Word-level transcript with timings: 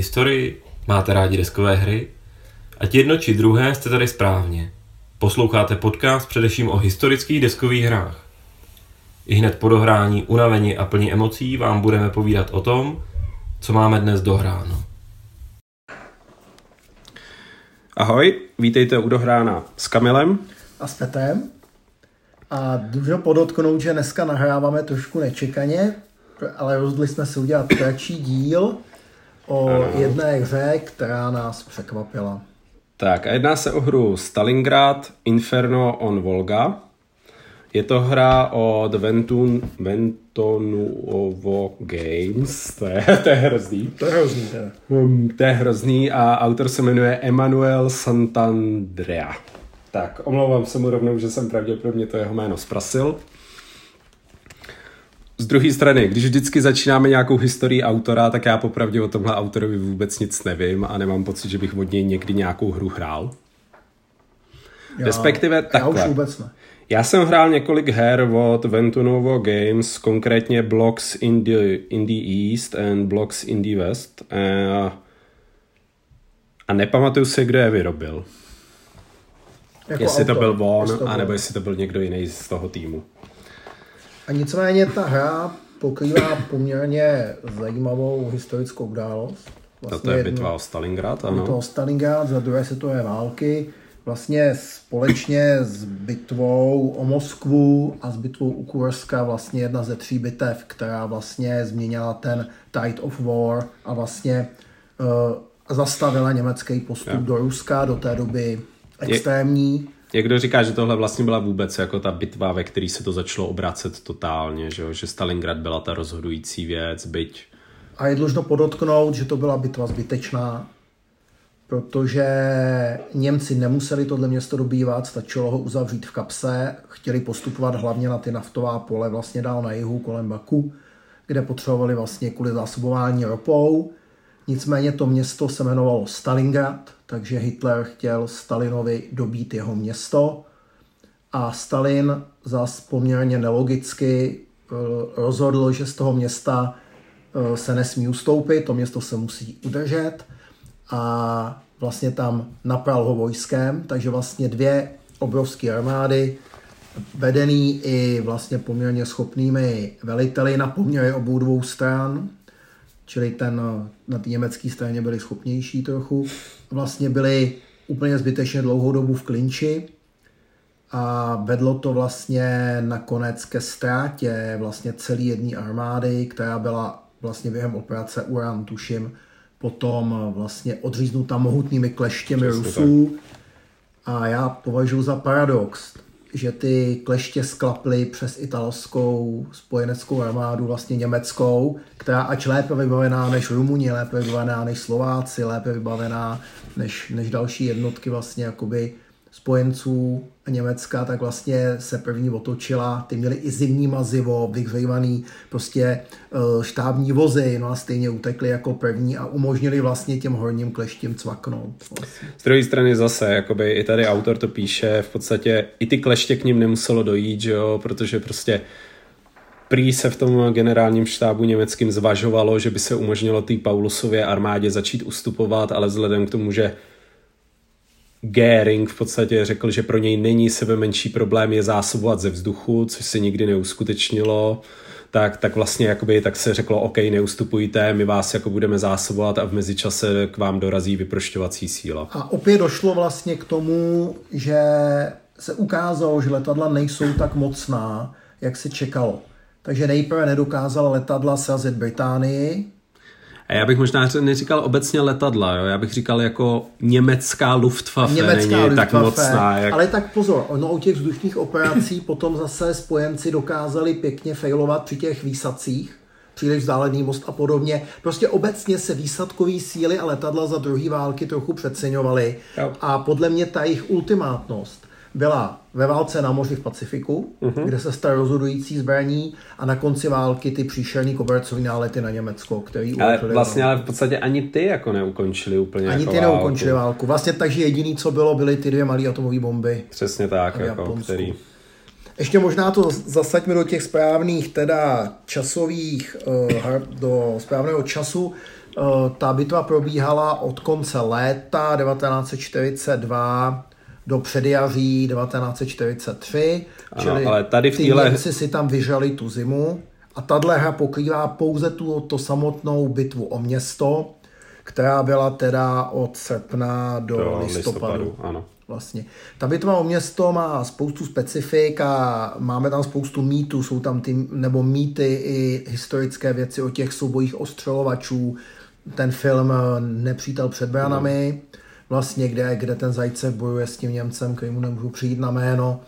Máte 0.00 0.06
rádi 0.06 0.16
historii? 0.16 0.62
Máte 0.88 1.12
rádi 1.14 1.36
deskové 1.36 1.76
hry? 1.76 2.08
Ať 2.78 2.94
jedno 2.94 3.18
či 3.18 3.34
druhé 3.34 3.74
jste 3.74 3.90
tady 3.90 4.08
správně. 4.08 4.72
Posloucháte 5.18 5.76
podcast 5.76 6.28
především 6.28 6.68
o 6.68 6.76
historických 6.76 7.40
deskových 7.40 7.84
hrách. 7.84 8.24
I 9.26 9.34
hned 9.34 9.58
po 9.58 9.68
dohrání, 9.68 10.22
unavení 10.22 10.76
a 10.76 10.84
plní 10.84 11.12
emocí 11.12 11.56
vám 11.56 11.80
budeme 11.80 12.10
povídat 12.10 12.50
o 12.50 12.60
tom, 12.60 13.04
co 13.60 13.72
máme 13.72 14.00
dnes 14.00 14.20
dohráno. 14.20 14.84
Ahoj, 17.96 18.40
vítejte 18.58 18.98
u 18.98 19.08
Dohrána 19.08 19.64
s 19.76 19.88
Kamilem. 19.88 20.38
a 20.80 20.86
s 20.86 20.94
Petrem. 20.94 21.50
A 22.50 22.76
dlužno 22.76 23.18
podotknout, 23.18 23.80
že 23.80 23.92
dneska 23.92 24.24
nahráváme 24.24 24.82
trošku 24.82 25.20
nečekaně, 25.20 25.94
ale 26.56 26.78
rozhodli 26.78 27.08
jsme 27.08 27.26
se 27.26 27.40
udělat 27.40 27.68
kratší 27.68 28.16
díl 28.16 28.78
o 29.50 29.84
jedné 29.98 30.32
hře, 30.36 30.80
která 30.84 31.30
nás 31.30 31.62
překvapila. 31.62 32.42
Tak 32.96 33.26
a 33.26 33.32
jedná 33.32 33.56
se 33.56 33.72
o 33.72 33.80
hru 33.80 34.16
Stalingrad 34.16 35.12
Inferno 35.24 35.96
on 35.96 36.20
Volga. 36.20 36.78
Je 37.72 37.82
to 37.82 38.00
hra 38.00 38.46
od 38.46 38.94
Ventun, 38.94 39.62
Ventonuovo 39.78 41.74
Games, 41.78 42.74
to 42.78 42.86
je, 42.86 43.04
to 43.22 43.28
je 43.28 43.34
hrozný. 43.34 43.86
To 43.98 44.06
je 44.06 44.12
hrozný, 44.12 44.46
teda. 44.46 44.70
Hmm, 44.90 45.28
to 45.28 45.42
je 45.42 45.52
hrozný 45.52 46.10
a 46.10 46.38
autor 46.38 46.68
se 46.68 46.82
jmenuje 46.82 47.18
Emanuel 47.22 47.90
Santandrea. 47.90 49.32
Tak, 49.90 50.20
omlouvám 50.24 50.66
se 50.66 50.78
mu 50.78 50.90
rovnou, 50.90 51.18
že 51.18 51.30
jsem 51.30 51.50
pravděpodobně 51.50 52.06
to 52.06 52.16
jeho 52.16 52.34
jméno 52.34 52.56
zprasil. 52.56 53.16
Z 55.40 55.46
druhé 55.46 55.72
strany, 55.72 56.08
když 56.08 56.24
vždycky 56.24 56.60
začínáme 56.60 57.08
nějakou 57.08 57.36
historii 57.36 57.82
autora, 57.82 58.30
tak 58.30 58.46
já 58.46 58.58
popravdě 58.58 59.02
o 59.02 59.08
tomhle 59.08 59.34
autorovi 59.34 59.78
vůbec 59.78 60.18
nic 60.18 60.44
nevím 60.44 60.84
a 60.84 60.98
nemám 60.98 61.24
pocit, 61.24 61.48
že 61.50 61.58
bych 61.58 61.76
od 61.76 61.92
něj 61.92 62.04
někdy 62.04 62.34
nějakou 62.34 62.70
hru 62.72 62.88
hrál. 62.88 63.30
Já, 64.98 65.06
Respektive 65.06 65.56
Já 65.56 65.62
už 65.62 65.68
takhle. 65.72 66.08
vůbec 66.08 66.38
ne. 66.38 66.50
Já 66.88 67.04
jsem 67.04 67.22
hrál 67.26 67.50
několik 67.50 67.88
her 67.88 68.28
od 68.32 68.64
Ventunovo 68.64 69.38
Games, 69.38 69.98
konkrétně 69.98 70.62
Blocks 70.62 71.14
in 71.20 71.44
the, 71.44 71.74
in 71.74 72.06
the 72.06 72.52
East 72.52 72.74
and 72.74 73.06
Blocks 73.06 73.44
in 73.44 73.62
the 73.62 73.76
West. 73.76 74.22
A, 74.32 74.98
a 76.68 76.72
nepamatuju 76.72 77.24
si, 77.26 77.44
kdo 77.44 77.58
je 77.58 77.70
vyrobil. 77.70 78.24
Jako 79.88 80.02
jestli 80.02 80.24
to 80.24 80.32
autor, 80.32 80.56
byl 80.56 80.66
on, 80.66 80.86
to 80.88 80.96
byl. 80.96 81.08
anebo 81.08 81.32
jestli 81.32 81.54
to 81.54 81.60
byl 81.60 81.76
někdo 81.76 82.00
jiný 82.00 82.26
z 82.26 82.48
toho 82.48 82.68
týmu. 82.68 83.02
A 84.30 84.32
nicméně 84.32 84.86
ta 84.86 85.06
hra 85.06 85.56
pokrývá 85.78 86.36
poměrně 86.50 87.36
zajímavou 87.58 88.30
historickou 88.30 88.86
událost. 88.86 89.50
No 89.90 89.98
to 89.98 90.10
je 90.10 90.24
bitva 90.24 90.52
o 90.52 90.58
Stalingrad, 90.58 91.24
Je 91.24 91.30
to 91.30 91.42
ano. 91.42 91.62
Stalingrad 91.62 92.28
za 92.28 92.40
druhé 92.40 92.64
světové 92.64 93.02
války. 93.02 93.66
Vlastně 94.04 94.54
společně 94.54 95.58
s 95.60 95.84
bitvou 95.84 96.88
o 96.88 97.04
Moskvu 97.04 97.96
a 98.02 98.10
s 98.10 98.16
bitvou 98.16 98.50
u 98.50 98.64
Kurska 98.64 99.22
vlastně 99.22 99.62
jedna 99.62 99.82
ze 99.82 99.96
tří 99.96 100.18
bitev, 100.18 100.64
která 100.66 101.06
vlastně 101.06 101.66
změnila 101.66 102.14
ten 102.14 102.46
tide 102.70 103.00
of 103.00 103.20
war 103.20 103.64
a 103.84 103.94
vlastně 103.94 104.48
uh, 105.00 105.76
zastavila 105.76 106.32
německý 106.32 106.80
postup 106.80 107.14
Jo. 107.14 107.20
do 107.20 107.36
Ruska 107.36 107.84
do 107.84 107.96
té 107.96 108.14
doby 108.14 108.60
extrémní. 109.00 109.88
Někdo 110.14 110.38
říká, 110.38 110.62
že 110.62 110.72
tohle 110.72 110.96
vlastně 110.96 111.24
byla 111.24 111.38
vůbec 111.38 111.78
jako 111.78 112.00
ta 112.00 112.10
bitva, 112.10 112.52
ve 112.52 112.64
které 112.64 112.88
se 112.88 113.04
to 113.04 113.12
začalo 113.12 113.48
obracet 113.48 114.00
totálně, 114.00 114.70
že, 114.70 114.94
že 114.94 115.06
Stalingrad 115.06 115.56
byla 115.56 115.80
ta 115.80 115.94
rozhodující 115.94 116.66
věc, 116.66 117.06
byť 117.06 117.44
A 117.96 118.06
je 118.06 118.16
dlužno 118.16 118.42
podotknout, 118.42 119.14
že 119.14 119.24
to 119.24 119.36
byla 119.36 119.56
bitva 119.56 119.86
zbytečná, 119.86 120.70
protože 121.66 122.24
Němci 123.14 123.54
nemuseli 123.54 124.04
tohle 124.04 124.28
město 124.28 124.56
dobývat, 124.56 125.06
stačilo 125.06 125.50
ho 125.50 125.58
uzavřít 125.58 126.06
v 126.06 126.10
kapse, 126.10 126.76
chtěli 126.88 127.20
postupovat 127.20 127.74
hlavně 127.74 128.08
na 128.08 128.18
ty 128.18 128.32
naftová 128.32 128.78
pole 128.78 129.08
vlastně 129.08 129.42
dál 129.42 129.62
na 129.62 129.72
jihu 129.72 129.98
kolem 129.98 130.28
Baku, 130.28 130.72
kde 131.26 131.42
potřebovali 131.42 131.94
vlastně 131.94 132.30
kvůli 132.30 132.50
zásobování 132.50 133.24
ropou. 133.24 133.92
Nicméně 134.46 134.92
to 134.92 135.06
město 135.06 135.48
se 135.48 135.62
jmenovalo 135.62 136.06
Stalingrad, 136.06 136.90
takže 137.06 137.38
Hitler 137.38 137.84
chtěl 137.84 138.28
Stalinovi 138.28 139.02
dobít 139.12 139.54
jeho 139.54 139.76
město. 139.76 140.44
A 141.32 141.52
Stalin 141.52 142.22
zas 142.44 142.80
poměrně 142.80 143.38
nelogicky 143.38 144.40
eh, 144.40 144.74
rozhodl, 145.16 145.72
že 145.72 145.86
z 145.86 145.94
toho 145.94 146.12
města 146.12 146.74
eh, 146.74 147.56
se 147.56 147.74
nesmí 147.74 148.08
ustoupit, 148.08 148.60
to 148.60 148.74
město 148.74 149.00
se 149.00 149.16
musí 149.16 149.58
udržet. 149.64 150.24
A 150.90 151.62
vlastně 151.80 152.10
tam 152.10 152.48
napral 152.64 153.04
ho 153.04 153.14
vojskem, 153.14 153.82
takže 153.82 154.10
vlastně 154.10 154.48
dvě 154.48 154.90
obrovské 155.18 155.74
armády, 155.74 156.38
vedený 157.14 157.80
i 157.84 158.20
vlastně 158.20 158.58
poměrně 158.58 159.06
schopnými 159.06 159.92
veliteli 160.02 160.56
na 160.56 160.66
poměry 160.66 161.12
obou 161.12 161.38
dvou 161.38 161.62
stran, 161.62 162.28
čili 163.10 163.30
ten 163.30 163.60
eh, 163.60 163.88
na 164.08 164.18
té 164.18 164.30
německé 164.30 164.70
straně 164.70 165.02
byli 165.02 165.20
schopnější 165.20 165.82
trochu, 165.82 166.26
vlastně 166.70 167.10
byli 167.10 167.54
úplně 167.86 168.18
zbytečně 168.18 168.62
dlouhou 168.62 168.92
dobu 168.92 169.14
v 169.14 169.22
klinči 169.22 169.88
a 170.90 171.36
vedlo 171.36 171.78
to 171.78 171.92
vlastně 171.92 172.76
nakonec 172.80 173.44
ke 173.44 173.60
ztrátě 173.60 174.56
vlastně 174.58 174.92
celé 174.92 175.22
jedné 175.22 175.56
armády, 175.56 176.26
která 176.26 176.58
byla 176.58 177.08
vlastně 177.22 177.50
během 177.50 177.74
operace 177.74 178.22
Uran, 178.22 178.64
tuším, 178.64 179.12
potom 179.58 180.32
vlastně 180.36 180.74
odříznuta 180.74 181.38
mohutnými 181.38 181.90
kleštěmi 181.90 182.48
Přesně 182.48 182.64
Rusů. 182.64 183.16
A 184.06 184.26
já 184.26 184.48
považuji 184.48 185.02
za 185.02 185.16
paradox, 185.16 185.94
že 186.34 186.52
ty 186.52 187.00
kleště 187.04 187.44
sklaply 187.44 188.04
přes 188.06 188.38
italskou 188.38 189.46
spojeneckou 189.52 190.22
armádu, 190.22 190.66
vlastně 190.66 190.96
německou, 190.96 191.78
která 191.96 192.22
ač 192.22 192.46
lépe 192.46 192.74
vybavená 192.74 193.30
než 193.30 193.50
Rumuni, 193.50 193.92
lépe 193.92 194.20
vybavená 194.20 194.64
než 194.64 194.78
Slováci, 194.78 195.44
lépe 195.44 195.72
vybavená 195.72 196.40
než, 196.76 197.12
než 197.14 197.30
další 197.30 197.64
jednotky 197.64 198.10
vlastně 198.10 198.44
jakoby 198.44 198.94
spojenců 199.30 200.24
Německa, 200.50 201.04
tak 201.04 201.20
vlastně 201.20 201.76
se 201.78 201.98
první 201.98 202.30
otočila. 202.30 203.04
Ty 203.08 203.16
měli 203.16 203.36
i 203.36 203.50
zimní 203.50 203.86
mazivo, 203.86 204.50
vyhřejvaný 204.52 205.24
prostě 205.48 205.82
eh, 205.82 206.64
štábní 206.64 207.12
vozy, 207.12 207.58
no 207.58 207.70
a 207.70 207.76
stejně 207.76 208.10
utekli 208.10 208.48
jako 208.48 208.74
první 208.74 209.16
a 209.16 209.26
umožnili 209.26 209.80
vlastně 209.80 210.18
těm 210.18 210.32
horním 210.32 210.72
kleštím 210.72 211.14
cvaknout. 211.14 211.74
Vlastně. 211.98 212.28
Z 212.38 212.44
druhé 212.44 212.64
strany 212.64 212.96
zase, 212.96 213.32
jakoby 213.32 213.72
i 213.72 213.84
tady 213.84 214.06
autor 214.06 214.36
to 214.36 214.48
píše, 214.48 215.02
v 215.02 215.08
podstatě 215.08 215.64
i 215.78 215.86
ty 215.86 215.98
kleště 215.98 216.36
k 216.36 216.44
ním 216.44 216.58
nemuselo 216.58 217.02
dojít, 217.02 217.40
že 217.40 217.50
jo, 217.50 217.80
protože 217.82 218.20
prostě 218.20 218.60
prý 219.70 219.92
se 219.92 220.10
v 220.10 220.16
tom 220.16 220.52
generálním 220.52 221.06
štábu 221.06 221.44
německým 221.44 221.92
zvažovalo, 221.92 222.58
že 222.58 222.70
by 222.70 222.78
se 222.78 222.94
umožnilo 222.94 223.42
té 223.42 223.56
Paulusově 223.56 224.24
armádě 224.24 224.70
začít 224.70 225.02
ustupovat, 225.02 225.72
ale 225.72 225.86
vzhledem 225.86 226.26
k 226.26 226.30
tomu, 226.30 226.52
že 226.52 226.74
Göring 228.22 228.88
v 228.88 228.98
podstatě 228.98 229.44
řekl, 229.44 229.70
že 229.70 229.82
pro 229.82 229.98
něj 229.98 230.16
není 230.16 230.50
sebe 230.50 230.76
menší 230.76 231.08
problém 231.08 231.52
je 231.52 231.62
zásobovat 231.62 232.20
ze 232.20 232.30
vzduchu, 232.30 232.84
což 232.84 233.06
se 233.06 233.18
nikdy 233.18 233.46
neuskutečnilo, 233.46 234.60
tak, 235.10 235.36
tak 235.36 235.54
vlastně 235.54 235.86
jakoby, 235.86 236.20
tak 236.20 236.36
se 236.36 236.54
řeklo, 236.54 236.80
OK, 236.80 236.96
neustupujte, 236.96 237.92
my 237.92 238.04
vás 238.04 238.34
jako 238.34 238.50
budeme 238.50 238.78
zásobovat 238.78 239.38
a 239.38 239.44
v 239.44 239.52
mezičase 239.52 240.26
k 240.26 240.38
vám 240.38 240.60
dorazí 240.60 240.96
vyprošťovací 240.96 241.68
síla. 241.68 242.08
A 242.10 242.32
opět 242.32 242.58
došlo 242.58 242.94
vlastně 242.94 243.36
k 243.36 243.44
tomu, 243.44 244.16
že 244.32 244.62
se 245.38 245.54
ukázalo, 245.54 246.22
že 246.22 246.30
letadla 246.30 246.68
nejsou 246.68 247.12
tak 247.12 247.34
mocná, 247.34 248.14
jak 248.40 248.56
se 248.56 248.70
čekalo. 248.70 249.22
Takže 249.62 249.86
nejprve 249.86 250.26
nedokázala 250.26 250.90
letadla 250.90 251.36
srazit 251.36 251.74
Británii, 251.74 252.72
A 253.50 253.54
já 253.54 253.66
bych 253.66 253.78
možná 253.78 254.08
neříkal 254.20 254.64
obecně 254.64 255.00
letadla, 255.00 255.56
jo? 255.56 255.64
já 255.64 255.78
bych 255.78 255.92
říkal 255.92 256.22
jako 256.22 256.66
německá 256.80 257.54
Luftwaffe 257.54 258.14
Německá 258.14 258.56
není 258.56 258.76
tak 258.76 258.92
Luftwaffe. 258.92 259.30
mocná. 259.30 259.58
Jak... 259.58 259.72
Ale 259.72 259.86
tak 259.86 260.14
pozor, 260.14 260.44
ono 260.48 260.72
u 260.72 260.78
těch 260.78 260.96
vzdušných 260.96 261.36
operací 261.36 262.00
potom 262.06 262.36
zase 262.36 262.74
spojenci 262.74 263.30
dokázali 263.30 263.94
pěkně 263.94 264.34
failovat 264.34 264.84
při 264.84 264.96
těch 264.96 265.24
výsadcích, 265.24 265.96
příliš 266.34 266.58
vzdálený 266.58 267.02
most 267.02 267.24
a 267.26 267.32
podobně. 267.32 267.82
Prostě 268.02 268.28
obecně 268.28 268.78
se 268.78 268.94
výsadkové 268.94 269.60
síly 269.60 269.98
a 269.98 270.04
letadla 270.04 270.46
za 270.46 270.58
druhé 270.58 270.88
války 270.90 271.26
trochu 271.26 271.52
přeceňovaly. 271.52 272.36
A 272.80 272.98
podle 272.98 273.28
mě 273.28 273.46
ta 273.46 273.64
jejich 273.64 273.90
ultimátnost 273.90 274.89
byla 275.14 275.60
ve 275.74 275.86
válce 275.86 276.22
na 276.22 276.32
moři 276.32 276.56
v 276.56 276.60
Pacifiku, 276.60 277.32
uh-huh. 277.42 277.64
kde 277.64 277.78
se 277.78 277.92
stal 277.92 278.14
rozhodující 278.14 278.78
zbraní 278.78 279.34
a 279.58 279.66
na 279.66 279.76
konci 279.76 280.08
války 280.08 280.50
ty 280.50 280.64
příšerný 280.64 281.14
kobercový 281.14 281.62
nálety 281.62 282.00
na 282.00 282.10
Německo, 282.10 282.60
který 282.60 283.00
Ale 283.00 283.20
vlastně 283.32 283.64
ale 283.64 283.76
v 283.76 283.80
podstatě 283.82 284.18
ani 284.18 284.42
ty 284.42 284.64
jako 284.64 284.92
neukončili 284.92 285.58
úplně 285.58 285.88
Ani 285.88 286.02
jako 286.02 286.12
ty 286.12 286.20
válku. 286.20 286.34
neukončili 286.34 286.72
válku. 286.72 287.06
Vlastně 287.06 287.32
takže 287.32 287.62
jediný, 287.62 287.96
co 287.96 288.10
bylo, 288.10 288.34
byly 288.34 288.56
ty 288.56 288.70
dvě 288.70 288.84
malé 288.84 289.06
atomové 289.06 289.40
bomby. 289.40 289.84
Přesně 289.90 290.28
tak, 290.28 290.54
jako, 290.58 290.80
Japonsku. 290.80 291.04
který... 291.04 291.34
Ještě 292.18 292.38
možná 292.38 292.70
to 292.70 292.90
zasaďme 292.90 293.54
do 293.54 293.64
těch 293.64 293.82
správných 293.82 294.48
teda 294.48 295.12
časových, 295.26 296.16
eh, 296.26 296.82
do 297.00 297.34
správného 297.38 297.82
času. 297.82 298.32
Eh, 298.78 298.82
ta 299.18 299.32
bitva 299.32 299.62
probíhala 299.62 300.40
od 300.40 300.60
konce 300.60 301.00
léta 301.00 301.76
1942 301.76 303.66
do 304.06 304.18
předjaří 304.18 305.08
1943, 305.08 306.66
Ano, 306.92 307.02
čili 307.02 307.24
ale 307.24 307.44
tady 307.44 307.70
v 307.70 307.76
ty 307.76 307.82
téhle- 307.82 308.04
Němci 308.04 308.32
si 308.32 308.48
tam 308.48 308.68
vyžali 308.68 309.10
tu 309.10 309.28
zimu 309.28 309.82
a 310.14 310.22
tahle 310.22 310.58
hra 310.58 310.72
pokrývá 310.72 311.28
pouze 311.28 311.70
tu 311.70 312.00
to 312.00 312.18
samotnou 312.18 312.88
bitvu 312.88 313.24
o 313.24 313.38
město, 313.38 314.10
která 314.64 315.02
byla 315.02 315.30
teda 315.30 315.82
od 315.84 316.16
srpna 316.16 316.98
do, 316.98 317.16
Do 317.16 317.38
listopadu. 317.44 317.56
listopadu, 317.56 318.14
ano. 318.18 318.44
Vlastně. 318.68 319.04
Ta 319.38 319.46
bitva 319.48 319.76
o 319.76 319.84
město 319.84 320.32
má 320.32 320.64
spoustu 320.64 321.06
specifik 321.06 321.80
a 321.80 322.34
máme 322.38 322.70
tam 322.70 322.82
spoustu 322.82 323.22
mýtů, 323.22 323.62
jsou 323.62 323.80
tam 323.80 324.00
ty, 324.00 324.26
nebo 324.30 324.62
mýty 324.62 325.04
i 325.24 325.64
historické 325.70 326.32
věci 326.32 326.62
o 326.62 326.70
těch 326.70 326.92
soubojích 326.92 327.40
ostřelovačů, 327.40 328.36
ten 328.94 329.10
film 329.12 329.52
Nepřítel 329.80 330.48
před 330.48 330.70
branami, 330.70 331.42
vlastně 331.90 332.28
kde, 332.28 332.56
kde 332.56 332.74
ten 332.74 332.92
Zajcev 332.92 333.34
bojuje 333.34 333.66
s 333.66 333.76
tím 333.76 333.92
Němcem, 333.92 334.34
který 334.34 334.52
mu 334.52 334.60
nemůžu 334.60 334.88
přijít 334.88 335.18
na 335.18 335.30
jméno. 335.30 335.80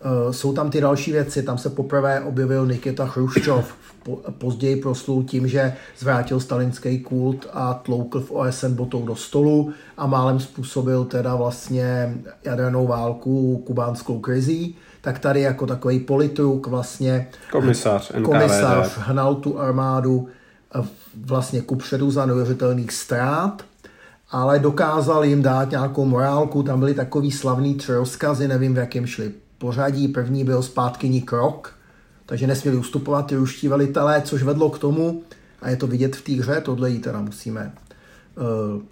Eh, 0.00 0.32
Jsou 0.32 0.52
tam 0.52 0.70
ty 0.70 0.80
další 0.80 1.12
věci, 1.12 1.42
tam 1.42 1.58
se 1.58 1.70
poprvé 1.70 2.20
objevil 2.20 2.66
Nikita 2.66 3.06
Chruščov, 3.06 3.74
po- 4.02 4.20
později 4.38 4.76
proslul 4.76 5.22
tím, 5.24 5.48
že 5.48 5.72
zvrátil 5.98 6.40
stalinský 6.40 6.98
kult 7.00 7.46
a 7.52 7.74
tloukl 7.74 8.20
v 8.20 8.30
OSN 8.30 8.74
botou 8.74 9.06
do 9.06 9.16
stolu 9.16 9.72
a 9.96 10.06
málem 10.06 10.40
způsobil 10.40 11.04
teda 11.04 11.34
vlastně 11.36 12.14
jadernou 12.44 12.86
válku 12.86 13.62
kubánskou 13.66 14.18
krizí, 14.20 14.76
tak 15.00 15.18
tady 15.18 15.40
jako 15.40 15.66
takový 15.66 16.00
politruk 16.00 16.66
vlastně 16.66 17.28
Komisař 17.52 18.10
NKVD. 18.12 18.24
komisař 18.24 18.92
hnal 18.98 19.34
tu 19.34 19.60
armádu 19.60 20.28
eh, 20.74 20.86
vlastně 21.24 21.60
kupředu 21.60 22.10
za 22.10 22.26
neuvěřitelných 22.26 22.92
ztrát, 22.92 23.62
ale 24.30 24.58
dokázal 24.58 25.24
jim 25.24 25.42
dát 25.42 25.70
nějakou 25.70 26.04
morálku, 26.04 26.62
tam 26.62 26.78
byly 26.78 26.94
takový 26.94 27.30
slavný 27.30 27.74
tři 27.74 27.92
rozkazy, 27.92 28.48
nevím 28.48 28.74
v 28.74 28.78
jakém 28.78 29.06
šli 29.06 29.32
pořadí, 29.58 30.08
první 30.08 30.44
byl 30.44 30.62
zpátkyní 30.62 31.22
krok, 31.22 31.74
takže 32.26 32.46
nesměli 32.46 32.76
ustupovat 32.76 33.26
ty 33.26 33.36
ruští 33.36 33.68
velitelé, 33.68 34.22
což 34.22 34.42
vedlo 34.42 34.70
k 34.70 34.78
tomu, 34.78 35.22
a 35.62 35.70
je 35.70 35.76
to 35.76 35.86
vidět 35.86 36.16
v 36.16 36.22
té 36.22 36.32
hře, 36.32 36.60
tohle 36.60 36.90
jí 36.90 36.98
teda 36.98 37.20
musíme 37.20 37.72
eh, 37.72 38.40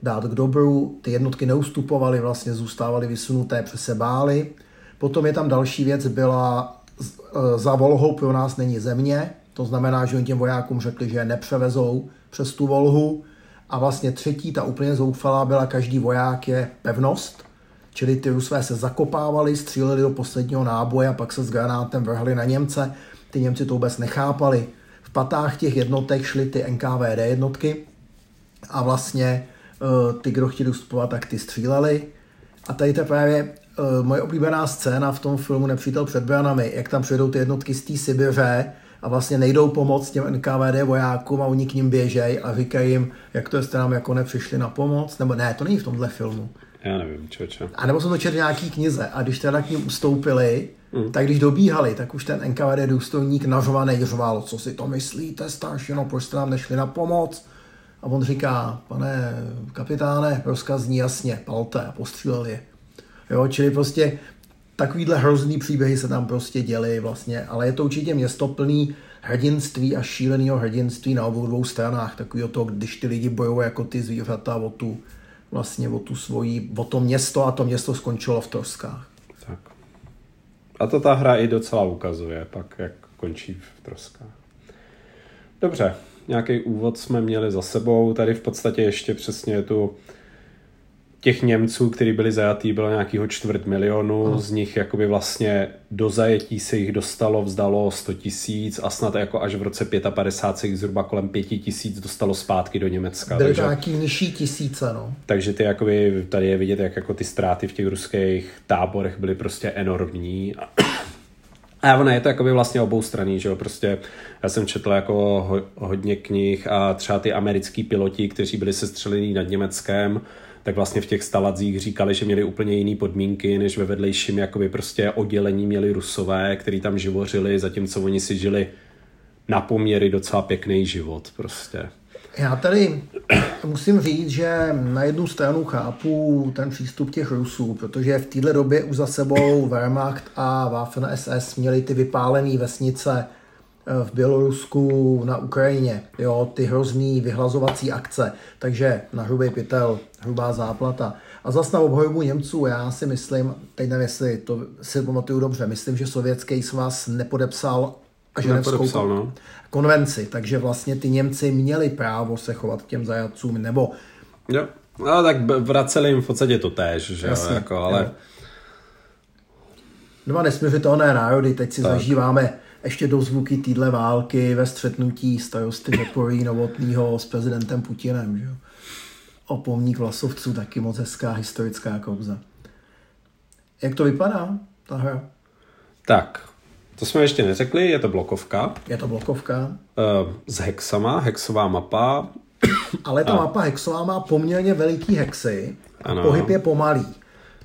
dát 0.03 0.25
k 0.25 0.35
dobru, 0.35 0.99
ty 1.03 1.11
jednotky 1.11 1.47
neustupovaly, 1.47 2.21
vlastně 2.21 2.55
zůstávaly 2.55 3.07
vysunuté, 3.07 3.63
přes 3.63 3.81
se 3.81 3.95
bály. 3.95 4.51
Potom 4.99 5.27
je 5.27 5.33
tam 5.33 5.49
další 5.49 5.85
věc, 5.85 6.07
byla 6.07 6.77
eh, 7.01 7.59
za 7.59 7.75
Volhou 7.75 8.15
pro 8.15 8.33
nás 8.33 8.57
není 8.57 8.79
země, 8.79 9.31
to 9.53 9.65
znamená, 9.65 10.05
že 10.05 10.17
oni 10.17 10.25
těm 10.25 10.39
vojákům 10.39 10.81
řekli, 10.81 11.09
že 11.09 11.19
je 11.19 11.25
nepřevezou 11.25 12.09
přes 12.31 12.55
tu 12.55 12.67
Volhu. 12.67 13.25
A 13.71 13.79
vlastně 13.79 14.13
třetí, 14.13 14.53
ta 14.53 14.63
úplně 14.63 14.97
zoufalá, 14.97 15.45
byla 15.45 15.67
každý 15.67 15.99
voják 15.99 16.49
je 16.49 16.71
pevnost, 16.83 17.45
čili 17.95 18.17
ty 18.17 18.31
Rusové 18.31 18.63
se 18.63 18.75
zakopávali, 18.75 19.57
stříleli 19.57 20.03
do 20.03 20.11
posledního 20.11 20.65
náboje 20.65 21.09
a 21.09 21.13
pak 21.13 21.33
se 21.33 21.45
s 21.45 21.51
granátem 21.51 22.05
vrhli 22.05 22.35
na 22.35 22.45
Němce. 22.45 22.95
Ty 23.31 23.41
Němci 23.41 23.67
to 23.67 23.75
vůbec 23.75 23.99
nechápali. 23.99 24.69
V 25.03 25.11
patách 25.11 25.57
těch 25.57 25.77
jednotek 25.77 26.23
šly 26.23 26.47
ty 26.47 26.65
NKVD 26.71 27.19
jednotky 27.19 27.85
a 28.71 28.83
vlastně 28.83 29.47
uh, 29.81 30.21
ty, 30.21 30.31
kdo 30.31 30.49
chtěli 30.49 30.71
ustupovat, 30.71 31.11
tak 31.11 31.27
ty 31.27 31.39
stříleli. 31.39 32.05
A 32.69 32.73
tady 32.73 32.93
to 32.93 33.01
je 33.01 33.07
právě 33.07 33.55
moje 34.03 34.23
oblíbená 34.23 34.67
scéna 34.67 35.13
v 35.13 35.19
tom 35.19 35.37
filmu 35.37 35.67
Nepřítel 35.67 36.05
před 36.05 36.25
branami, 36.25 36.73
jak 36.75 36.89
tam 36.89 37.03
přijedou 37.03 37.31
ty 37.31 37.39
jednotky 37.39 37.75
z 37.75 37.83
té 37.83 37.97
Sibiře 37.97 38.73
a 39.07 39.09
vlastně 39.09 39.39
nejdou 39.39 39.69
pomoct 39.69 40.11
těm 40.11 40.33
NKVD 40.33 40.83
vojákům 40.85 41.43
a 41.43 41.47
oni 41.47 41.67
k 41.67 41.75
ním 41.75 41.91
běžej 41.91 42.41
a 42.43 42.55
říkají 42.55 42.91
jim, 42.91 43.13
jak 43.35 43.49
to 43.49 43.63
jste 43.63 43.79
nám 43.79 43.93
jako 43.93 44.15
nepřišli 44.15 44.59
na 44.59 44.69
pomoc, 44.69 45.19
nebo 45.19 45.35
ne, 45.35 45.55
to 45.59 45.65
není 45.65 45.79
v 45.79 45.85
tomhle 45.85 46.09
filmu. 46.09 46.49
Já 46.85 46.99
nevím, 46.99 47.29
čoče. 47.29 47.69
A 47.75 47.87
nebo 47.87 48.01
jsem 48.01 48.11
to 48.11 48.19
četl 48.19 48.37
nějaký 48.37 48.71
knize 48.71 49.11
a 49.13 49.23
když 49.23 49.39
teda 49.39 49.63
k 49.63 49.71
ním 49.71 49.87
ustoupili, 49.87 50.69
mm. 50.93 51.13
tak 51.13 51.25
když 51.25 51.39
dobíhali, 51.39 51.95
tak 51.95 52.15
už 52.15 52.25
ten 52.25 52.41
NKVD 52.49 52.87
důstojník 52.87 53.45
nařvaný 53.45 54.05
řval, 54.05 54.43
co 54.43 54.59
si 54.59 54.75
to 54.75 54.87
myslíte, 54.87 55.51
staršino, 55.51 56.05
proč 56.05 56.25
jste 56.25 56.37
nám 56.37 56.51
nešli 56.51 56.77
na 56.77 56.87
pomoc? 56.87 57.47
A 58.03 58.07
on 58.07 58.23
říká, 58.23 58.81
pane 58.89 59.35
kapitáne, 59.73 60.43
rozkaz 60.45 60.81
zní 60.81 60.97
jasně, 60.97 61.43
palte 61.45 61.81
a 61.81 61.93
postřílel 61.93 62.47
je. 62.47 62.61
Jo, 63.31 63.49
čili 63.49 63.71
prostě 63.71 64.19
takovýhle 64.77 65.19
hrozný 65.19 65.59
příběhy 65.59 65.97
se 65.97 66.09
tam 66.09 66.27
prostě 66.27 66.63
děly 66.63 67.01
vlastně, 67.01 67.45
ale 67.45 67.67
je 67.67 67.73
to 67.73 67.85
určitě 67.85 68.15
město 68.15 68.49
plný 68.49 68.95
hrdinství 69.21 69.97
a 69.97 70.03
šíleného 70.03 70.59
hrdinství 70.59 71.15
na 71.15 71.27
obou 71.27 71.47
dvou 71.47 71.65
stranách, 71.65 72.17
takový 72.17 72.43
to, 72.51 72.65
když 72.65 72.97
ty 72.97 73.07
lidi 73.07 73.29
bojují 73.29 73.65
jako 73.65 73.85
ty 73.85 74.03
zvířata 74.03 74.57
o 74.57 74.71
tu, 74.71 74.99
vlastně 75.51 75.89
o 75.89 75.99
tu 75.99 76.17
svoji, 76.17 76.71
o 76.77 76.85
to 76.85 77.01
město 77.01 77.47
a 77.47 77.53
to 77.53 77.65
město 77.65 77.95
skončilo 77.95 78.41
v 78.41 78.47
troskách. 78.47 79.09
Tak. 79.47 79.59
A 80.81 80.87
to 80.87 81.01
ta 81.01 81.15
hra 81.15 81.37
i 81.37 81.49
docela 81.49 81.83
ukazuje, 81.83 82.47
pak 82.51 82.75
jak 82.79 82.93
končí 83.17 83.61
v 83.79 83.85
troskách. 83.85 84.37
Dobře, 85.61 85.95
nějaký 86.29 86.61
úvod 86.61 86.99
jsme 86.99 87.21
měli 87.21 87.51
za 87.51 87.63
sebou. 87.63 88.13
Tady 88.13 88.35
v 88.35 88.41
podstatě 88.41 88.83
ještě 88.83 89.15
přesně 89.15 89.63
tu 89.63 89.95
těch 91.21 91.43
Němců, 91.43 91.91
kteří 91.91 92.13
byli 92.13 92.33
zajatý, 92.33 92.73
bylo 92.73 92.91
nějakého 92.91 93.27
čtvrt 93.27 93.67
milionu, 93.67 94.25
hmm. 94.25 94.39
z 94.39 94.51
nich 94.51 94.77
jakoby 94.77 95.07
vlastně 95.07 95.69
do 95.91 96.11
zajetí 96.11 96.61
se 96.61 96.77
jich 96.77 96.93
dostalo, 96.93 97.43
vzdalo 97.43 97.91
100 97.91 98.15
tisíc 98.15 98.81
a 98.83 98.91
snad 98.91 99.15
jako 99.15 99.43
až 99.43 99.55
v 99.55 99.63
roce 99.63 99.85
55 100.11 100.59
se 100.59 100.67
jich 100.67 100.79
zhruba 100.79 101.03
kolem 101.03 101.29
5 101.29 101.43
tisíc 101.43 102.01
dostalo 102.01 102.35
zpátky 102.35 102.79
do 102.79 102.89
Německa. 102.89 103.37
Byly 103.37 103.49
takže, 103.49 103.63
to 103.63 103.69
nějaký 103.69 103.91
nižší 103.91 104.33
tisíce, 104.33 104.93
no. 104.95 105.15
takže 105.27 105.53
ty 105.53 105.63
jakoby, 105.63 106.27
tady 106.29 106.47
je 106.47 106.57
vidět, 106.57 106.79
jak 106.79 106.97
jako 106.97 107.15
ty 107.15 107.25
ztráty 107.25 107.69
v 107.69 107.73
těch 107.73 107.87
ruských 107.87 108.53
táborech 108.67 109.19
byly 109.19 109.35
prostě 109.35 109.69
enormní. 109.71 110.55
A, 110.57 110.71
a 111.83 111.97
ono 111.97 112.11
je 112.11 112.21
to 112.21 112.29
jakoby 112.29 112.53
vlastně 112.53 112.81
obou 112.81 113.03
straní, 113.03 113.41
že 113.41 113.49
jo, 113.49 113.57
prostě 113.57 113.99
já 114.43 114.49
jsem 114.49 114.67
četl 114.67 114.91
jako 114.91 115.13
ho, 115.49 115.63
hodně 115.87 116.17
knih 116.17 116.67
a 116.67 116.95
třeba 116.95 117.19
ty 117.19 117.33
americký 117.33 117.83
piloti, 117.83 118.29
kteří 118.29 118.57
byli 118.57 118.73
sestřelení 118.73 119.35
nad 119.35 119.49
Německem, 119.49 120.21
tak 120.67 120.77
vlastně 120.77 121.01
v 121.01 121.07
těch 121.07 121.23
staladzích 121.23 121.81
říkali, 121.81 122.15
že 122.15 122.25
měli 122.25 122.45
úplně 122.45 122.75
jiné 122.75 122.97
podmínky, 122.97 123.59
než 123.59 123.79
ve 123.79 123.85
vedlejším 123.85 124.39
jakoby 124.39 124.69
prostě 124.69 125.11
oddělení 125.11 125.67
měli 125.67 125.93
rusové, 125.93 126.57
který 126.57 126.81
tam 126.81 126.99
živořili, 126.99 127.59
zatímco 127.59 128.01
oni 128.01 128.21
si 128.21 128.37
žili 128.39 128.69
na 129.49 129.61
poměry 129.61 130.11
docela 130.11 130.43
pěkný 130.43 130.87
život 130.87 131.33
prostě. 131.37 131.89
Já 132.39 132.57
tady 132.57 133.03
musím 133.65 134.01
říct, 134.01 134.29
že 134.29 134.69
na 134.73 135.03
jednu 135.03 135.27
stranu 135.27 135.65
chápu 135.65 136.53
ten 136.57 136.71
přístup 136.71 137.11
těch 137.11 137.31
Rusů, 137.31 137.75
protože 137.75 138.19
v 138.19 138.27
téhle 138.27 138.53
době 138.53 138.85
už 138.85 138.97
za 138.97 139.07
sebou 139.07 139.69
Wehrmacht 139.69 140.25
a 140.37 140.69
Waffen 140.69 141.09
SS 141.15 141.57
měli 141.57 141.83
ty 141.83 141.95
vypálené 141.95 142.59
vesnice 142.59 143.27
v 143.87 144.15
Bělorusku, 144.15 145.23
na 145.25 145.37
Ukrajině, 145.37 146.03
jo, 146.19 146.51
ty 146.55 146.65
hrozný 146.65 147.21
vyhlazovací 147.21 147.93
akce, 147.93 148.33
takže 148.59 149.01
na 149.13 149.23
hrubý 149.23 149.51
pytel, 149.51 149.99
hrubá 150.21 150.53
záplata. 150.53 151.15
A 151.45 151.51
zas 151.51 151.73
na 151.73 151.81
obhojbu 151.81 152.23
Němců, 152.23 152.67
já 152.67 152.91
si 152.91 153.07
myslím, 153.07 153.55
teď 153.75 153.89
nevím, 153.89 154.03
jestli 154.03 154.39
to 154.39 154.61
si 154.83 155.03
pamatuju 155.03 155.41
dobře, 155.41 155.67
myslím, 155.67 155.97
že 155.97 156.07
sovětský 156.07 156.63
svaz 156.63 157.07
nepodepsal 157.07 157.95
a 158.35 158.41
ženevskou 158.41 158.73
Nepodepsal, 158.73 159.09
no. 159.09 159.33
konvenci, 159.71 160.27
takže 160.27 160.59
vlastně 160.59 160.97
ty 160.97 161.11
Němci 161.11 161.51
měli 161.53 161.91
právo 161.91 162.37
se 162.37 162.55
chovat 162.55 162.83
k 162.83 162.87
těm 162.87 163.05
zajatcům, 163.07 163.63
nebo 163.63 163.91
Jo. 164.49 164.67
No 164.99 165.23
tak 165.23 165.37
vraceli 165.51 166.09
jim 166.09 166.23
v 166.23 166.27
podstatě 166.27 166.59
to 166.59 166.71
též, 166.71 167.03
že 167.11 167.27
Jasně, 167.27 167.49
jo, 167.49 167.55
jako, 167.55 167.77
ale 167.77 168.03
jo. 168.03 168.11
dva 170.27 170.43
nesměřitelné 170.43 171.15
národy, 171.15 171.55
teď 171.55 171.73
si 171.73 171.83
tak. 171.83 171.93
zažíváme 171.93 172.59
ještě 172.85 173.09
dozvuky 173.09 173.57
téhle 173.57 173.91
války 173.91 174.55
ve 174.55 174.67
střetnutí 174.67 175.39
starosty 175.39 175.93
Zaporí 175.99 176.45
Novotnýho 176.45 177.19
s 177.19 177.25
prezidentem 177.27 177.83
Putinem. 177.83 178.39
Že? 178.39 178.49
O 179.47 179.57
pomník 179.57 179.99
vlasovců 179.99 180.53
taky 180.53 180.81
moc 180.81 180.99
hezká 180.99 181.33
historická 181.33 181.99
kouza. 181.99 182.39
Jak 183.83 183.95
to 183.95 184.05
vypadá, 184.05 184.59
ta 184.89 184.97
hra? 184.97 185.25
tak, 186.07 186.49
to 186.99 187.07
jsme 187.07 187.21
ještě 187.21 187.43
neřekli, 187.43 187.91
je 187.91 187.99
to 187.99 188.09
blokovka 188.09 188.75
Je 188.89 188.97
to 188.97 189.09
blokovka, 189.09 189.69
eh, 189.99 190.35
s 190.47 190.59
hexama, 190.59 191.19
hexová 191.19 191.69
mapa, 191.69 192.29
ale 193.05 193.25
ta 193.25 193.35
mapa 193.35 193.61
hexová 193.61 194.05
má 194.05 194.21
poměrně 194.21 194.75
veliký 194.75 195.15
hexy, 195.17 195.77
Ano. 196.05 196.23
pohyb 196.23 196.49
je 196.49 196.59
pomalý. 196.59 197.07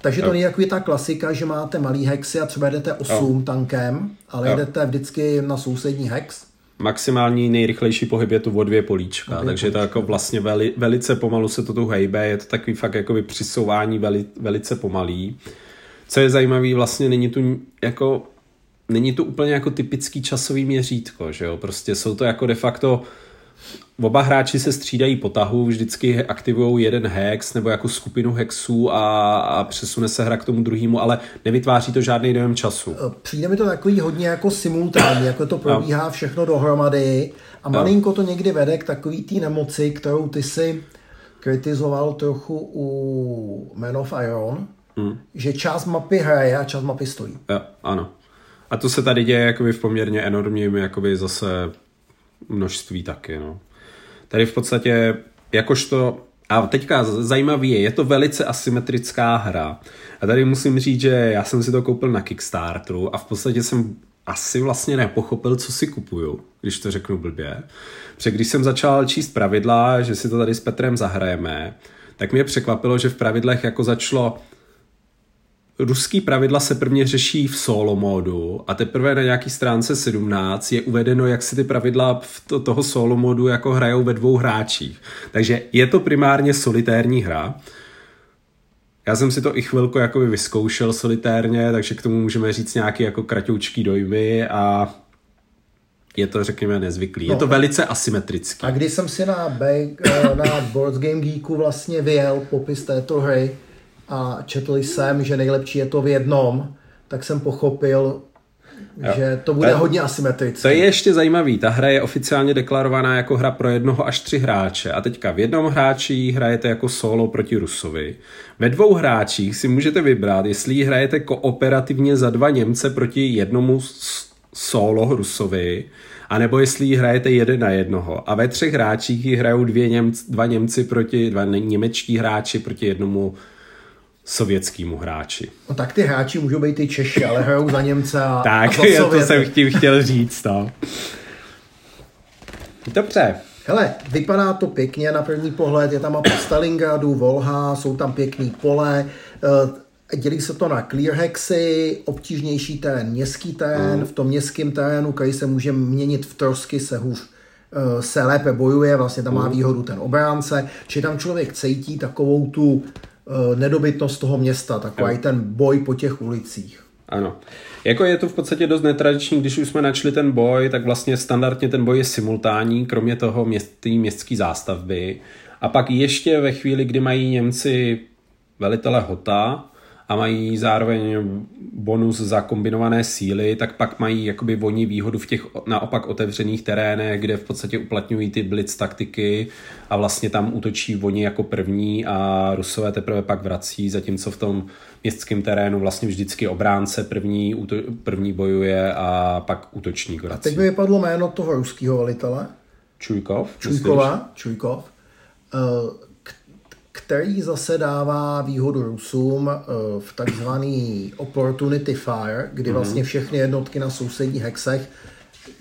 Takže 0.01 0.22
to 0.22 0.31
není 0.31 0.41
jako 0.41 0.62
ta 0.65 0.79
klasika, 0.79 1.34
že 1.34 1.46
máte 1.46 1.79
malý 1.79 2.05
hexy 2.05 2.39
a 2.39 2.46
třeba 2.46 2.70
jdete 2.70 2.93
8 2.93 3.43
tankem, 3.43 4.12
ale 4.29 4.50
Jo. 4.50 4.55
jdete 4.58 4.86
vždycky 4.86 5.41
na 5.41 5.58
sousední 5.58 6.10
hex. 6.10 6.46
maximální 6.79 7.50
nejrychlejší 7.50 8.05
pohyb 8.05 8.31
je 8.31 8.39
tu 8.39 8.58
o 8.60 8.63
dvě 8.63 8.81
políčka, 8.81 9.36
dvě 9.36 9.46
takže 9.46 9.67
je 9.67 9.72
to 9.72 9.77
jako 9.77 10.01
vlastně 10.01 10.39
veli, 10.39 10.74
velice 10.77 11.15
pomalu 11.15 11.48
se 11.48 11.63
to 11.63 11.74
tu 11.74 11.88
hejbe, 11.88 12.27
je 12.27 12.38
to 12.38 12.46
takový 12.46 12.74
fakt 12.75 12.93
jakoby 12.93 13.22
přisouvání 13.22 14.00
veli, 14.00 14.25
velice 14.39 14.75
pomalý. 14.75 15.38
Co 16.08 16.20
je 16.20 16.29
zajímavé, 16.29 16.75
vlastně 16.75 17.10
není 17.10 17.29
tu 17.29 17.60
jako 17.81 18.24
není 18.89 19.13
to 19.13 19.24
úplně 19.24 19.53
jako 19.53 19.70
typický 19.70 20.22
časový 20.22 20.65
měřítko, 20.65 21.31
že 21.31 21.46
jo, 21.46 21.58
prostě 21.58 21.96
jsou 21.96 22.15
to 22.15 22.24
jako 22.24 22.46
de 22.48 22.55
facto 22.55 23.01
Oba 24.01 24.21
hráči 24.21 24.59
se 24.59 24.71
střídají 24.71 25.15
po 25.15 25.29
tahu, 25.29 25.65
vždycky 25.65 26.23
aktivují 26.23 26.85
jeden 26.85 27.07
hex 27.07 27.53
nebo 27.53 27.69
jako 27.69 27.89
skupinu 27.89 28.33
hexů 28.33 28.91
a, 28.91 29.37
a 29.39 29.63
přesune 29.63 30.07
se 30.07 30.23
hra 30.23 30.37
k 30.37 30.45
tomu 30.45 30.63
druhému, 30.63 31.01
ale 31.01 31.19
nevytváří 31.45 31.93
to 31.93 32.01
žádný 32.01 32.33
dojem 32.33 32.55
času. 32.55 32.95
Přijde 33.21 33.47
mi 33.47 33.57
to 33.57 33.65
takový 33.65 33.99
hodně 33.99 34.27
jako 34.27 34.51
simultánní, 34.51 35.25
jako 35.25 35.45
to 35.45 35.57
probíhá 35.57 36.09
všechno 36.09 36.45
dohromady 36.45 37.31
a 37.63 37.69
malinko 37.69 38.13
to 38.13 38.21
někdy 38.21 38.51
vede 38.51 38.77
k 38.77 38.83
takový 38.83 39.23
té 39.23 39.35
nemoci, 39.35 39.91
kterou 39.91 40.27
ty 40.27 40.43
si 40.43 40.83
kritizoval 41.39 42.13
trochu 42.13 42.71
u 42.73 43.71
Man 43.75 43.97
of 43.97 44.13
Iron, 44.23 44.67
hmm. 44.97 45.17
že 45.35 45.53
část 45.53 45.85
mapy 45.85 46.17
hraje 46.17 46.57
a 46.57 46.63
část 46.63 46.83
mapy 46.83 47.05
stojí. 47.05 47.37
Jo, 47.49 47.61
ano. 47.83 48.09
A 48.69 48.77
to 48.77 48.89
se 48.89 49.03
tady 49.03 49.23
děje 49.23 49.39
jakoby 49.39 49.73
v 49.73 49.79
poměrně 49.79 50.21
enormním 50.21 50.75
jakoby 50.75 51.17
zase 51.17 51.47
množství 52.50 53.03
taky. 53.03 53.39
No. 53.39 53.60
Tady 54.27 54.45
v 54.45 54.53
podstatě 54.53 55.15
jakožto 55.51 56.25
a 56.50 56.67
teďka 56.67 57.03
zajímavý 57.03 57.69
je, 57.69 57.79
je 57.79 57.91
to 57.91 58.03
velice 58.03 58.45
asymetrická 58.45 59.36
hra. 59.36 59.79
A 60.21 60.27
tady 60.27 60.45
musím 60.45 60.79
říct, 60.79 61.01
že 61.01 61.10
já 61.10 61.43
jsem 61.43 61.63
si 61.63 61.71
to 61.71 61.81
koupil 61.81 62.12
na 62.12 62.21
Kickstarteru 62.21 63.15
a 63.15 63.17
v 63.17 63.25
podstatě 63.25 63.63
jsem 63.63 63.95
asi 64.25 64.62
vlastně 64.62 64.98
nepochopil, 64.98 65.55
co 65.55 65.71
si 65.71 65.88
kupuju, 65.88 66.39
když 66.62 66.79
to 66.79 66.91
řeknu 66.91 67.17
blbě. 67.17 67.63
Protože 68.15 68.31
když 68.31 68.48
jsem 68.48 68.63
začal 68.63 69.05
číst 69.05 69.33
pravidla, 69.33 70.01
že 70.01 70.15
si 70.15 70.29
to 70.29 70.38
tady 70.38 70.55
s 70.55 70.60
Petrem 70.60 70.98
zahrajeme, 70.98 71.77
tak 72.17 72.31
mě 72.31 72.43
překvapilo, 72.43 72.98
že 72.98 73.10
v 73.10 73.15
pravidlech 73.15 73.63
jako 73.63 73.83
začalo 73.83 74.38
ruský 75.81 76.21
pravidla 76.21 76.59
se 76.59 76.75
prvně 76.75 77.07
řeší 77.07 77.47
v 77.47 77.57
solo 77.57 77.95
módu 77.95 78.61
a 78.67 78.73
teprve 78.73 79.15
na 79.15 79.21
nějaký 79.21 79.50
stránce 79.50 79.95
17 79.95 80.71
je 80.71 80.81
uvedeno, 80.81 81.27
jak 81.27 81.43
si 81.43 81.55
ty 81.55 81.63
pravidla 81.63 82.19
v 82.23 82.43
to, 82.47 82.59
toho 82.59 82.83
solo 82.83 83.17
módu 83.17 83.47
jako 83.47 83.71
hrajou 83.71 84.03
ve 84.03 84.13
dvou 84.13 84.38
hráčích. 84.38 85.01
Takže 85.31 85.61
je 85.73 85.88
to 85.88 86.00
primárně 86.00 86.53
solitérní 86.53 87.23
hra. 87.23 87.55
Já 89.07 89.15
jsem 89.15 89.31
si 89.31 89.41
to 89.41 89.57
i 89.57 89.61
chvilku 89.61 89.97
jako 89.97 90.19
vyzkoušel 90.19 90.93
solitérně, 90.93 91.71
takže 91.71 91.95
k 91.95 92.01
tomu 92.01 92.21
můžeme 92.21 92.53
říct 92.53 92.75
nějaký 92.75 93.03
jako 93.03 93.23
kratoučký 93.23 93.83
dojmy 93.83 94.47
a 94.47 94.95
je 96.17 96.27
to, 96.27 96.43
řekněme, 96.43 96.79
nezvyklý. 96.79 97.27
No, 97.27 97.33
je 97.33 97.39
to 97.39 97.47
velice 97.47 97.85
asymetrický. 97.85 98.67
A 98.67 98.71
když 98.71 98.93
jsem 98.93 99.09
si 99.09 99.25
na, 99.25 99.50
Bag, 99.50 100.07
na 100.35 100.61
Board 100.61 100.95
Game 100.95 101.21
Geeku 101.21 101.57
vlastně 101.57 102.01
vyjel 102.01 102.41
popis 102.50 102.83
této 102.83 103.21
hry, 103.21 103.51
a 104.11 104.39
četl 104.45 104.77
jsem, 104.77 105.23
že 105.23 105.37
nejlepší 105.37 105.79
je 105.79 105.85
to 105.85 106.01
v 106.01 106.07
jednom, 106.07 106.73
tak 107.07 107.23
jsem 107.23 107.39
pochopil, 107.39 108.21
Jo. 108.97 109.11
že 109.15 109.41
to 109.43 109.53
bude 109.53 109.71
to, 109.71 109.77
hodně 109.77 110.01
asymetrické. 110.01 110.61
To 110.61 110.67
je 110.67 110.77
ještě 110.77 111.13
zajímavý. 111.13 111.57
Ta 111.57 111.69
hra 111.69 111.89
je 111.89 112.01
oficiálně 112.01 112.53
deklarovaná 112.53 113.17
jako 113.17 113.37
hra 113.37 113.51
pro 113.51 113.69
jednoho 113.69 114.07
až 114.07 114.19
tři 114.19 114.39
hráče. 114.39 114.91
A 114.91 115.01
teďka 115.01 115.31
v 115.31 115.39
jednom 115.39 115.65
hráči 115.65 116.31
hrajete 116.31 116.67
jako 116.67 116.89
solo 116.89 117.27
proti 117.27 117.55
Rusovi. 117.57 118.15
Ve 118.59 118.69
dvou 118.69 118.93
hráčích 118.93 119.55
si 119.55 119.67
můžete 119.67 120.01
vybrat, 120.01 120.45
jestli 120.45 120.83
hrajete 120.83 121.19
kooperativně 121.19 122.17
za 122.17 122.29
dva 122.29 122.49
Němce 122.49 122.89
proti 122.89 123.27
jednomu 123.27 123.79
solo 124.53 125.15
Rusovi, 125.15 125.85
anebo 126.29 126.59
jestli 126.59 126.95
hrajete 126.95 127.31
jeden 127.31 127.59
na 127.59 127.69
jednoho. 127.69 128.29
A 128.29 128.35
ve 128.35 128.47
třech 128.47 128.73
hráčích 128.73 129.25
hrajou 129.25 129.63
dvě 129.63 129.89
Němci, 129.89 130.23
dva 130.29 130.45
Němci 130.45 130.83
proti, 130.83 131.29
dva 131.29 131.45
němečtí 131.45 132.17
hráči 132.17 132.59
proti 132.59 132.85
jednomu 132.85 133.33
sovětskému 134.31 134.97
hráči. 134.97 135.51
No 135.69 135.75
tak 135.75 135.93
ty 135.93 136.01
hráči 136.01 136.39
můžou 136.39 136.59
být 136.59 136.79
i 136.79 136.88
Češi, 136.88 137.25
ale 137.25 137.41
hrajou 137.41 137.69
za 137.69 137.81
Němce 137.81 138.23
a 138.23 138.41
Tak, 138.43 138.79
a 138.79 138.85
já 138.88 139.03
to 139.05 139.21
jsem 139.21 139.45
chtěl, 139.45 139.69
chtěl 139.77 140.03
říct, 140.03 140.43
no. 140.43 140.71
Dobře. 142.93 143.35
Hele, 143.65 143.93
vypadá 144.11 144.53
to 144.53 144.67
pěkně 144.67 145.11
na 145.11 145.21
první 145.21 145.51
pohled, 145.51 145.91
je 145.91 146.00
tam 146.00 146.13
mapa 146.13 146.29
Stalingradu, 146.29 147.13
Volha, 147.13 147.75
jsou 147.75 147.95
tam 147.97 148.13
pěkný 148.13 148.50
pole, 148.61 149.05
eh, 149.43 150.17
dělí 150.17 150.41
se 150.41 150.53
to 150.53 150.67
na 150.67 150.88
clear 150.91 151.15
hexy, 151.15 151.97
obtížnější 152.05 152.77
terén, 152.77 153.07
městský 153.07 153.53
terén, 153.53 154.00
mm. 154.00 154.05
v 154.05 154.11
tom 154.11 154.27
městském 154.27 154.71
terénu, 154.71 155.11
který 155.11 155.33
se 155.33 155.45
může 155.45 155.71
měnit 155.71 156.25
v 156.25 156.33
trosky, 156.33 156.79
se 156.79 156.97
hůř 156.97 157.29
eh, 157.73 158.01
se 158.01 158.23
lépe 158.23 158.53
bojuje, 158.53 158.95
vlastně 158.95 159.23
tam 159.23 159.33
má 159.33 159.45
mm. 159.45 159.51
výhodu 159.51 159.83
ten 159.83 160.00
obránce, 160.00 160.69
či 160.88 161.01
tam 161.01 161.19
člověk 161.19 161.53
cítí 161.53 161.97
takovou 161.97 162.47
tu 162.47 162.83
nedobytnost 163.55 164.19
toho 164.19 164.37
města, 164.37 164.79
takový 164.79 165.17
ten 165.17 165.41
boj 165.43 165.79
po 165.79 165.93
těch 165.93 166.21
ulicích. 166.21 166.83
Ano. 167.09 167.35
Jako 167.83 168.03
je 168.03 168.17
to 168.17 168.29
v 168.29 168.33
podstatě 168.33 168.67
dost 168.67 168.81
netradiční, 168.81 169.39
když 169.39 169.57
už 169.57 169.67
jsme 169.67 169.81
načli 169.81 170.11
ten 170.11 170.31
boj, 170.31 170.69
tak 170.69 170.85
vlastně 170.85 171.17
standardně 171.17 171.69
ten 171.69 171.85
boj 171.85 171.97
je 171.97 172.03
simultánní, 172.03 172.85
kromě 172.85 173.15
toho 173.15 173.45
měst, 173.45 173.85
městské 173.85 174.35
zástavby. 174.35 175.21
A 175.61 175.69
pak 175.69 175.89
ještě 175.89 176.39
ve 176.39 176.51
chvíli, 176.51 176.85
kdy 176.85 176.99
mají 176.99 177.29
Němci 177.29 177.99
velitele 178.59 179.01
Hota, 179.01 179.70
a 180.11 180.15
mají 180.15 180.57
zároveň 180.57 181.17
bonus 181.73 182.17
za 182.17 182.41
kombinované 182.41 183.03
síly, 183.03 183.55
tak 183.55 183.75
pak 183.75 183.99
mají 183.99 184.25
jakoby 184.25 184.55
voní 184.55 184.85
výhodu 184.85 185.19
v 185.19 185.25
těch 185.25 185.45
naopak 185.67 186.07
otevřených 186.07 186.61
terénech, 186.61 187.21
kde 187.21 187.37
v 187.37 187.43
podstatě 187.43 187.77
uplatňují 187.77 188.31
ty 188.31 188.43
blitz 188.43 188.75
taktiky 188.75 189.47
a 189.89 189.97
vlastně 189.97 190.29
tam 190.29 190.53
útočí 190.53 190.95
oni 190.95 191.23
jako 191.23 191.43
první 191.43 192.05
a 192.05 192.51
Rusové 192.55 192.91
teprve 192.91 193.21
pak 193.21 193.43
vrací, 193.43 193.89
zatímco 193.89 194.31
v 194.31 194.37
tom 194.37 194.65
městském 195.03 195.41
terénu 195.41 195.79
vlastně 195.79 196.07
vždycky 196.07 196.47
obránce 196.47 197.03
první, 197.03 197.55
úto, 197.55 197.75
první 198.03 198.33
bojuje 198.33 198.93
a 198.93 199.43
pak 199.47 199.67
útočník 199.71 200.23
vrací. 200.23 200.39
A 200.39 200.43
teď 200.43 200.55
by 200.57 200.63
vypadlo 200.63 200.99
jméno 200.99 201.27
toho 201.27 201.53
ruského 201.53 201.97
velitele. 201.97 202.47
Čujkov. 202.99 203.49
Čujkova, 203.59 204.29
Čujkov. 204.33 204.83
Uh, 205.53 206.10
který 207.05 207.41
zase 207.41 207.77
dává 207.77 208.41
výhodu 208.41 208.84
Rusům 208.84 209.50
eh, 209.50 209.63
v 210.00 210.13
takzvaný 210.15 211.13
Opportunity 211.17 211.93
Fire, 211.93 212.50
kdy 212.53 212.70
mhm. 212.70 212.75
vlastně 212.75 213.03
všechny 213.03 213.38
jednotky 213.38 213.79
na 213.79 213.89
sousedních 213.89 214.43
hexech 214.43 214.89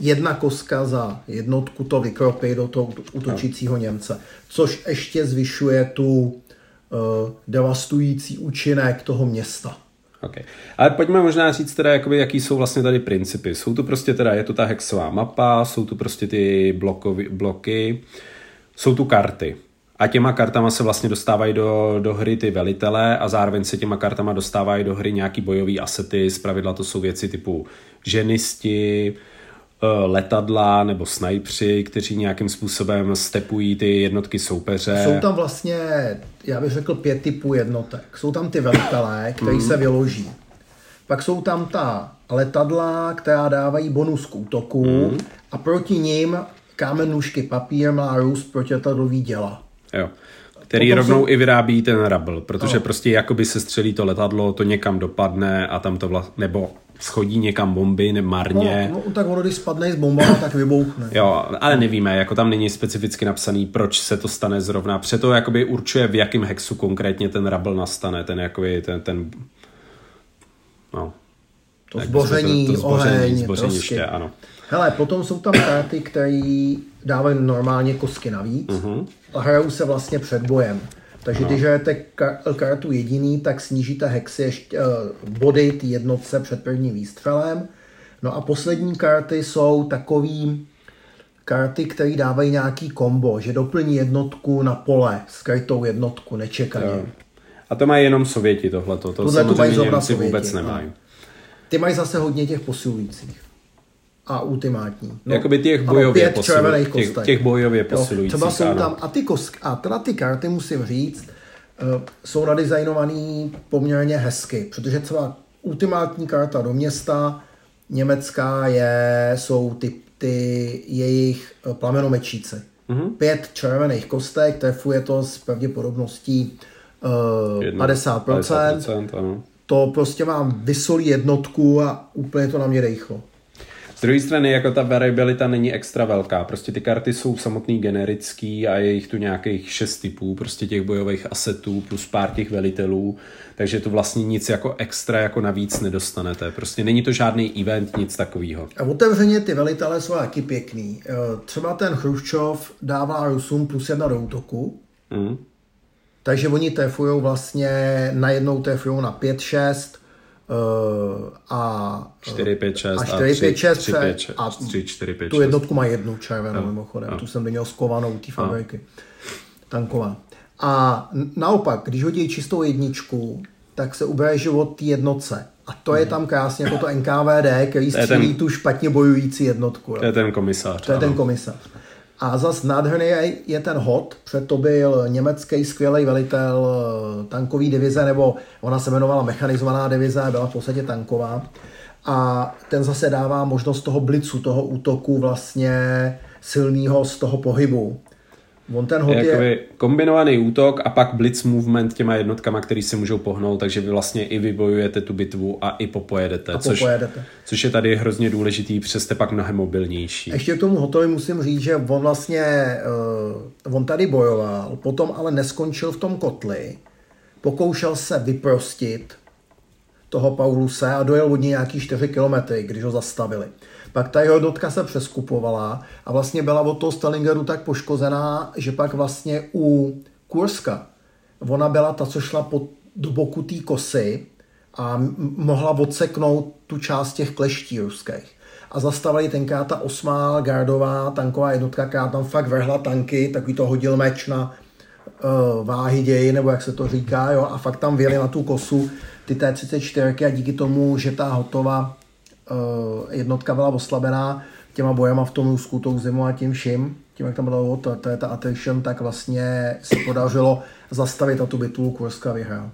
jedna 0.01 0.35
koska 0.35 0.85
za 0.85 1.21
jednotku 1.29 1.85
to 1.85 2.01
vykropí 2.01 2.55
do 2.55 2.69
toho 2.69 2.93
útočícího 3.13 3.77
Němce, 3.77 4.21
což 4.49 4.83
ještě 4.89 5.27
zvyšuje 5.27 5.85
tu 5.85 6.13
uh, 6.13 7.31
devastující 7.49 8.39
účinek 8.39 9.03
toho 9.03 9.27
města. 9.27 9.77
Okay. 10.21 10.43
Ale 10.79 10.91
pojďme 10.91 11.23
možná 11.23 11.53
říct 11.53 11.75
teda, 11.75 11.93
jakoby, 11.93 12.19
jaký 12.19 12.41
jsou 12.41 12.57
vlastně 12.57 12.83
tady 12.83 12.99
principy. 12.99 13.55
Jsou 13.55 13.75
tu 13.75 13.83
prostě 13.83 14.15
teda, 14.15 14.35
je 14.35 14.45
to 14.45 14.53
ta 14.53 14.65
hexová 14.65 15.11
mapa, 15.11 15.65
jsou 15.65 15.85
tu 15.85 15.97
prostě 15.97 16.27
ty 16.27 16.73
blokovi, 16.79 17.29
bloky, 17.29 18.01
jsou 18.77 18.95
tu 18.95 19.05
karty 19.05 19.57
a 20.00 20.07
těma 20.07 20.33
kartama 20.33 20.71
se 20.71 20.83
vlastně 20.83 21.09
dostávají 21.09 21.52
do, 21.52 21.99
do 22.02 22.14
hry 22.14 22.37
ty 22.37 22.50
velitele 22.50 23.19
a 23.19 23.28
zároveň 23.28 23.64
se 23.64 23.76
těma 23.76 23.97
kartama 23.97 24.33
dostávají 24.33 24.85
do 24.85 24.95
hry 24.95 25.12
nějaký 25.12 25.40
bojový 25.40 25.80
asety, 25.80 26.30
zpravidla 26.30 26.73
to 26.73 26.85
jsou 26.85 27.00
věci 27.00 27.28
typu 27.28 27.66
ženisti, 28.07 29.14
eh, 29.83 29.87
letadla 29.87 30.85
nebo 30.85 31.07
snajpři, 31.07 31.85
kteří 31.85 32.16
nějakým 32.16 32.49
způsobem 32.49 33.16
stepují 33.16 33.76
ty 33.76 34.00
jednotky 34.00 34.38
soupeře. 34.38 35.02
Jsou 35.04 35.21
tam 35.21 35.35
vlastně, 35.35 35.76
já 36.45 36.61
bych 36.61 36.73
řekl, 36.73 36.95
pět 36.95 37.23
typů 37.23 37.54
jednotek. 37.54 38.16
Jsou 38.16 38.33
tam 38.33 38.50
ty 38.50 38.61
velitelé, 38.61 39.35
které 39.37 39.52
mm. 39.52 39.61
se 39.61 39.76
vyloží. 39.76 40.30
Pak 41.07 41.23
jsou 41.23 41.40
tam 41.40 41.66
ta 41.66 42.12
letadla, 42.30 43.14
která 43.14 43.49
dávají 43.49 43.90
bonus 43.90 44.26
k 44.26 44.35
útoku 44.35 44.85
mm. 44.85 45.19
a 45.52 45.59
proti 45.59 45.99
ním 45.99 46.38
kámen, 46.76 47.11
nůžky, 47.11 47.42
papír 47.42 47.92
má 47.92 48.16
růst 48.16 48.52
protiletadlový 48.52 49.23
děla. 49.23 49.70
Jo. 49.93 50.09
Který 50.63 50.95
rovnou 50.95 51.21
jsou... 51.21 51.29
i 51.29 51.37
vyrábí 51.37 51.83
ten 51.83 52.05
Rabl, 52.05 52.41
protože 52.41 52.77
no. 52.77 52.81
prostě 52.81 53.11
jakoby 53.11 53.45
se 53.45 53.61
střelí 53.61 53.93
to 53.93 54.05
letadlo, 54.05 54.53
to 54.53 54.63
někam 54.63 54.99
dopadne 54.99 55.67
a 55.67 55.79
tam 55.79 55.97
to 55.97 56.09
vlastně, 56.09 56.35
nebo 56.39 56.71
schodí 57.01 57.39
někam 57.39 57.75
bomby 57.75 58.13
nemarně. 58.13 58.89
No, 58.93 59.03
no 59.07 59.13
tak 59.13 59.27
ono, 59.27 59.43
když 59.43 59.55
spadne 59.55 59.93
z 59.93 59.97
bomba, 59.97 60.35
tak 60.41 60.55
vybouchne. 60.55 61.09
Jo, 61.13 61.45
ale 61.61 61.77
nevíme, 61.77 62.17
jako 62.17 62.35
tam 62.35 62.51
není 62.51 62.71
specificky 62.71 63.25
napsaný, 63.25 63.67
proč 63.67 64.01
se 64.01 64.17
to 64.17 64.29
stane 64.29 64.61
zrovna. 64.61 64.99
Přeto 64.99 65.33
jakoby 65.33 65.65
určuje, 65.65 66.07
v 66.07 66.15
jakém 66.15 66.45
hexu 66.45 66.75
konkrétně 66.75 67.29
ten 67.29 67.47
Rabl 67.47 67.75
nastane, 67.75 68.25
ten 68.25 68.41
jakoby, 68.41 68.83
ten, 68.83 69.01
ten 69.01 69.31
no. 70.95 71.13
To 71.93 72.01
zboření, 72.01 72.67
to, 72.67 72.73
to 72.73 72.79
zboření, 72.79 73.17
oheň, 73.17 73.37
zboření 73.37 73.75
ještě, 73.75 74.05
ano. 74.05 74.31
Hele, 74.69 74.91
potom 74.91 75.25
jsou 75.25 75.39
tam 75.39 75.53
karty, 75.53 76.01
které 76.01 76.75
dávají 77.05 77.37
normálně 77.41 77.95
kosky 77.95 78.31
navíc 78.31 78.69
uh-huh. 78.69 79.07
A 79.35 79.41
hrajou 79.41 79.71
se 79.71 79.85
vlastně 79.85 80.19
před 80.19 80.43
bojem. 80.43 80.81
Takže 81.25 81.45
když 81.45 81.61
hrajete 81.61 81.95
kartu 82.57 82.93
jediný, 82.93 83.41
tak 83.41 83.61
snížíte 83.61 84.07
hexy 84.07 84.43
ještě, 84.43 84.79
uh, 84.79 85.29
body 85.39 85.73
ty 85.73 85.87
jednotce 85.87 86.41
před 86.41 86.65
prvním 86.65 86.95
výstřelem. 86.95 87.69
No 88.23 88.37
a 88.37 88.41
poslední 88.41 88.97
karty 88.97 89.45
jsou 89.45 89.85
takový 89.85 90.67
karty, 91.45 91.85
které 91.85 92.17
dávají 92.17 92.51
nějaký 92.51 92.89
kombo, 92.91 93.41
že 93.41 93.53
doplní 93.53 93.97
jednotku 93.97 94.63
na 94.63 94.75
pole, 94.75 95.21
skrytou 95.29 95.85
jednotku, 95.85 96.37
nečekaně. 96.37 97.03
A 97.71 97.75
to 97.75 97.87
mají 97.87 98.05
jenom 98.05 98.25
Sověti 98.25 98.71
tohleto, 98.71 99.09
to 99.09 99.15
Tohle 99.15 99.33
samozřejmě 99.33 99.75
to 99.77 99.85
mají 99.85 99.91
Němci 99.91 100.15
vůbec 100.15 100.53
nemají. 100.53 100.87
No. 100.87 100.93
Ty 101.69 101.79
mají 101.79 101.95
zase 101.95 102.19
hodně 102.19 102.47
těch 102.47 102.61
posilujících 102.61 103.50
a 104.27 104.41
ultimátní. 104.41 105.19
No, 105.27 105.35
Jakoby 105.35 105.59
těch 105.59 105.81
ano, 105.81 105.93
bojově, 105.93 106.23
pět 106.23 106.35
posilu, 106.35 106.57
červených 106.57 106.89
těch, 106.93 107.12
těch 107.25 107.43
bojově 107.43 107.87
Jo, 107.91 107.99
posilujících. 107.99 108.29
třeba 108.39 108.50
jsou 108.50 108.65
ano. 108.65 108.75
tam, 108.75 108.97
a 109.00 109.09
ty, 109.09 109.23
kosk, 109.23 109.57
a 109.62 109.77
teda 109.77 109.99
ty 109.99 110.15
karty 110.15 110.49
musím 110.49 110.85
říct, 110.87 111.25
eh, 111.79 112.00
jsou 112.25 112.45
nadizajnovaný 112.47 113.53
poměrně 113.69 114.17
hezky, 114.17 114.71
protože 114.75 115.00
třeba 115.00 115.37
ultimátní 115.62 116.27
karta 116.27 116.62
do 116.62 116.73
města 116.73 117.41
německá 117.91 118.67
je, 118.67 119.33
jsou 119.39 119.75
ty, 119.75 119.93
ty 120.19 120.83
jejich 120.87 121.53
eh, 121.71 121.75
plamenomečíci. 121.75 122.57
Mhm. 122.89 123.00
Mm-hmm. 123.00 123.11
Pět 123.11 123.50
červených 123.53 124.07
kostek, 124.07 124.57
trefuje 124.59 125.00
to 125.00 125.23
s 125.23 125.39
pravděpodobností 125.39 126.59
uh, 127.57 127.62
Jedno- 127.65 127.85
50%. 127.87 128.25
50%, 128.25 129.09
ano. 129.19 129.43
To 129.67 129.91
prostě 129.95 130.25
vám 130.25 130.61
vysolí 130.65 131.07
jednotku 131.07 131.83
a 131.83 132.11
úplně 132.15 132.49
to 132.49 132.59
na 132.59 132.67
mě 132.67 132.81
dejchlo. 132.83 133.21
Z 134.00 134.02
druhé 134.02 134.21
strany, 134.21 134.50
jako 134.52 134.71
ta 134.71 134.83
variabilita 134.83 135.49
není 135.49 135.73
extra 135.73 136.04
velká. 136.04 136.45
Prostě 136.45 136.73
ty 136.73 136.80
karty 136.80 137.12
jsou 137.12 137.37
samotný 137.37 137.78
generický 137.78 138.69
a 138.69 138.76
je 138.76 138.92
jich 138.92 139.09
tu 139.09 139.16
nějakých 139.16 139.73
šest 139.73 139.99
typů, 139.99 140.35
prostě 140.35 140.66
těch 140.66 140.83
bojových 140.83 141.26
asetů 141.30 141.80
plus 141.88 142.07
pár 142.07 142.30
těch 142.30 142.50
velitelů, 142.50 143.16
takže 143.57 143.80
tu 143.80 143.90
vlastně 143.90 144.25
nic 144.25 144.49
jako 144.49 144.75
extra 144.78 145.21
jako 145.21 145.40
navíc 145.40 145.80
nedostanete. 145.80 146.50
Prostě 146.50 146.85
není 146.85 147.02
to 147.02 147.12
žádný 147.12 147.61
event, 147.62 147.97
nic 147.97 148.16
takového. 148.16 148.69
A 148.76 148.83
otevřeně 148.83 149.40
ty 149.40 149.54
velitelé 149.54 150.00
jsou 150.00 150.14
taky 150.14 150.42
pěkný. 150.42 151.02
Eh, 151.07 151.12
Třeba 151.45 151.75
ten 151.75 151.95
Chruščov 151.95 152.73
dává 152.83 153.28
Rusům 153.28 153.66
plus 153.66 153.88
jedna 153.88 154.09
do 154.09 154.21
útoku, 154.21 154.80
Mm. 155.11 155.37
takže 156.23 156.49
oni 156.49 156.71
trefují 156.71 157.21
vlastně, 157.21 157.71
najednou 158.14 158.62
trefují 158.62 159.02
na 159.02 159.19
5-6 159.21 159.95
eh, 159.95 160.00
a 161.50 162.12
4, 162.21 162.57
5, 162.57 162.76
6 162.76 162.99
a 162.99 163.02
a 163.02 163.04
4, 163.04 163.40
5, 163.40 163.57
6 163.57 163.78
3, 163.78 163.92
5, 163.92 164.19
6, 164.21 164.35
a 164.38 164.50
3, 164.50 164.85
4, 164.85 165.14
5, 165.14 165.28
tu 165.30 165.37
6. 165.37 165.40
jednotku 165.42 165.75
má 165.75 165.85
jednu 165.85 166.16
červenou 166.16 166.61
Jo, 166.61 166.66
mimochodem, 166.66 167.11
jo. 167.12 167.19
tu 167.19 167.26
jsem 167.26 167.42
měl 167.42 167.64
skovanou 167.64 168.19
té 168.19 168.33
fabriky, 168.33 168.80
tanková. 169.69 170.16
A 170.61 171.09
naopak, 171.37 171.80
když 171.85 172.04
hodí 172.04 172.28
čistou 172.28 172.62
jedničku, 172.62 173.42
tak 173.75 173.95
se 173.95 174.04
ubere 174.04 174.38
život 174.38 174.64
té 174.78 174.85
jednotce. 174.85 175.47
A 175.66 175.73
to 175.73 175.95
je 175.95 176.07
tam 176.07 176.26
krásně 176.26 176.64
jako 176.64 176.78
to 176.78 176.87
NKVD, 176.88 177.66
který 177.71 177.87
je 177.87 177.92
ten- 177.92 178.02
střílí 178.07 178.35
tu 178.35 178.49
špatně 178.49 178.90
bojující 178.90 179.45
jednotku. 179.45 179.95
To 179.99 180.04
je 180.04 180.12
ten 180.12 180.33
komisář. 180.33 180.87
To 180.87 180.92
je 180.92 180.99
ten 180.99 181.09
ano. 181.09 181.54
A 182.21 182.39
zas 182.39 182.62
nádherný 182.62 183.07
je, 183.07 183.35
je 183.47 183.61
ten 183.61 183.77
hod, 183.77 184.17
před 184.25 184.47
to 184.47 184.57
byl 184.57 185.05
německý 185.09 185.65
skvělý 185.65 186.05
velitel 186.05 186.67
eh, 186.67 187.27
tankový 187.27 187.71
divize, 187.71 188.05
nebo 188.05 188.35
ona 188.61 188.79
se 188.79 188.91
jmenovala 188.91 189.23
mechanizovaná 189.23 189.89
divize, 189.89 190.23
byla 190.31 190.47
v 190.47 190.53
podstatě 190.53 190.83
tanková. 190.83 191.43
A 192.05 192.55
ten 192.69 192.85
zase 192.85 193.11
dává 193.11 193.45
možnost 193.45 193.81
toho 193.81 194.00
blicu, 194.00 194.39
toho 194.39 194.62
útoku 194.62 195.19
vlastně 195.19 196.19
silného 196.41 197.05
z 197.05 197.19
toho 197.19 197.39
pohybu. 197.39 198.00
On 198.75 198.87
ten 198.87 199.03
hod 199.03 199.17
Je 199.17 199.25
je, 199.25 199.59
kombinovaný 199.77 200.39
útok 200.39 200.81
a 200.85 200.91
pak 200.91 201.15
blitz 201.15 201.43
movement 201.43 201.95
těma 201.95 202.15
jednotkama, 202.15 202.61
který 202.61 202.83
se 202.83 202.97
můžou 202.97 203.19
pohnout, 203.19 203.61
takže 203.61 203.81
vy 203.81 203.91
vlastně 203.91 204.27
i 204.27 204.39
vybojujete 204.39 205.00
tu 205.00 205.12
bitvu 205.12 205.59
a 205.61 205.71
i 205.71 205.87
popojedete. 205.87 206.53
A 206.53 206.59
což, 206.59 206.79
popojedete. 206.79 207.25
což 207.45 207.65
je 207.65 207.71
tady 207.71 207.97
hrozně 207.97 208.31
důležitý, 208.31 208.81
přes 208.81 209.03
jste 209.03 209.15
pak 209.15 209.33
mnohem 209.33 209.57
mobilnější. 209.57 210.31
Ještě 210.31 210.57
k 210.57 210.61
tomu 210.61 210.77
hotovi 210.77 211.07
musím 211.07 211.43
říct, 211.43 211.61
že 211.61 211.77
on 211.77 212.00
vlastně, 212.00 212.77
uh, 213.65 213.77
on 213.77 213.87
tady 213.87 214.07
bojoval, 214.07 214.79
potom 214.83 215.12
ale 215.17 215.31
neskončil 215.31 215.93
v 215.93 215.97
tom 215.97 216.17
kotli, 216.17 216.79
pokoušel 217.41 217.97
se 217.97 218.19
vyprostit 218.19 219.15
toho 220.09 220.37
Pauluse 220.37 220.95
a 220.95 221.02
dojel 221.02 221.33
od 221.33 221.41
něj 221.41 221.50
nějaký 221.50 221.80
4 221.80 222.09
kilometry, 222.09 222.63
když 222.63 222.83
ho 222.85 222.91
zastavili. 222.91 223.47
Pak 223.93 224.09
ta 224.09 224.21
jeho 224.21 224.35
jednotka 224.35 224.71
se 224.71 224.85
přeskupovala 224.85 225.83
a 226.07 226.13
vlastně 226.13 226.43
byla 226.43 226.61
od 226.61 226.75
toho 226.75 226.93
Stalingradu 226.93 227.45
tak 227.45 227.63
poškozená, 227.63 228.53
že 228.57 228.73
pak 228.73 228.95
vlastně 228.95 229.49
u 229.55 229.95
Kurska 230.29 230.87
ona 231.49 231.69
byla 231.69 231.93
ta, 231.93 232.07
co 232.07 232.21
šla 232.21 232.43
pod, 232.43 232.63
do 232.97 233.11
boku 233.11 233.43
té 233.43 233.55
kosy 233.61 234.26
a 234.75 235.03
mohla 235.19 235.71
odseknout 235.71 236.55
tu 236.67 236.79
část 236.79 237.13
těch 237.13 237.31
kleští 237.31 237.81
ruských. 237.81 238.37
A 238.71 238.81
zastavili 238.81 239.29
tenkrát 239.29 239.65
ta 239.65 239.81
osmá 239.81 240.41
gardová 240.41 241.11
tanková 241.11 241.53
jednotka, 241.53 241.87
která 241.87 242.09
tam 242.09 242.25
fakt 242.25 242.49
vrhla 242.49 242.79
tanky, 242.79 243.29
takový 243.29 243.55
to 243.55 243.67
hodil 243.67 243.97
meč 243.97 244.26
na 244.26 244.55
uh, 245.25 245.67
váhy 245.67 246.03
ději, 246.03 246.33
nebo 246.33 246.50
jak 246.50 246.63
se 246.63 246.73
to 246.73 246.89
říká, 246.89 247.31
jo, 247.31 247.49
a 247.50 247.59
fakt 247.59 247.76
tam 247.76 247.97
vyjeli 247.97 248.17
na 248.17 248.29
tu 248.29 248.43
kosu 248.43 248.91
ty 249.26 249.35
T-34 249.35 250.26
a 250.26 250.31
díky 250.31 250.53
tomu, 250.53 250.99
že 250.99 251.13
ta 251.13 251.29
hotová 251.29 251.97
jednotka 253.10 253.54
byla 253.54 253.69
oslabená 253.69 254.43
těma 254.75 254.93
bojema 254.93 255.25
v 255.25 255.30
tom 255.30 255.50
Rusku, 255.50 255.78
tou 255.78 255.99
zimu 255.99 256.25
a 256.25 256.32
tím 256.32 256.52
vším, 256.52 256.97
tím, 257.15 257.26
jak 257.26 257.36
tam 257.36 257.45
bylo 257.45 257.76
to, 257.76 257.97
to 257.97 258.08
je 258.08 258.17
ta 258.17 258.26
attrition, 258.26 258.82
tak 258.82 259.00
vlastně 259.00 259.76
se 259.82 259.97
podařilo 260.06 260.63
zastavit 260.91 261.41
a 261.41 261.47
tu 261.47 261.58
bitvu 261.58 261.91
Kurska 261.91 262.32
vyhrát. 262.32 262.73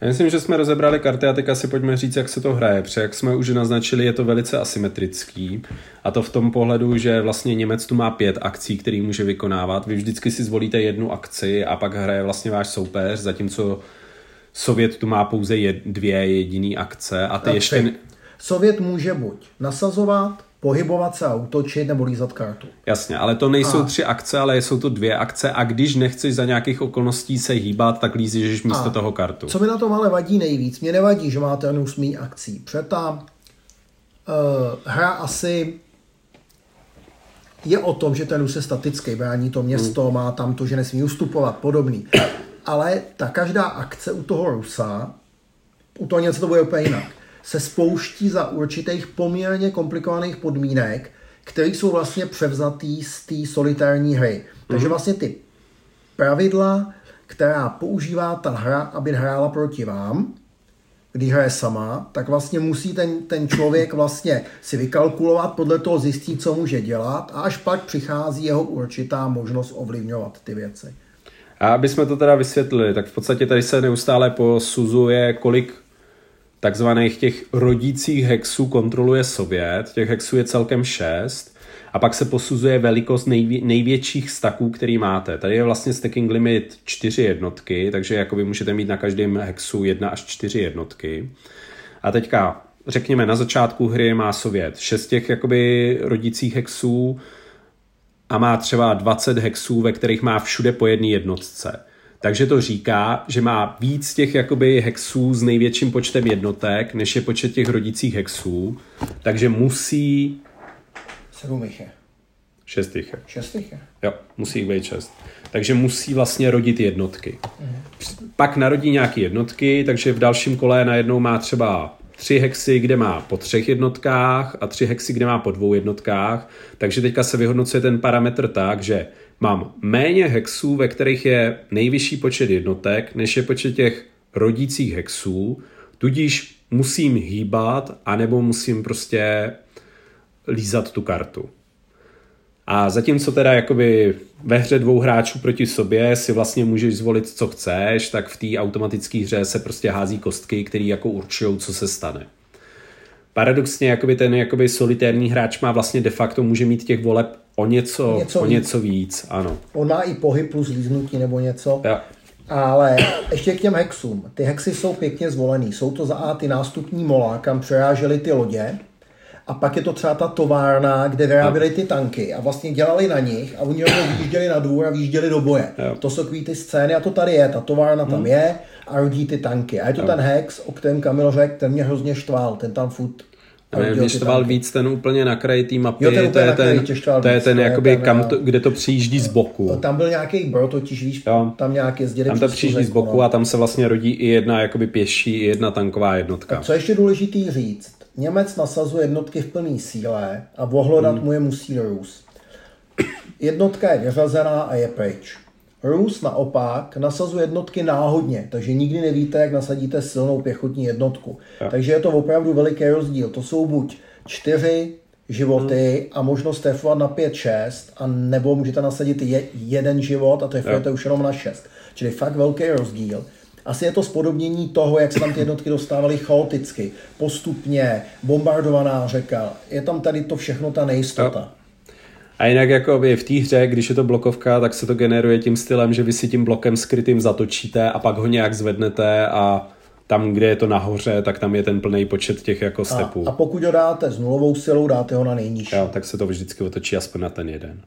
Já 0.00 0.08
myslím, 0.08 0.30
že 0.30 0.40
jsme 0.40 0.56
rozebrali 0.56 0.98
karty 0.98 1.26
a 1.26 1.32
teď 1.32 1.48
asi 1.48 1.68
pojďme 1.68 1.96
říct, 1.96 2.16
jak 2.16 2.28
se 2.28 2.40
to 2.40 2.54
hraje, 2.54 2.82
protože 2.82 3.00
jak 3.00 3.14
jsme 3.14 3.36
už 3.36 3.48
naznačili, 3.48 4.04
je 4.04 4.12
to 4.12 4.24
velice 4.24 4.58
asymetrický 4.58 5.62
a 6.04 6.10
to 6.10 6.22
v 6.22 6.30
tom 6.30 6.50
pohledu, 6.50 6.96
že 6.96 7.20
vlastně 7.20 7.54
Němec 7.54 7.86
tu 7.86 7.94
má 7.94 8.10
pět 8.10 8.38
akcí, 8.40 8.78
který 8.78 9.00
může 9.00 9.24
vykonávat. 9.24 9.86
Vy 9.86 9.94
vždycky 9.94 10.30
si 10.30 10.44
zvolíte 10.44 10.80
jednu 10.80 11.12
akci 11.12 11.64
a 11.64 11.76
pak 11.76 11.94
hraje 11.94 12.22
vlastně 12.22 12.50
váš 12.50 12.68
soupeř, 12.68 13.20
zatímco 13.20 13.80
Sovět 14.58 14.96
tu 14.96 15.06
má 15.06 15.24
pouze 15.24 15.56
jed, 15.56 15.76
dvě 15.86 16.16
jediné 16.16 16.76
akce 16.76 17.28
a 17.28 17.38
ty 17.38 17.50
A 17.50 17.54
ještě... 17.54 17.82
tři. 17.82 17.94
Sovět 18.38 18.80
může 18.80 19.14
buď 19.14 19.46
nasazovat, 19.60 20.44
pohybovat 20.60 21.16
se 21.16 21.26
a 21.26 21.34
útočit, 21.34 21.84
nebo 21.84 22.04
lízat 22.04 22.32
kartu. 22.32 22.66
Jasně, 22.86 23.18
ale 23.18 23.34
to 23.34 23.48
nejsou 23.48 23.78
A. 23.78 23.84
tři 23.84 24.04
akce, 24.04 24.38
ale 24.38 24.62
jsou 24.62 24.80
to 24.80 24.88
dvě 24.88 25.16
akce 25.16 25.52
a 25.52 25.64
když 25.64 25.94
nechceš 25.94 26.34
za 26.34 26.44
nějakých 26.44 26.82
okolností 26.82 27.38
se 27.38 27.52
hýbat, 27.52 28.00
tak 28.00 28.14
lízíš 28.14 28.62
místo 28.62 28.86
A. 28.86 28.90
toho 28.90 29.12
kartu. 29.12 29.46
Co 29.46 29.58
mi 29.58 29.66
na 29.66 29.78
tom 29.78 29.92
ale 29.92 30.08
vadí 30.08 30.38
nejvíc? 30.38 30.80
Mě 30.80 30.92
nevadí, 30.92 31.30
že 31.30 31.38
máte 31.38 31.66
jenom 31.66 31.86
smí 31.86 32.16
akcí. 32.16 32.58
Protože 32.64 32.82
ta 32.82 33.10
uh, 33.10 33.18
hra 34.84 35.08
asi 35.08 35.74
je 37.64 37.78
o 37.78 37.94
tom, 37.94 38.14
že 38.14 38.24
ten 38.24 38.46
je 38.54 38.62
statický, 38.62 39.14
brání 39.14 39.50
to 39.50 39.62
město, 39.62 40.04
hmm. 40.04 40.14
má 40.14 40.32
tam 40.32 40.54
to, 40.54 40.66
že 40.66 40.76
nesmí 40.76 41.02
ustupovat, 41.02 41.56
podobný. 41.56 42.06
Ale 42.68 43.02
ta 43.16 43.28
každá 43.28 43.62
akce 43.62 44.12
u 44.12 44.22
toho 44.22 44.50
Rusa, 44.50 45.14
u 45.98 46.06
toho 46.06 46.20
něco 46.20 46.40
to 46.40 46.46
bude 46.46 46.60
úplně 46.60 46.82
jinak, 46.82 47.04
se 47.42 47.60
spouští 47.60 48.28
za 48.28 48.50
určitých 48.50 49.06
poměrně 49.06 49.70
komplikovaných 49.70 50.36
podmínek, 50.36 51.10
které 51.44 51.68
jsou 51.68 51.90
vlastně 51.90 52.26
převzatý 52.26 53.02
z 53.02 53.26
té 53.26 53.34
solitární 53.46 54.16
hry. 54.16 54.44
Takže 54.66 54.88
vlastně 54.88 55.14
ty 55.14 55.36
pravidla, 56.16 56.94
která 57.26 57.68
používá 57.68 58.34
ta 58.34 58.50
hra, 58.50 58.80
aby 58.80 59.12
hrála 59.12 59.48
proti 59.48 59.84
vám, 59.84 60.34
když 61.12 61.32
hraje 61.32 61.50
sama, 61.50 62.10
tak 62.12 62.28
vlastně 62.28 62.60
musí 62.60 62.94
ten, 62.94 63.22
ten 63.22 63.48
člověk 63.48 63.94
vlastně 63.94 64.44
si 64.62 64.76
vykalkulovat, 64.76 65.54
podle 65.54 65.78
toho 65.78 65.98
zjistit, 65.98 66.42
co 66.42 66.54
může 66.54 66.80
dělat 66.80 67.32
a 67.34 67.40
až 67.40 67.56
pak 67.56 67.84
přichází 67.84 68.44
jeho 68.44 68.62
určitá 68.62 69.28
možnost 69.28 69.72
ovlivňovat 69.76 70.40
ty 70.44 70.54
věci. 70.54 70.94
A 71.60 71.68
aby 71.68 71.88
jsme 71.88 72.06
to 72.06 72.16
teda 72.16 72.34
vysvětlili, 72.34 72.94
tak 72.94 73.06
v 73.06 73.14
podstatě 73.14 73.46
tady 73.46 73.62
se 73.62 73.80
neustále 73.80 74.30
posuzuje, 74.30 75.32
kolik 75.32 75.74
takzvaných 76.60 77.16
těch 77.16 77.44
rodících 77.52 78.24
hexů 78.24 78.66
kontroluje 78.66 79.24
Sovět. 79.24 79.92
Těch 79.92 80.08
hexů 80.08 80.36
je 80.36 80.44
celkem 80.44 80.84
šest. 80.84 81.58
A 81.92 81.98
pak 81.98 82.14
se 82.14 82.24
posuzuje 82.24 82.78
velikost 82.78 83.26
nejvě- 83.26 83.64
největších 83.64 84.30
staků, 84.30 84.70
který 84.70 84.98
máte. 84.98 85.38
Tady 85.38 85.54
je 85.54 85.62
vlastně 85.62 85.92
stacking 85.92 86.30
limit 86.30 86.78
čtyři 86.84 87.22
jednotky, 87.22 87.88
takže 87.90 88.14
jako 88.14 88.36
vy 88.36 88.44
můžete 88.44 88.74
mít 88.74 88.88
na 88.88 88.96
každém 88.96 89.36
hexu 89.36 89.84
jedna 89.84 90.08
až 90.08 90.24
čtyři 90.24 90.58
jednotky. 90.58 91.30
A 92.02 92.12
teďka, 92.12 92.64
řekněme, 92.86 93.26
na 93.26 93.36
začátku 93.36 93.88
hry 93.88 94.14
má 94.14 94.32
Sovět 94.32 94.78
šest 94.78 95.06
těch 95.06 95.28
jakoby 95.28 95.98
rodících 96.00 96.56
hexů, 96.56 97.20
a 98.28 98.38
má 98.38 98.56
třeba 98.56 98.94
20 98.94 99.38
hexů, 99.38 99.80
ve 99.80 99.92
kterých 99.92 100.22
má 100.22 100.38
všude 100.38 100.72
po 100.72 100.86
jedné 100.86 101.08
jednotce. 101.08 101.80
Takže 102.20 102.46
to 102.46 102.60
říká, 102.60 103.24
že 103.28 103.40
má 103.40 103.76
víc 103.80 104.14
těch 104.14 104.34
jakoby 104.34 104.80
hexů 104.80 105.34
s 105.34 105.42
největším 105.42 105.92
počtem 105.92 106.26
jednotek, 106.26 106.94
než 106.94 107.16
je 107.16 107.22
počet 107.22 107.52
těch 107.52 107.68
rodících 107.68 108.14
hexů, 108.14 108.76
takže 109.22 109.48
musí... 109.48 110.40
Sedm 111.32 111.64
jich 111.64 111.80
je. 111.80 111.88
Šest 112.66 112.96
jich 112.96 113.12
je. 113.12 113.18
Šest 113.26 113.54
jich 113.54 113.72
je. 113.72 113.78
Jo, 114.02 114.14
musí 114.36 114.58
jich 114.58 114.68
být 114.68 114.84
šest. 114.84 115.12
Takže 115.50 115.74
musí 115.74 116.14
vlastně 116.14 116.50
rodit 116.50 116.80
jednotky. 116.80 117.38
Pak 118.36 118.56
narodí 118.56 118.90
nějaké 118.90 119.20
jednotky, 119.20 119.84
takže 119.86 120.12
v 120.12 120.18
dalším 120.18 120.56
kole 120.56 120.84
najednou 120.84 121.20
má 121.20 121.38
třeba 121.38 121.98
tři 122.18 122.38
hexy, 122.38 122.78
kde 122.78 122.96
má 122.96 123.20
po 123.20 123.36
třech 123.36 123.68
jednotkách 123.68 124.56
a 124.60 124.66
tři 124.66 124.86
hexy, 124.86 125.12
kde 125.12 125.26
má 125.26 125.38
po 125.38 125.50
dvou 125.50 125.74
jednotkách. 125.74 126.50
Takže 126.78 127.00
teďka 127.00 127.22
se 127.22 127.36
vyhodnocuje 127.36 127.80
ten 127.80 127.98
parametr 127.98 128.48
tak, 128.48 128.82
že 128.82 129.06
mám 129.40 129.72
méně 129.82 130.26
hexů, 130.26 130.76
ve 130.76 130.88
kterých 130.88 131.26
je 131.26 131.58
nejvyšší 131.70 132.16
počet 132.16 132.50
jednotek, 132.50 133.14
než 133.14 133.36
je 133.36 133.42
počet 133.42 133.72
těch 133.72 134.06
rodících 134.34 134.94
hexů, 134.94 135.62
Tudíž 135.98 136.58
musím 136.70 137.14
hýbat, 137.16 138.00
anebo 138.06 138.42
musím 138.42 138.82
prostě 138.82 139.52
lízat 140.48 140.92
tu 140.92 141.02
kartu. 141.02 141.50
A 142.70 142.90
zatímco 142.90 143.32
teda 143.32 143.52
jakoby 143.52 144.14
ve 144.44 144.58
hře 144.58 144.78
dvou 144.78 145.00
hráčů 145.00 145.38
proti 145.38 145.66
sobě 145.66 146.16
si 146.16 146.32
vlastně 146.32 146.64
můžeš 146.64 146.96
zvolit, 146.96 147.28
co 147.28 147.48
chceš, 147.48 148.08
tak 148.08 148.28
v 148.28 148.36
té 148.36 148.58
automatické 148.58 149.18
hře 149.18 149.44
se 149.44 149.58
prostě 149.58 149.90
hází 149.90 150.18
kostky, 150.18 150.64
které 150.64 150.84
jako 150.84 151.08
určují, 151.08 151.58
co 151.58 151.74
se 151.74 151.88
stane. 151.88 152.26
Paradoxně 153.32 153.90
jakoby 153.90 154.16
ten 154.16 154.34
jakoby 154.34 154.68
solitérní 154.68 155.30
hráč 155.30 155.60
má 155.60 155.72
vlastně 155.72 156.00
de 156.00 156.10
facto 156.10 156.42
může 156.42 156.64
mít 156.64 156.84
těch 156.84 157.04
voleb 157.04 157.36
o 157.56 157.66
něco, 157.66 158.16
něco 158.18 158.40
o 158.40 158.44
víc. 158.44 158.52
něco 158.52 158.80
víc. 158.80 159.26
Ano. 159.30 159.58
On 159.72 159.88
má 159.88 160.00
i 160.00 160.14
pohyb 160.14 160.50
plus 160.50 160.68
líznutí 160.68 161.18
nebo 161.18 161.40
něco. 161.40 161.80
Ja. 161.84 162.04
Ale 162.48 162.96
ještě 163.32 163.54
k 163.54 163.60
těm 163.60 163.74
hexům. 163.74 164.30
Ty 164.34 164.44
hexy 164.44 164.74
jsou 164.74 164.94
pěkně 164.94 165.30
zvolený. 165.30 165.72
Jsou 165.72 165.90
to 165.90 166.06
za 166.06 166.14
A 166.14 166.34
ty 166.34 166.48
nástupní 166.48 167.04
mola, 167.04 167.38
kam 167.38 167.60
přerážely 167.60 168.18
ty 168.18 168.32
lodě. 168.32 168.78
A 169.48 169.54
pak 169.54 169.76
je 169.76 169.82
to 169.82 169.92
třeba 169.92 170.14
ta 170.14 170.28
továrna, 170.28 171.08
kde 171.08 171.26
vyráběli 171.26 171.70
ty 171.70 171.82
tanky 171.82 172.34
a 172.34 172.40
vlastně 172.40 172.72
dělali 172.72 173.08
na 173.08 173.18
nich 173.18 173.54
a 173.58 173.62
oni 173.62 173.84
rovnou 173.84 174.02
vyjížděli 174.16 174.48
na 174.48 174.58
dvůr 174.58 174.86
a 174.86 174.90
vyjížděli 174.90 175.30
do 175.30 175.40
boje. 175.40 175.68
Jo. 175.78 175.94
To 175.98 176.10
jsou 176.10 176.22
takový 176.22 176.44
ty 176.44 176.54
scény 176.54 176.94
a 176.94 177.00
to 177.00 177.10
tady 177.10 177.32
je, 177.32 177.48
ta 177.48 177.60
továrna 177.60 178.04
tam 178.04 178.14
Hmm. 178.14 178.26
je 178.26 178.54
a 178.88 179.00
rodí 179.00 179.26
ty 179.26 179.38
tanky. 179.38 179.80
A 179.80 179.88
je 179.88 179.94
to 179.94 180.02
ten 180.02 180.20
hex, 180.20 180.60
o 180.66 180.72
kterém 180.72 181.00
Kamil 181.00 181.30
řekl, 181.30 181.54
ten 181.58 181.72
mě 181.72 181.84
hrozně 181.84 182.14
štval, 182.14 182.56
ten 182.56 182.72
tam 182.72 182.90
furt 182.90 183.10
Ne, 183.72 183.78
rodil 183.78 183.96
mě 183.96 184.08
štval 184.08 184.44
víc 184.44 184.70
ten 184.70 184.88
úplně 184.88 185.24
na 185.24 185.36
kraji 185.36 185.64
té 185.64 185.78
mapy, 185.78 186.04
Jo, 186.04 186.10
ten 186.10 186.32
to 186.32 186.38
je 186.38 186.52
ten, 186.52 186.84
to 187.22 187.28
je 187.28 187.40
ten, 187.40 187.60
jakoby, 187.60 187.96
ten, 187.96 188.04
kam 188.04 188.24
to, 188.24 188.36
kde 188.36 188.60
to 188.60 188.70
přijíždí 188.70 189.20
z 189.20 189.28
boku. 189.28 189.76
Tam 189.80 189.96
byl 189.96 190.08
nějaký 190.08 190.44
bro, 190.44 190.68
totiž 190.68 191.02
víš, 191.04 191.22
Jo. 191.26 191.52
tam 191.56 191.74
nějak 191.74 192.00
jezdili 192.00 192.28
Tam 192.28 192.38
to 192.38 192.48
přijíždí 192.48 192.84
z 192.84 192.90
boku 192.90 193.16
no. 193.16 193.22
a 193.22 193.28
tam 193.28 193.44
se 193.44 193.56
vlastně 193.56 193.88
rodí 193.88 194.10
i 194.10 194.26
jedna 194.26 194.62
jakoby 194.62 194.86
pěší, 194.86 195.34
i 195.36 195.44
jedna 195.46 195.70
tanková 195.70 196.16
jednotka. 196.16 196.60
Co 196.60 196.72
ještě 196.72 196.94
důležitý 196.94 197.50
říct, 197.50 197.97
Němec 198.18 198.56
nasazuje 198.56 199.04
jednotky 199.04 199.40
v 199.42 199.46
plné 199.46 199.78
síle 199.78 200.44
a 200.56 200.64
vohlodat 200.64 201.14
Hmm. 201.14 201.24
mu 201.24 201.32
je 201.32 201.40
musí 201.40 201.78
Rus. 201.78 202.24
Jednotka 203.40 203.92
je 203.92 203.98
vyřazená 203.98 204.60
a 204.60 204.74
je 204.74 204.88
pryč. 204.88 205.36
Rus 205.82 206.22
naopak 206.22 206.96
nasazuje 206.96 207.42
jednotky 207.42 207.82
náhodně, 207.82 208.48
takže 208.50 208.74
nikdy 208.74 209.00
nevíte, 209.00 209.38
jak 209.38 209.52
nasadíte 209.52 210.02
silnou 210.02 210.42
pěchotní 210.42 210.84
jednotku. 210.84 211.38
Jo. 211.60 211.68
Takže 211.70 211.92
je 211.92 212.00
to 212.00 212.10
opravdu 212.10 212.52
veliký 212.54 212.88
rozdíl. 212.88 213.28
To 213.28 213.42
jsou 213.42 213.66
buď 213.66 213.96
čtyři 214.26 214.94
životy 215.28 215.96
Hmm. 216.00 216.08
a 216.12 216.22
možnost 216.22 216.60
trefovat 216.60 216.98
na 216.98 217.08
5-6, 217.08 217.92
a 217.96 218.06
nebo 218.06 218.54
můžete 218.54 218.82
nasadit 218.82 219.22
je, 219.22 219.42
jeden 219.54 220.02
život 220.02 220.42
a 220.42 220.48
trefujete 220.48 220.90
už 220.90 221.04
jenom 221.04 221.22
na 221.22 221.32
6. 221.32 221.64
Čili 221.94 222.10
fakt 222.10 222.36
velký 222.36 222.64
rozdíl. 222.70 223.24
Asi 223.68 223.84
je 223.84 223.92
to 223.92 224.02
spodobnění 224.02 224.68
toho, 224.68 224.98
jak 224.98 225.12
se 225.12 225.20
tam 225.20 225.32
ty 225.32 225.40
jednotky 225.40 225.70
dostávaly 225.70 226.16
chaoticky, 226.16 226.90
postupně, 227.18 228.02
bombardovaná 228.22 229.06
řeka. 229.06 229.52
Je 229.70 229.82
tam 229.82 230.00
tady 230.00 230.24
to 230.24 230.36
všechno, 230.36 230.70
ta 230.70 230.86
nejistota. 230.86 231.52
A 232.38 232.46
jinak 232.46 232.68
jako 232.68 232.98
v 232.98 233.22
té 233.22 233.34
hře, 233.34 233.66
když 233.66 233.88
je 233.88 233.94
to 233.94 234.04
blokovka, 234.04 234.60
tak 234.60 234.74
se 234.74 234.86
to 234.86 234.94
generuje 234.94 235.38
tím 235.38 235.56
stylem, 235.56 235.92
že 235.92 236.02
vy 236.02 236.12
si 236.12 236.28
tím 236.28 236.44
blokem 236.44 236.76
skrytým 236.76 237.20
zatočíte 237.20 237.90
a 237.90 237.98
pak 237.98 238.16
ho 238.16 238.26
nějak 238.26 238.54
zvednete 238.54 239.26
a 239.26 239.68
tam, 240.06 240.32
kde 240.32 240.46
je 240.46 240.56
to 240.56 240.66
nahoře, 240.66 241.22
tak 241.22 241.38
tam 241.38 241.54
je 241.54 241.62
ten 241.62 241.80
plný 241.80 242.06
počet 242.06 242.42
těch 242.42 242.62
jako 242.62 242.82
A, 242.82 242.84
stepů. 242.84 243.28
a 243.28 243.32
pokud 243.32 243.64
ho 243.64 243.72
dáte 243.72 244.10
s 244.10 244.18
nulovou 244.18 244.54
silou, 244.54 244.86
dáte 244.86 245.14
ho 245.14 245.24
na 245.24 245.34
nejnižší. 245.34 245.76
Jo, 245.76 245.90
tak 245.92 246.04
se 246.04 246.18
to 246.18 246.26
vždycky 246.26 246.64
otočí 246.64 246.96
aspoň 246.96 247.20
na 247.20 247.28
ten 247.28 247.48
jeden. 247.48 247.80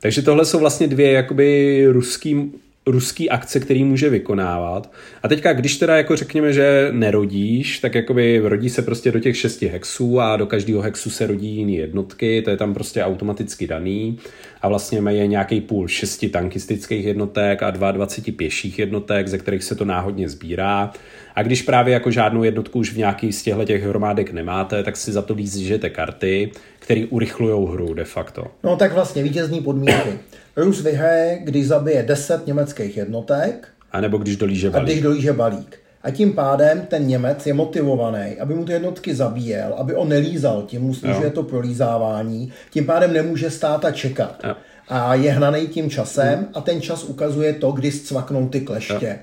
Takže 0.00 0.22
tohle 0.22 0.44
jsou 0.44 0.58
vlastně 0.58 0.86
dvě 0.86 1.12
jakoby 1.12 1.86
ruský, 1.86 2.52
ruský 2.86 3.30
akce, 3.30 3.60
který 3.60 3.84
může 3.84 4.10
vykonávat. 4.10 4.92
A 5.22 5.28
teďka, 5.28 5.52
když 5.52 5.76
teda 5.76 5.96
jako 5.96 6.16
řekněme, 6.16 6.52
že 6.52 6.88
nerodíš, 6.92 7.78
tak 7.78 7.94
jakoby 7.94 8.38
rodí 8.44 8.70
se 8.70 8.82
prostě 8.82 9.12
do 9.12 9.20
těch 9.20 9.36
šesti 9.36 9.66
hexů 9.66 10.20
a 10.20 10.36
do 10.36 10.46
každého 10.46 10.82
hexu 10.82 11.10
se 11.10 11.26
rodí 11.26 11.56
jiný 11.56 11.76
jednotky, 11.76 12.42
to 12.42 12.50
je 12.50 12.56
tam 12.56 12.74
prostě 12.74 13.04
automaticky 13.04 13.66
daný 13.66 14.18
a 14.62 14.68
vlastně 14.68 15.00
mají 15.00 15.28
nějaký 15.28 15.60
půl 15.60 15.88
šesti 15.88 16.28
tankistických 16.28 17.04
jednotek 17.04 17.62
a 17.62 17.70
22 17.70 18.36
pěších 18.36 18.78
jednotek, 18.78 19.28
ze 19.28 19.38
kterých 19.38 19.64
se 19.64 19.74
to 19.74 19.84
náhodně 19.84 20.28
sbírá. 20.28 20.92
A 21.34 21.42
když 21.42 21.62
právě 21.62 21.94
jako 21.94 22.10
žádnou 22.10 22.42
jednotku 22.42 22.78
už 22.78 22.92
v 22.92 22.96
nějaký 22.98 23.32
z 23.32 23.42
těchto 23.42 23.64
těch 23.64 23.84
hromádek 23.84 24.32
nemáte, 24.32 24.82
tak 24.82 24.96
si 24.96 25.12
za 25.12 25.22
to 25.22 25.34
lízížete 25.34 25.90
karty, 25.90 26.52
které 26.78 27.06
urychlují 27.10 27.68
hru 27.72 27.94
de 27.94 28.04
facto. 28.04 28.46
No 28.62 28.76
tak 28.76 28.92
vlastně 28.92 29.22
vítězní 29.22 29.60
podmínky. 29.60 30.18
Rus 30.56 30.82
vyhraje, 30.82 31.38
když 31.44 31.66
zabije 31.66 32.02
10 32.02 32.46
německých 32.46 32.96
jednotek 32.96 33.68
A 33.92 34.00
nebo 34.00 34.18
když 34.18 34.36
dolíže 34.36 34.68
a 34.68 34.70
balík. 34.70 34.88
když 34.88 35.00
dolíže 35.00 35.32
balík. 35.32 35.78
A 36.02 36.10
tím 36.10 36.32
pádem 36.32 36.86
ten 36.88 37.06
Němec 37.06 37.46
je 37.46 37.54
motivovaný, 37.54 38.40
aby 38.40 38.54
mu 38.54 38.64
ty 38.64 38.72
jednotky 38.72 39.14
zabíjel, 39.14 39.74
aby 39.76 39.94
on 39.94 40.08
nelízal, 40.08 40.62
tím 40.66 40.82
mu 40.82 40.94
snižuje 40.94 41.30
to 41.30 41.42
prolízávání, 41.42 42.52
tím 42.70 42.86
pádem 42.86 43.12
nemůže 43.12 43.50
stát 43.50 43.84
a 43.84 43.90
čekat. 43.90 44.40
Jo. 44.44 44.54
A 44.88 45.14
je 45.14 45.32
hnaný 45.32 45.68
tím 45.68 45.90
časem 45.90 46.48
a 46.54 46.60
ten 46.60 46.80
čas 46.80 47.04
ukazuje 47.04 47.52
to, 47.52 47.72
kdy 47.72 47.90
zcvaknou 47.92 48.48
ty 48.48 48.60
kleště. 48.60 49.18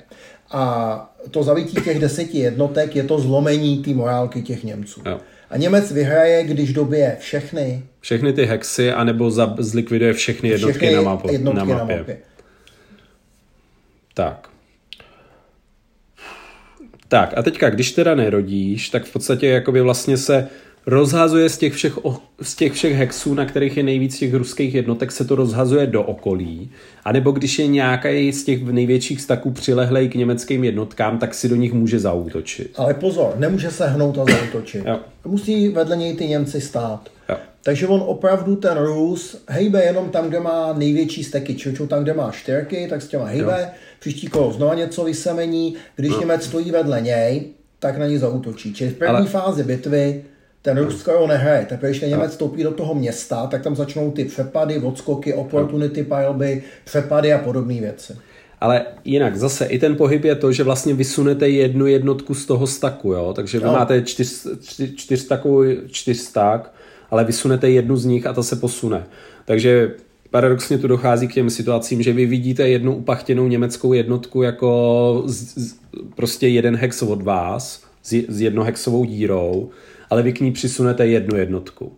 A 0.51 1.08
to 1.31 1.43
zabití 1.43 1.81
těch 1.81 1.99
deseti 1.99 2.37
jednotek 2.37 2.95
je 2.95 3.03
to 3.03 3.19
zlomení 3.19 3.83
té 3.83 3.93
morálky 3.93 4.41
těch 4.41 4.63
Němců. 4.63 5.01
Jo. 5.05 5.19
A 5.49 5.57
Němec 5.57 5.91
vyhraje, 5.91 6.43
když 6.43 6.73
dobije 6.73 7.17
všechny, 7.19 7.83
Všechny 7.99 8.33
ty 8.33 8.45
hexy, 8.45 8.91
anebo 8.91 9.31
za, 9.31 9.55
zlikviduje 9.57 10.13
všechny 10.13 10.49
jednotky, 10.49 10.77
všechny 10.77 10.95
na, 10.95 11.01
mapo, 11.01 11.31
jednotky 11.31 11.57
na 11.57 11.65
mapě. 11.65 11.95
Na 11.95 11.99
mapě. 11.99 12.17
Tak. 14.13 14.49
Tak 17.07 17.33
a 17.37 17.41
teďka, 17.43 17.69
když 17.69 17.91
teda 17.91 18.15
nerodíš, 18.15 18.89
tak 18.89 19.05
v 19.05 19.13
podstatě 19.13 19.47
jakoby 19.47 19.81
vlastně 19.81 20.17
se 20.17 20.47
rozhazuje 20.89 21.49
z 21.49 21.57
těch, 21.57 21.73
všech, 21.73 21.99
z 22.41 22.55
těch 22.55 22.73
všech 22.73 22.95
hexů, 22.95 23.33
na 23.33 23.45
kterých 23.45 23.77
je 23.77 23.83
nejvíc 23.83 24.19
těch 24.19 24.33
ruských 24.33 24.75
jednotek, 24.75 25.11
se 25.11 25.25
to 25.25 25.35
rozhazuje 25.35 25.87
do 25.87 26.03
okolí. 26.03 26.71
A 27.05 27.11
nebo 27.11 27.31
když 27.31 27.59
je 27.59 27.67
nějaký 27.67 28.31
z 28.31 28.43
těch 28.43 28.63
největších 28.63 29.21
staků 29.21 29.51
přilehlej 29.51 30.09
k 30.09 30.15
německým 30.15 30.63
jednotkám, 30.63 31.17
tak 31.17 31.33
si 31.33 31.49
do 31.49 31.55
nich 31.55 31.73
může 31.73 31.99
zaútočit. 31.99 32.71
Ale 32.75 32.93
pozor, 32.93 33.33
nemůže 33.37 33.71
se 33.71 33.87
hnout 33.87 34.17
a 34.17 34.25
zautočit. 34.25 34.85
Jo. 34.85 34.99
Musí 35.25 35.69
vedle 35.69 35.97
něj 35.97 36.13
ty 36.13 36.27
Němci 36.27 36.61
stát. 36.61 37.09
Jo. 37.29 37.35
Takže 37.63 37.87
on 37.87 38.03
opravdu 38.05 38.55
ten 38.55 38.77
Rus 38.77 39.43
hejbe 39.47 39.83
jenom 39.83 40.09
tam, 40.09 40.27
kde 40.27 40.39
má 40.39 40.73
největší 40.73 41.23
steky, 41.23 41.55
čuču 41.55 41.87
tam, 41.87 42.03
kde 42.03 42.13
má 42.13 42.31
čtyřky, 42.31 42.87
tak 42.89 43.01
s 43.01 43.07
těma 43.07 43.25
hejbe, 43.25 43.69
příští 43.99 44.27
kolo 44.27 44.51
znova 44.51 44.75
něco 44.75 45.03
vysemení, 45.03 45.75
když 45.95 46.11
Němec 46.19 46.43
stojí 46.43 46.71
vedle 46.71 47.01
něj, 47.01 47.43
tak 47.79 47.97
na 47.97 48.07
něj 48.07 48.17
zautočí. 48.17 48.73
Čili 48.73 48.89
v 48.89 48.93
první 48.93 49.15
Ale- 49.15 49.25
fázi 49.25 49.63
bitvy 49.63 50.23
ten 50.61 50.77
Rus 50.77 50.99
skoro 50.99 51.27
nehraje. 51.27 51.65
Teprve, 51.65 51.89
když 51.89 51.99
ten 51.99 52.09
Němec 52.09 52.31
vstoupí 52.31 52.63
do 52.63 52.71
toho 52.71 52.95
města, 52.95 53.47
tak 53.47 53.61
tam 53.61 53.75
začnou 53.75 54.11
ty 54.11 54.25
přepady, 54.25 54.79
odskoky, 54.79 55.33
opportunity 55.33 56.03
palby, 56.03 56.63
přepady 56.85 57.33
a 57.33 57.37
podobné 57.37 57.73
věci. 57.73 58.13
Ale 58.61 58.85
jinak 59.05 59.35
zase 59.35 59.65
i 59.65 59.79
ten 59.79 59.95
pohyb 59.95 60.23
je 60.23 60.35
to, 60.35 60.51
že 60.51 60.63
vlastně 60.63 60.93
vysunete 60.93 61.49
jednu 61.49 61.87
jednotku 61.87 62.33
z 62.33 62.45
toho 62.45 62.67
staku, 62.67 63.13
jo? 63.13 63.33
takže 63.35 63.59
vy 63.59 63.65
Jo. 63.65 63.71
máte 63.71 64.01
čtyř, 64.01 64.47
čtyř, 64.63 64.95
čtyřstakový 64.95 65.77
čtyřstak, 65.87 66.73
ale 67.11 67.23
vysunete 67.23 67.69
jednu 67.69 67.95
z 67.95 68.05
nich 68.05 68.27
a 68.27 68.33
ta 68.33 68.43
se 68.43 68.55
posune. 68.55 69.05
Takže 69.45 69.91
paradoxně 70.29 70.77
tu 70.77 70.87
dochází 70.87 71.27
k 71.27 71.33
těm 71.33 71.49
situacím, 71.49 72.01
že 72.01 72.13
vy 72.13 72.25
vidíte 72.25 72.69
jednu 72.69 72.95
upachtěnou 72.95 73.47
německou 73.47 73.93
jednotku 73.93 74.41
jako 74.41 75.23
z, 75.25 75.57
z, 75.57 75.75
prostě 76.15 76.47
jeden 76.47 76.75
hex 76.75 77.01
od 77.01 77.21
vás 77.21 77.83
s, 78.03 78.13
s 78.27 78.41
jednohexovou 78.41 79.05
dírou, 79.05 79.69
ale 80.09 80.23
vy 80.23 80.33
k 80.33 80.39
ní 80.39 80.51
přisunete 80.51 81.07
jednu 81.07 81.37
jednotku. 81.37 81.91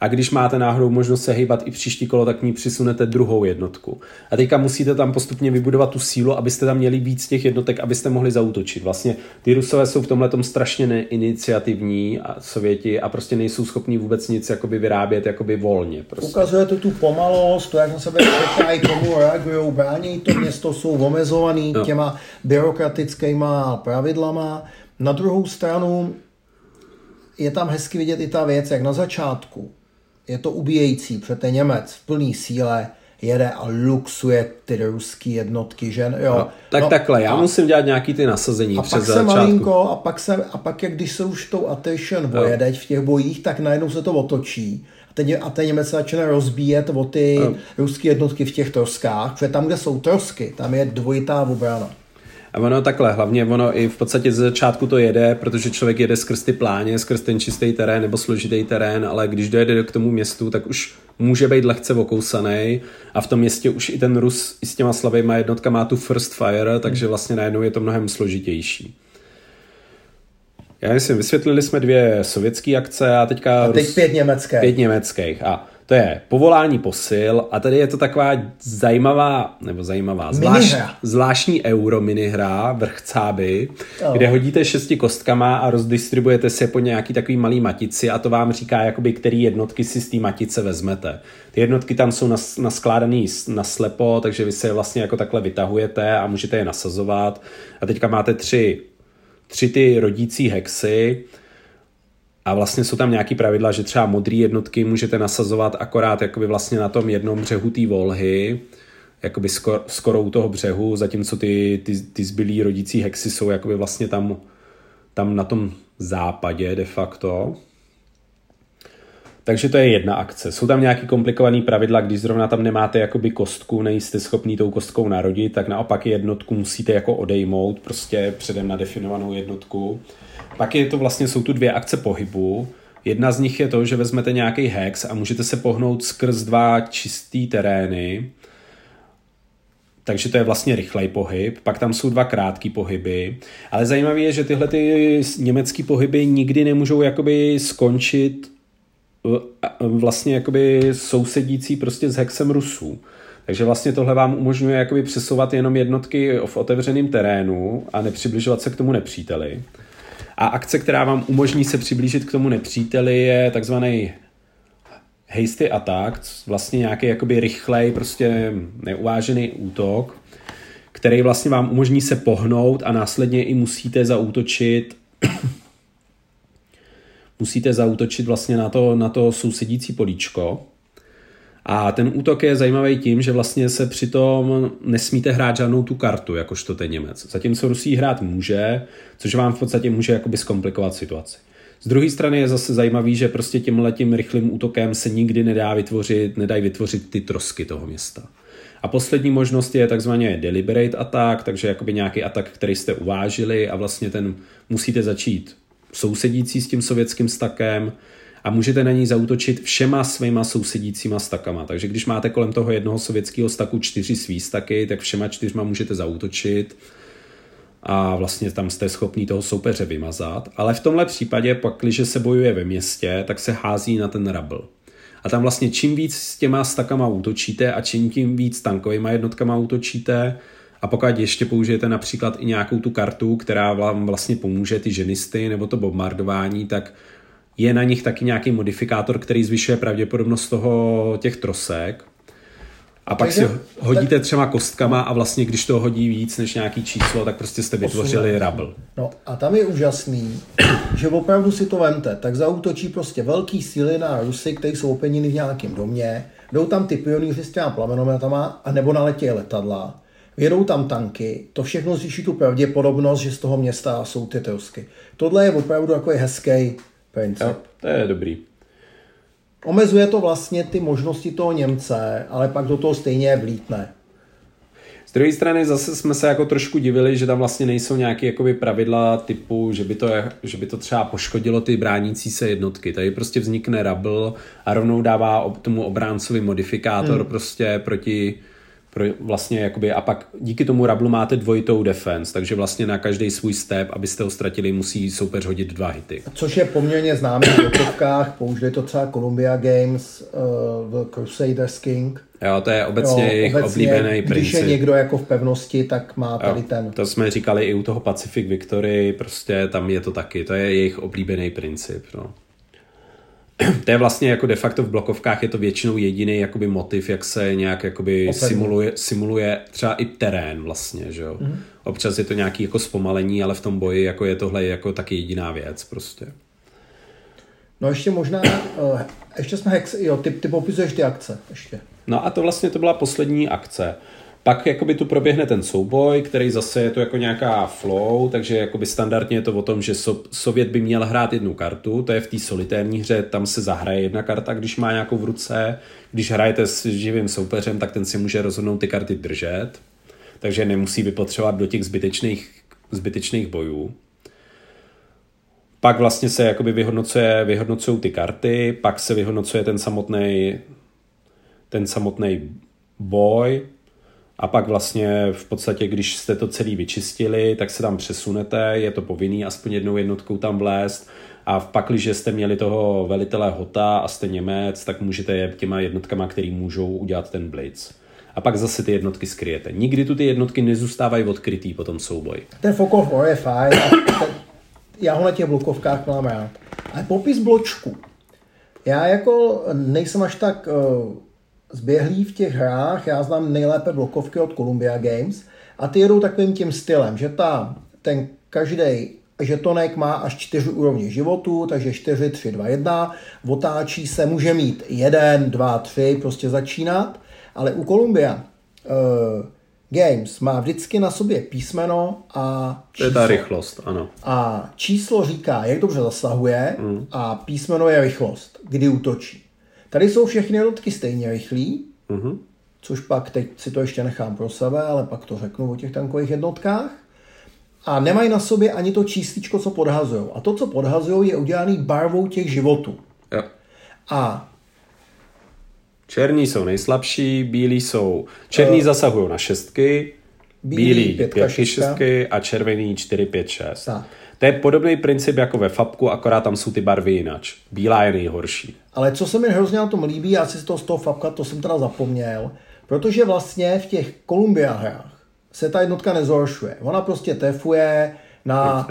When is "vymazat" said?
219.84-220.48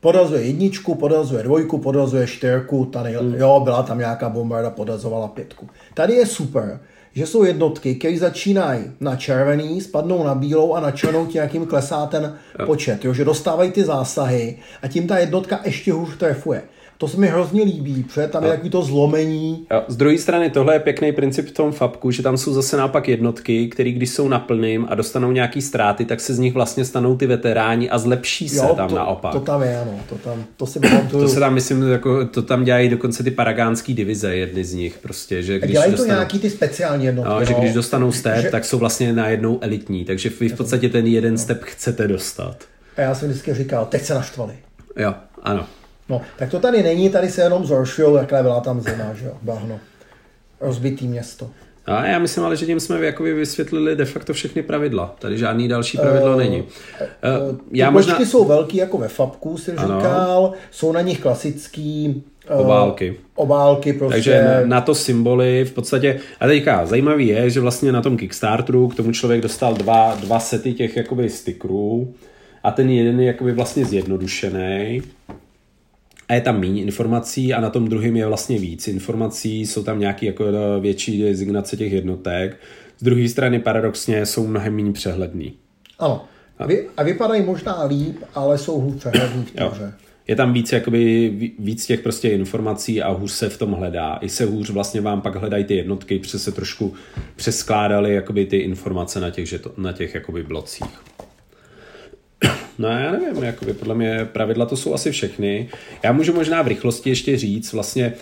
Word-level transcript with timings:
podazuje 0.00 0.42
jedničku, 0.42 0.94
podazuje 0.94 1.42
dvojku, 1.42 1.78
podazuje 1.78 2.26
čtyřku, 2.26 2.84
tady, 2.84 3.12
hmm. 3.12 3.34
jo, 3.34 3.60
byla 3.64 3.82
tam 3.82 3.98
nějaká 3.98 4.28
bombarda, 4.28 4.70
podazovala 4.70 5.28
pětku. 5.28 5.68
Tady 5.94 6.12
je 6.12 6.26
super, 6.26 6.80
že 7.16 7.26
jsou 7.26 7.44
jednotky, 7.44 7.94
které 7.94 8.18
začínají 8.18 8.84
na 9.00 9.16
červený, 9.16 9.80
spadnou 9.80 10.24
na 10.24 10.34
bílou 10.34 10.74
a 10.74 10.80
na 10.80 10.90
černou 10.90 11.26
tím, 11.26 11.40
jakým 11.40 11.66
klesá 11.66 12.06
ten 12.06 12.36
počet. 12.66 13.04
Jo, 13.04 13.14
že 13.14 13.24
dostávají 13.24 13.70
ty 13.70 13.84
zásahy 13.84 14.58
a 14.82 14.88
tím 14.88 15.06
ta 15.06 15.18
jednotka 15.18 15.60
ještě 15.64 15.92
hůř 15.92 16.16
trefuje. 16.16 16.62
To 16.98 17.08
se 17.08 17.16
mi 17.16 17.26
hrozně 17.26 17.62
líbí, 17.62 18.02
protože 18.02 18.28
tam 18.28 18.44
je 18.44 18.50
takový 18.50 18.70
to 18.70 18.82
zlomení. 18.82 19.66
Jo, 19.70 19.82
z 19.88 19.96
druhé 19.96 20.18
strany 20.18 20.50
tohle 20.50 20.74
je 20.74 20.80
pěkný 20.80 21.12
princip 21.12 21.48
v 21.48 21.52
tom 21.52 21.72
Fabku, 21.72 22.10
že 22.10 22.22
tam 22.22 22.36
jsou 22.36 22.52
zase 22.52 22.76
naopak 22.76 23.08
jednotky, 23.08 23.68
které 23.68 23.90
když 23.90 24.10
jsou 24.10 24.28
na 24.28 24.38
plným 24.38 24.86
a 24.88 24.94
dostanou 24.94 25.32
nějaký 25.32 25.62
ztráty, 25.62 26.04
tak 26.04 26.20
se 26.20 26.34
z 26.34 26.38
nich 26.38 26.54
vlastně 26.54 26.84
stanou 26.84 27.16
ty 27.16 27.26
veteráni 27.26 27.90
a 27.90 27.98
zlepší 27.98 28.48
se 28.48 28.56
jo, 28.56 28.74
tam 28.76 28.88
to, 28.88 28.94
naopak. 28.94 29.32
To 29.32 29.40
tam 29.40 29.62
je, 29.62 29.80
ano. 29.80 30.00
To, 30.08 30.14
tam, 30.14 30.44
to, 30.56 30.66
si 30.66 30.80
to 31.10 31.28
se 31.28 31.40
tam, 31.40 31.54
myslím, 31.54 31.82
jako, 31.82 32.26
to 32.26 32.42
tam 32.42 32.64
dělají 32.64 32.88
dokonce 32.88 33.22
ty 33.22 33.30
paragánský 33.30 33.94
divize, 33.94 34.36
jedny 34.36 34.64
z 34.64 34.74
nich 34.74 34.98
prostě. 34.98 35.42
Že 35.42 35.58
když 35.58 35.70
dělají 35.70 35.90
dostanou, 35.90 36.08
to 36.08 36.14
nějaký 36.14 36.38
ty 36.38 36.50
speciální 36.50 37.04
jednotky. 37.04 37.32
No, 37.32 37.44
že 37.44 37.54
když 37.54 37.72
dostanou 37.72 38.12
step, 38.12 38.42
že... 38.42 38.50
tak 38.50 38.64
jsou 38.64 38.78
vlastně 38.78 39.12
najednou 39.12 39.58
elitní, 39.60 40.04
takže 40.04 40.30
vy 40.40 40.48
v 40.48 40.56
podstatě 40.56 40.88
ten 40.88 41.06
jeden 41.06 41.32
no. 41.32 41.38
step 41.38 41.62
chcete 41.64 42.08
dostat. 42.08 42.56
A 42.96 43.00
já 43.00 43.14
jsem 43.14 43.28
vždycky 43.28 43.54
říkal, 43.54 43.86
teď 43.86 44.02
se 44.02 44.14
naštvali. 44.14 44.54
Jo, 44.96 45.14
ano. 45.42 45.66
No, 46.08 46.20
tak 46.38 46.50
to 46.50 46.60
tady 46.60 46.82
není, 46.82 47.10
tady 47.10 47.30
se 47.30 47.42
jenom 47.42 47.66
zhoršují, 47.66 48.16
jaká 48.16 48.42
byla 48.42 48.60
tam 48.60 48.80
zima, 48.80 49.14
že 49.14 49.26
jo, 49.26 49.32
bahno. 49.42 49.80
Rozbitý 50.60 51.08
město. 51.08 51.50
A 51.86 52.06
já 52.06 52.18
myslím 52.18 52.44
ale, 52.44 52.56
že 52.56 52.66
tím 52.66 52.80
jsme 52.80 53.06
jakoby 53.06 53.34
vysvětlili 53.34 53.96
de 53.96 54.04
facto 54.04 54.32
všechny 54.32 54.62
pravidla. 54.62 55.16
Tady 55.18 55.38
žádný 55.38 55.68
další 55.68 55.98
pravidlo 55.98 56.32
uh, 56.32 56.38
není. 56.38 56.62
Uh, 56.62 57.58
já 57.72 57.90
možná... 57.90 58.20
jsou 58.20 58.44
velký 58.44 58.76
jako 58.76 58.98
ve 58.98 59.08
Fabku, 59.08 59.58
si 59.58 59.72
ano. 59.72 60.00
říkal, 60.00 60.52
jsou 60.70 60.92
na 60.92 61.00
nich 61.00 61.20
klasický 61.20 62.22
uh, 62.50 62.60
obálky. 62.60 63.16
Obálky 63.34 63.92
prostě. 63.92 64.14
Takže 64.14 64.44
na, 64.44 64.66
na 64.66 64.80
to 64.80 64.94
symboly 64.94 65.64
v 65.64 65.72
podstatě, 65.72 66.20
a 66.40 66.46
teďka 66.46 66.86
zajímavý 66.86 67.26
je, 67.26 67.50
že 67.50 67.60
vlastně 67.60 67.92
na 67.92 68.02
tom 68.02 68.16
Kickstarteru 68.16 68.88
k 68.88 68.94
tomu 68.94 69.12
člověk 69.12 69.40
dostal 69.40 69.74
dva, 69.74 70.14
dva 70.20 70.40
sety 70.40 70.74
těch 70.74 70.96
jakoby 70.96 71.30
stickerů 71.30 72.14
a 72.62 72.70
ten 72.70 72.90
jeden 72.90 73.20
je 73.20 73.26
jakoby 73.26 73.52
vlastně 73.52 73.84
zjednodušený 73.84 75.02
a 76.28 76.34
je 76.34 76.40
tam 76.40 76.60
méně 76.60 76.82
informací 76.82 77.54
a 77.54 77.60
na 77.60 77.70
tom 77.70 77.88
druhém 77.88 78.16
je 78.16 78.26
vlastně 78.26 78.58
víc 78.58 78.88
informací, 78.88 79.66
jsou 79.66 79.82
tam 79.82 80.00
nějaké 80.00 80.26
jako 80.26 80.44
eh, 80.46 80.80
větší 80.80 81.22
designace 81.22 81.76
těch 81.76 81.92
jednotek. 81.92 82.56
Z 82.98 83.04
druhé 83.04 83.28
strany 83.28 83.58
paradoxně 83.58 84.26
jsou 84.26 84.46
mnohem 84.46 84.76
méně 84.76 84.92
přehledný. 84.92 85.54
Ano. 85.98 86.24
A, 86.58 86.66
vy, 86.66 86.88
a 86.96 87.02
vypadají 87.02 87.42
možná 87.42 87.84
líp, 87.84 88.16
ale 88.34 88.58
jsou 88.58 88.80
hůř 88.80 88.94
přehledný 88.96 89.44
v 89.44 89.72
hře. 89.72 89.94
Je 90.28 90.36
tam 90.36 90.52
víc, 90.52 90.72
jakoby, 90.72 91.28
víc 91.58 91.86
těch 91.86 92.00
prostě 92.00 92.28
informací 92.28 93.02
a 93.02 93.10
hůř 93.10 93.30
se 93.30 93.48
v 93.48 93.58
tom 93.58 93.72
hledá. 93.72 94.18
I 94.20 94.28
se 94.28 94.44
hůř 94.44 94.70
vlastně 94.70 95.00
vám 95.00 95.20
pak 95.20 95.36
hledají 95.36 95.64
ty 95.64 95.76
jednotky, 95.76 96.18
protože 96.18 96.38
se 96.38 96.52
trošku 96.52 96.94
přeskládaly 97.36 98.14
jakoby 98.14 98.46
ty 98.46 98.56
informace 98.56 99.20
na 99.20 99.30
těch, 99.30 99.48
že 99.48 99.58
to, 99.58 99.72
na 99.76 99.92
těch 99.92 100.14
jakoby 100.14 100.42
blocích. 100.42 101.15
No 102.78 102.88
já 102.88 103.12
nevím, 103.12 103.42
jakoby 103.42 103.72
podle 103.72 103.94
mě 103.94 104.28
pravidla 104.32 104.66
to 104.66 104.76
jsou 104.76 104.94
asi 104.94 105.10
všechny. 105.10 105.68
Já 106.02 106.12
můžu 106.12 106.32
možná 106.32 106.62
v 106.62 106.68
rychlosti 106.68 107.10
ještě 107.10 107.38
říct 107.38 107.72
vlastně 107.72 108.12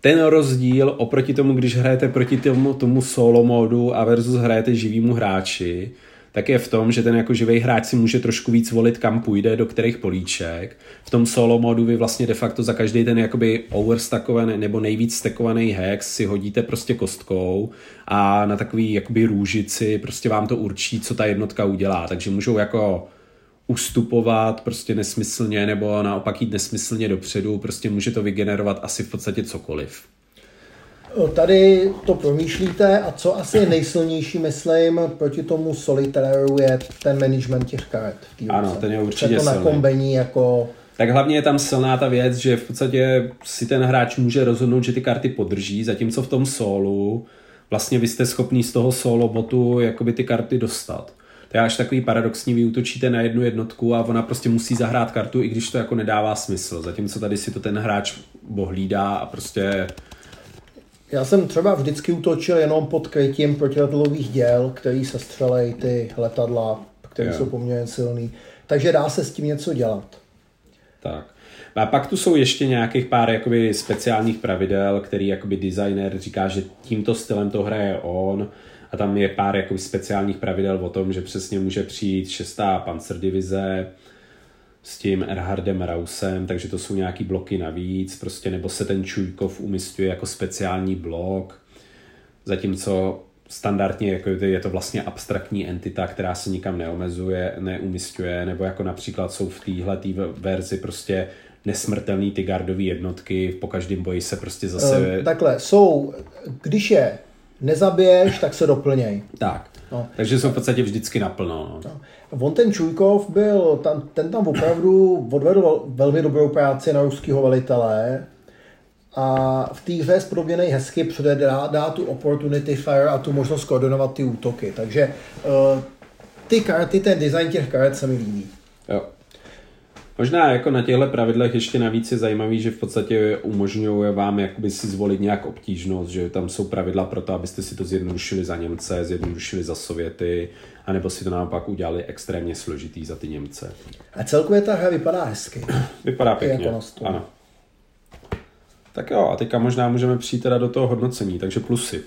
ten 0.00 0.24
rozdíl 0.24 0.94
oproti 0.96 1.34
tomu, 1.34 1.54
když 1.54 1.76
hrajete 1.76 2.08
proti 2.08 2.36
tomu, 2.36 2.74
tomu 2.74 3.02
solo 3.02 3.44
modu 3.44 3.96
a 3.96 4.04
versus 4.04 4.36
hrajete 4.36 4.74
živýmu 4.74 5.14
hráči, 5.14 5.90
tak 6.32 6.48
je 6.48 6.58
v 6.58 6.68
tom, 6.68 6.92
že 6.92 7.02
ten 7.02 7.16
jako 7.16 7.34
živý 7.34 7.58
hráč 7.58 7.84
si 7.84 7.96
může 7.96 8.20
trošku 8.20 8.52
víc 8.52 8.72
volit, 8.72 8.98
kam 8.98 9.20
půjde, 9.20 9.56
do 9.56 9.66
kterých 9.66 9.98
políček. 9.98 10.76
V 11.04 11.10
tom 11.10 11.26
solo 11.26 11.58
modu 11.58 11.84
vy 11.84 11.96
vlastně 11.96 12.26
de 12.26 12.34
facto 12.34 12.62
za 12.62 12.72
každý 12.72 13.04
ten 13.04 13.18
jakoby 13.18 13.64
overstackovaný 13.70 14.58
nebo 14.58 14.80
nejvíc 14.80 15.16
stekovaný 15.16 15.72
hex 15.72 16.14
si 16.14 16.24
hodíte 16.24 16.62
prostě 16.62 16.94
kostkou 16.94 17.70
a 18.06 18.46
na 18.46 18.56
takový 18.56 18.92
jakoby 18.92 19.24
růžici 19.24 19.98
prostě 19.98 20.28
vám 20.28 20.46
to 20.46 20.56
určí, 20.56 21.00
co 21.00 21.14
ta 21.14 21.26
jednotka 21.26 21.64
udělá. 21.64 22.06
Takže 22.08 22.30
můžou 22.30 22.58
jako 22.58 23.08
ustupovat 23.70 24.60
prostě 24.60 24.94
nesmyslně 24.94 25.66
nebo 25.66 26.02
naopak 26.02 26.40
jít 26.40 26.52
nesmyslně 26.52 27.08
dopředu, 27.08 27.58
prostě 27.58 27.90
může 27.90 28.10
to 28.10 28.22
vygenerovat 28.22 28.80
asi 28.82 29.02
v 29.02 29.10
podstatě 29.10 29.42
cokoliv. 29.44 30.02
Tady 31.34 31.90
to 32.06 32.14
promýšlíte 32.14 33.00
a 33.00 33.12
co 33.12 33.36
asi 33.38 33.58
je 33.58 33.66
nejsilnější, 33.66 34.38
myslím, 34.38 35.00
proti 35.18 35.42
tomu 35.42 35.74
solitéru 35.74 36.56
je 36.60 36.78
ten 37.02 37.20
management 37.20 37.64
těch 37.64 37.80
karet. 37.80 38.16
Ano, 38.48 38.76
ten 38.80 38.92
je 38.92 39.02
určitě 39.02 39.36
to 39.36 39.44
nakombení 39.44 40.14
jako... 40.14 40.68
Tak 40.96 41.10
hlavně 41.10 41.36
je 41.36 41.42
tam 41.42 41.58
silná 41.58 41.96
ta 41.96 42.08
věc, 42.08 42.36
že 42.36 42.56
v 42.56 42.62
podstatě 42.62 43.30
si 43.44 43.66
ten 43.66 43.82
hráč 43.82 44.16
může 44.16 44.44
rozhodnout, 44.44 44.84
že 44.84 44.92
ty 44.92 45.00
karty 45.00 45.28
podrží, 45.28 45.84
zatímco 45.84 46.22
v 46.22 46.28
tom 46.28 46.46
solu 46.46 47.26
vlastně 47.70 47.98
vy 47.98 48.08
jste 48.08 48.26
schopný 48.26 48.62
z 48.62 48.72
toho 48.72 48.92
solo 48.92 49.28
botu 49.28 49.80
jakoby 49.80 50.12
ty 50.12 50.24
karty 50.24 50.58
dostat 50.58 51.12
to 51.50 51.56
je 51.56 51.60
až 51.60 51.76
takový 51.76 52.00
paradoxní, 52.00 52.54
vy 52.54 52.64
útočíte 52.64 53.10
na 53.10 53.20
jednu 53.20 53.42
jednotku 53.42 53.94
a 53.94 54.04
ona 54.04 54.22
prostě 54.22 54.48
musí 54.48 54.74
zahrát 54.74 55.10
kartu, 55.10 55.42
i 55.42 55.48
když 55.48 55.70
to 55.70 55.78
jako 55.78 55.94
nedává 55.94 56.34
smysl. 56.34 56.82
Zatímco 56.82 57.20
tady 57.20 57.36
si 57.36 57.50
to 57.50 57.60
ten 57.60 57.78
hráč 57.78 58.14
bohlídá 58.42 59.14
a 59.14 59.26
prostě 59.26 59.86
já 61.12 61.24
jsem 61.24 61.48
třeba 61.48 61.74
vždycky 61.74 62.12
útočil 62.12 62.56
jenom 62.56 62.86
pod 62.86 63.08
krytím 63.08 63.56
protiletadlových 63.56 64.28
děl, 64.28 64.72
který 64.74 65.04
se 65.04 65.18
střelejí 65.18 65.74
ty 65.74 66.10
letadla, 66.16 66.80
které 67.08 67.28
yeah. 67.28 67.38
jsou 67.38 67.46
poměrně 67.46 67.86
silný. 67.86 68.32
Takže 68.66 68.92
dá 68.92 69.08
se 69.08 69.24
s 69.24 69.32
tím 69.32 69.44
něco 69.44 69.74
dělat. 69.74 70.18
Tak. 71.02 71.24
A 71.74 71.86
pak 71.86 72.06
tu 72.06 72.16
jsou 72.16 72.36
ještě 72.36 72.66
nějakých 72.66 73.06
pár 73.06 73.30
jakoby 73.30 73.74
speciálních 73.74 74.38
pravidel, 74.38 75.00
který 75.00 75.26
jakoby 75.26 75.56
designer 75.56 76.18
říká, 76.18 76.48
že 76.48 76.62
tímto 76.82 77.14
stylem 77.14 77.50
to 77.50 77.62
hraje 77.62 77.98
on 78.02 78.48
a 78.92 78.96
tam 78.96 79.16
je 79.16 79.28
pár 79.28 79.56
jako 79.56 79.78
speciálních 79.78 80.36
pravidel 80.36 80.76
o 80.76 80.88
tom, 80.88 81.12
že 81.12 81.22
přesně 81.22 81.58
může 81.58 81.82
přijít 81.82 82.28
šestá 82.28 82.78
pancerdivize 82.78 83.86
s 84.82 84.98
tím 84.98 85.24
Erhardem 85.28 85.82
Rausem, 85.82 86.46
takže 86.46 86.68
to 86.68 86.78
jsou 86.78 86.94
nějaký 86.94 87.24
bloky 87.24 87.58
navíc, 87.58 88.20
prostě 88.20 88.50
nebo 88.50 88.68
se 88.68 88.84
ten 88.84 89.04
Čujkov 89.04 89.60
umistuje 89.60 90.08
jako 90.08 90.26
speciální 90.26 90.94
blok, 90.94 91.60
zatímco 92.44 93.22
standardně 93.48 94.12
jako 94.12 94.30
je 94.30 94.60
to 94.60 94.70
vlastně 94.70 95.02
abstraktní 95.02 95.68
entita, 95.68 96.06
která 96.06 96.34
se 96.34 96.50
nikam 96.50 96.78
neomezuje, 96.78 97.54
neumistuje, 97.58 98.46
nebo 98.46 98.64
jako 98.64 98.82
například 98.82 99.32
jsou 99.32 99.48
v 99.48 99.60
téhle 99.60 100.00
verzi 100.36 100.76
prostě 100.76 101.28
nesmrtelný 101.64 102.30
ty 102.30 102.42
gardové 102.42 102.82
jednotky, 102.82 103.52
po 103.60 103.66
každém 103.66 104.02
boji 104.02 104.20
se 104.20 104.36
prostě 104.36 104.68
zase... 104.68 105.16
Um, 105.18 105.24
takhle, 105.24 105.60
jsou, 105.60 106.14
když 106.62 106.90
je 106.90 107.18
nezabiješ, 107.60 108.38
tak 108.38 108.54
se 108.54 108.66
doplněj. 108.66 109.22
Tak, 109.38 109.70
no. 109.92 110.06
takže 110.16 110.38
jsou 110.38 110.50
v 110.50 110.54
podstatě 110.54 110.82
vždycky 110.82 111.20
naplno. 111.20 111.80
No. 111.84 111.90
No. 112.32 112.46
On 112.46 112.54
ten 112.54 112.72
Čujkov 112.72 113.30
byl, 113.30 113.80
tam, 113.82 114.02
ten 114.14 114.30
tam 114.30 114.48
opravdu 114.48 115.28
odvedl 115.32 115.84
velmi 115.88 116.22
dobrou 116.22 116.48
práci 116.48 116.92
na 116.92 117.02
ruského 117.02 117.42
velitele, 117.42 118.26
a 119.14 119.70
v 119.72 119.80
té 119.84 119.92
hře 119.92 120.20
je 120.60 120.74
hezky, 120.74 121.04
protože 121.04 121.34
dá, 121.34 121.66
dá 121.66 121.90
tu 121.90 122.04
opportunity 122.04 122.76
fire 122.76 123.08
a 123.08 123.18
tu 123.18 123.32
možnost 123.32 123.64
koordinovat 123.64 124.14
ty 124.14 124.24
útoky. 124.24 124.72
Takže 124.76 125.14
uh, 125.74 125.82
ty 126.46 126.60
karty, 126.60 127.00
ten 127.00 127.18
design 127.18 127.50
těch 127.50 127.68
karet 127.68 127.96
se 127.96 128.06
mi 128.06 128.16
líbí. 128.16 128.46
Možná 130.20 130.52
jako 130.52 130.70
na 130.70 130.82
těchto 130.82 131.06
pravidlech 131.06 131.54
ještě 131.54 131.78
navíc 131.78 132.12
je 132.12 132.18
zajímavý, 132.18 132.60
že 132.60 132.70
v 132.70 132.78
podstatě 132.78 133.36
umožňuje 133.36 134.12
vám 134.12 134.38
jakoby 134.38 134.70
si 134.70 134.86
zvolit 134.86 135.20
nějak 135.20 135.46
obtížnost, 135.46 136.10
že 136.10 136.30
tam 136.30 136.48
jsou 136.48 136.64
pravidla 136.64 137.04
pro 137.04 137.22
to, 137.22 137.32
abyste 137.32 137.62
si 137.62 137.76
to 137.76 137.84
zjednodušili 137.84 138.44
za 138.44 138.56
Němce, 138.56 139.04
zjednodušili 139.04 139.64
za 139.64 139.74
Sověty, 139.74 140.48
anebo 140.86 141.10
si 141.10 141.24
to 141.24 141.30
naopak 141.30 141.68
udělali 141.68 142.04
extrémně 142.04 142.54
složitý 142.54 143.04
za 143.04 143.16
ty 143.16 143.28
Němce. 143.28 143.74
A 144.14 144.24
celkově 144.24 144.60
ta 144.60 144.74
hra 144.74 144.90
vypadá 144.90 145.24
hezky. 145.24 145.66
Vypadá 146.04 146.34
pěkně, 146.34 146.66
jako 146.66 146.80
ano. 147.04 147.24
Tak 148.92 149.10
jo, 149.10 149.28
a 149.32 149.36
teďka 149.36 149.58
možná 149.58 149.88
můžeme 149.88 150.18
přijít 150.18 150.42
teda 150.42 150.58
do 150.58 150.68
toho 150.68 150.86
hodnocení, 150.86 151.38
takže 151.38 151.60
plusy. 151.60 152.02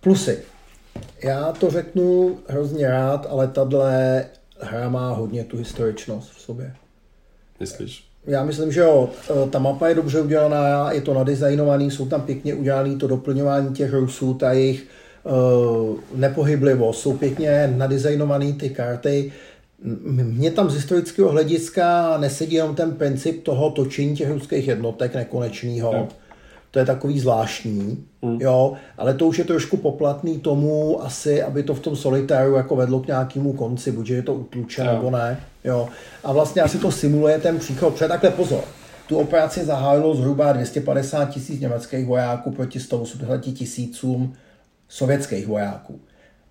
Plusy. 0.00 0.38
Já 1.24 1.52
to 1.52 1.70
řeknu 1.70 2.38
hrozně 2.48 2.88
rád, 2.88 3.26
ale 3.30 3.48
tahle 3.48 4.24
hra 4.62 4.88
má 4.88 5.12
hodně 5.12 5.44
tu 5.44 5.56
historičnost 5.56 6.32
v 6.32 6.40
sobě. 6.40 6.72
Myslíš? 7.60 8.04
Já 8.26 8.44
myslím, 8.44 8.72
že 8.72 8.80
jo, 8.80 9.10
ta 9.50 9.58
mapa 9.58 9.88
je 9.88 9.94
dobře 9.94 10.20
udělaná, 10.20 10.92
je 10.92 11.00
to 11.00 11.14
nadizajnovaný, 11.14 11.90
jsou 11.90 12.08
tam 12.08 12.22
pěkně 12.22 12.54
udělané 12.54 12.96
to 12.96 13.06
doplňování 13.06 13.74
těch 13.74 13.92
Rusů, 13.92 14.34
ta 14.34 14.52
jejich 14.52 14.86
uh, 15.24 15.96
nepohyblivost, 16.14 17.00
jsou 17.00 17.16
pěkně 17.16 17.74
nadizajnované 17.76 18.52
ty 18.52 18.70
karty, 18.70 19.32
mně 20.10 20.50
tam 20.50 20.70
z 20.70 20.74
historického 20.74 21.28
hlediska 21.28 22.16
nesedí 22.18 22.54
jenom 22.54 22.74
ten 22.74 22.92
princip 22.92 23.44
toho 23.44 23.70
točení 23.70 24.16
těch 24.16 24.30
ruských 24.30 24.68
jednotek 24.68 25.14
nekonečného. 25.14 25.92
No. 25.92 26.08
To 26.70 26.78
je 26.78 26.84
takový 26.84 27.20
zvláštní, 27.20 28.04
mm. 28.22 28.40
jo, 28.40 28.72
ale 28.98 29.14
to 29.14 29.26
už 29.26 29.38
je 29.38 29.44
trošku 29.44 29.76
poplatný 29.76 30.38
tomu 30.38 31.04
asi, 31.04 31.42
aby 31.42 31.62
to 31.62 31.74
v 31.74 31.80
tom 31.80 31.96
solitáru 31.96 32.54
jako 32.54 32.76
vedlo 32.76 33.00
k 33.00 33.06
nějakému 33.06 33.52
konci, 33.52 33.92
buď 33.92 34.10
je 34.10 34.22
to 34.22 34.34
utluče 34.34 34.84
nebo 34.84 35.10
ne, 35.10 35.40
jo. 35.64 35.88
A 36.24 36.32
vlastně 36.32 36.62
asi 36.62 36.78
to 36.78 36.92
simuluje 36.92 37.38
ten 37.38 37.58
příchod, 37.58 37.92
protože 37.92 38.08
takhle 38.08 38.30
pozor, 38.30 38.64
tu 39.10 39.18
operaci 39.18 39.64
zahájilo 39.64 40.14
zhruba 40.14 40.52
250 40.52 41.24
tisíc 41.24 41.60
německých 41.60 42.06
vojáků 42.06 42.50
proti 42.50 42.80
180 42.80 43.40
tisícům 43.40 44.34
sovětských 44.88 45.46
vojáků. 45.46 46.00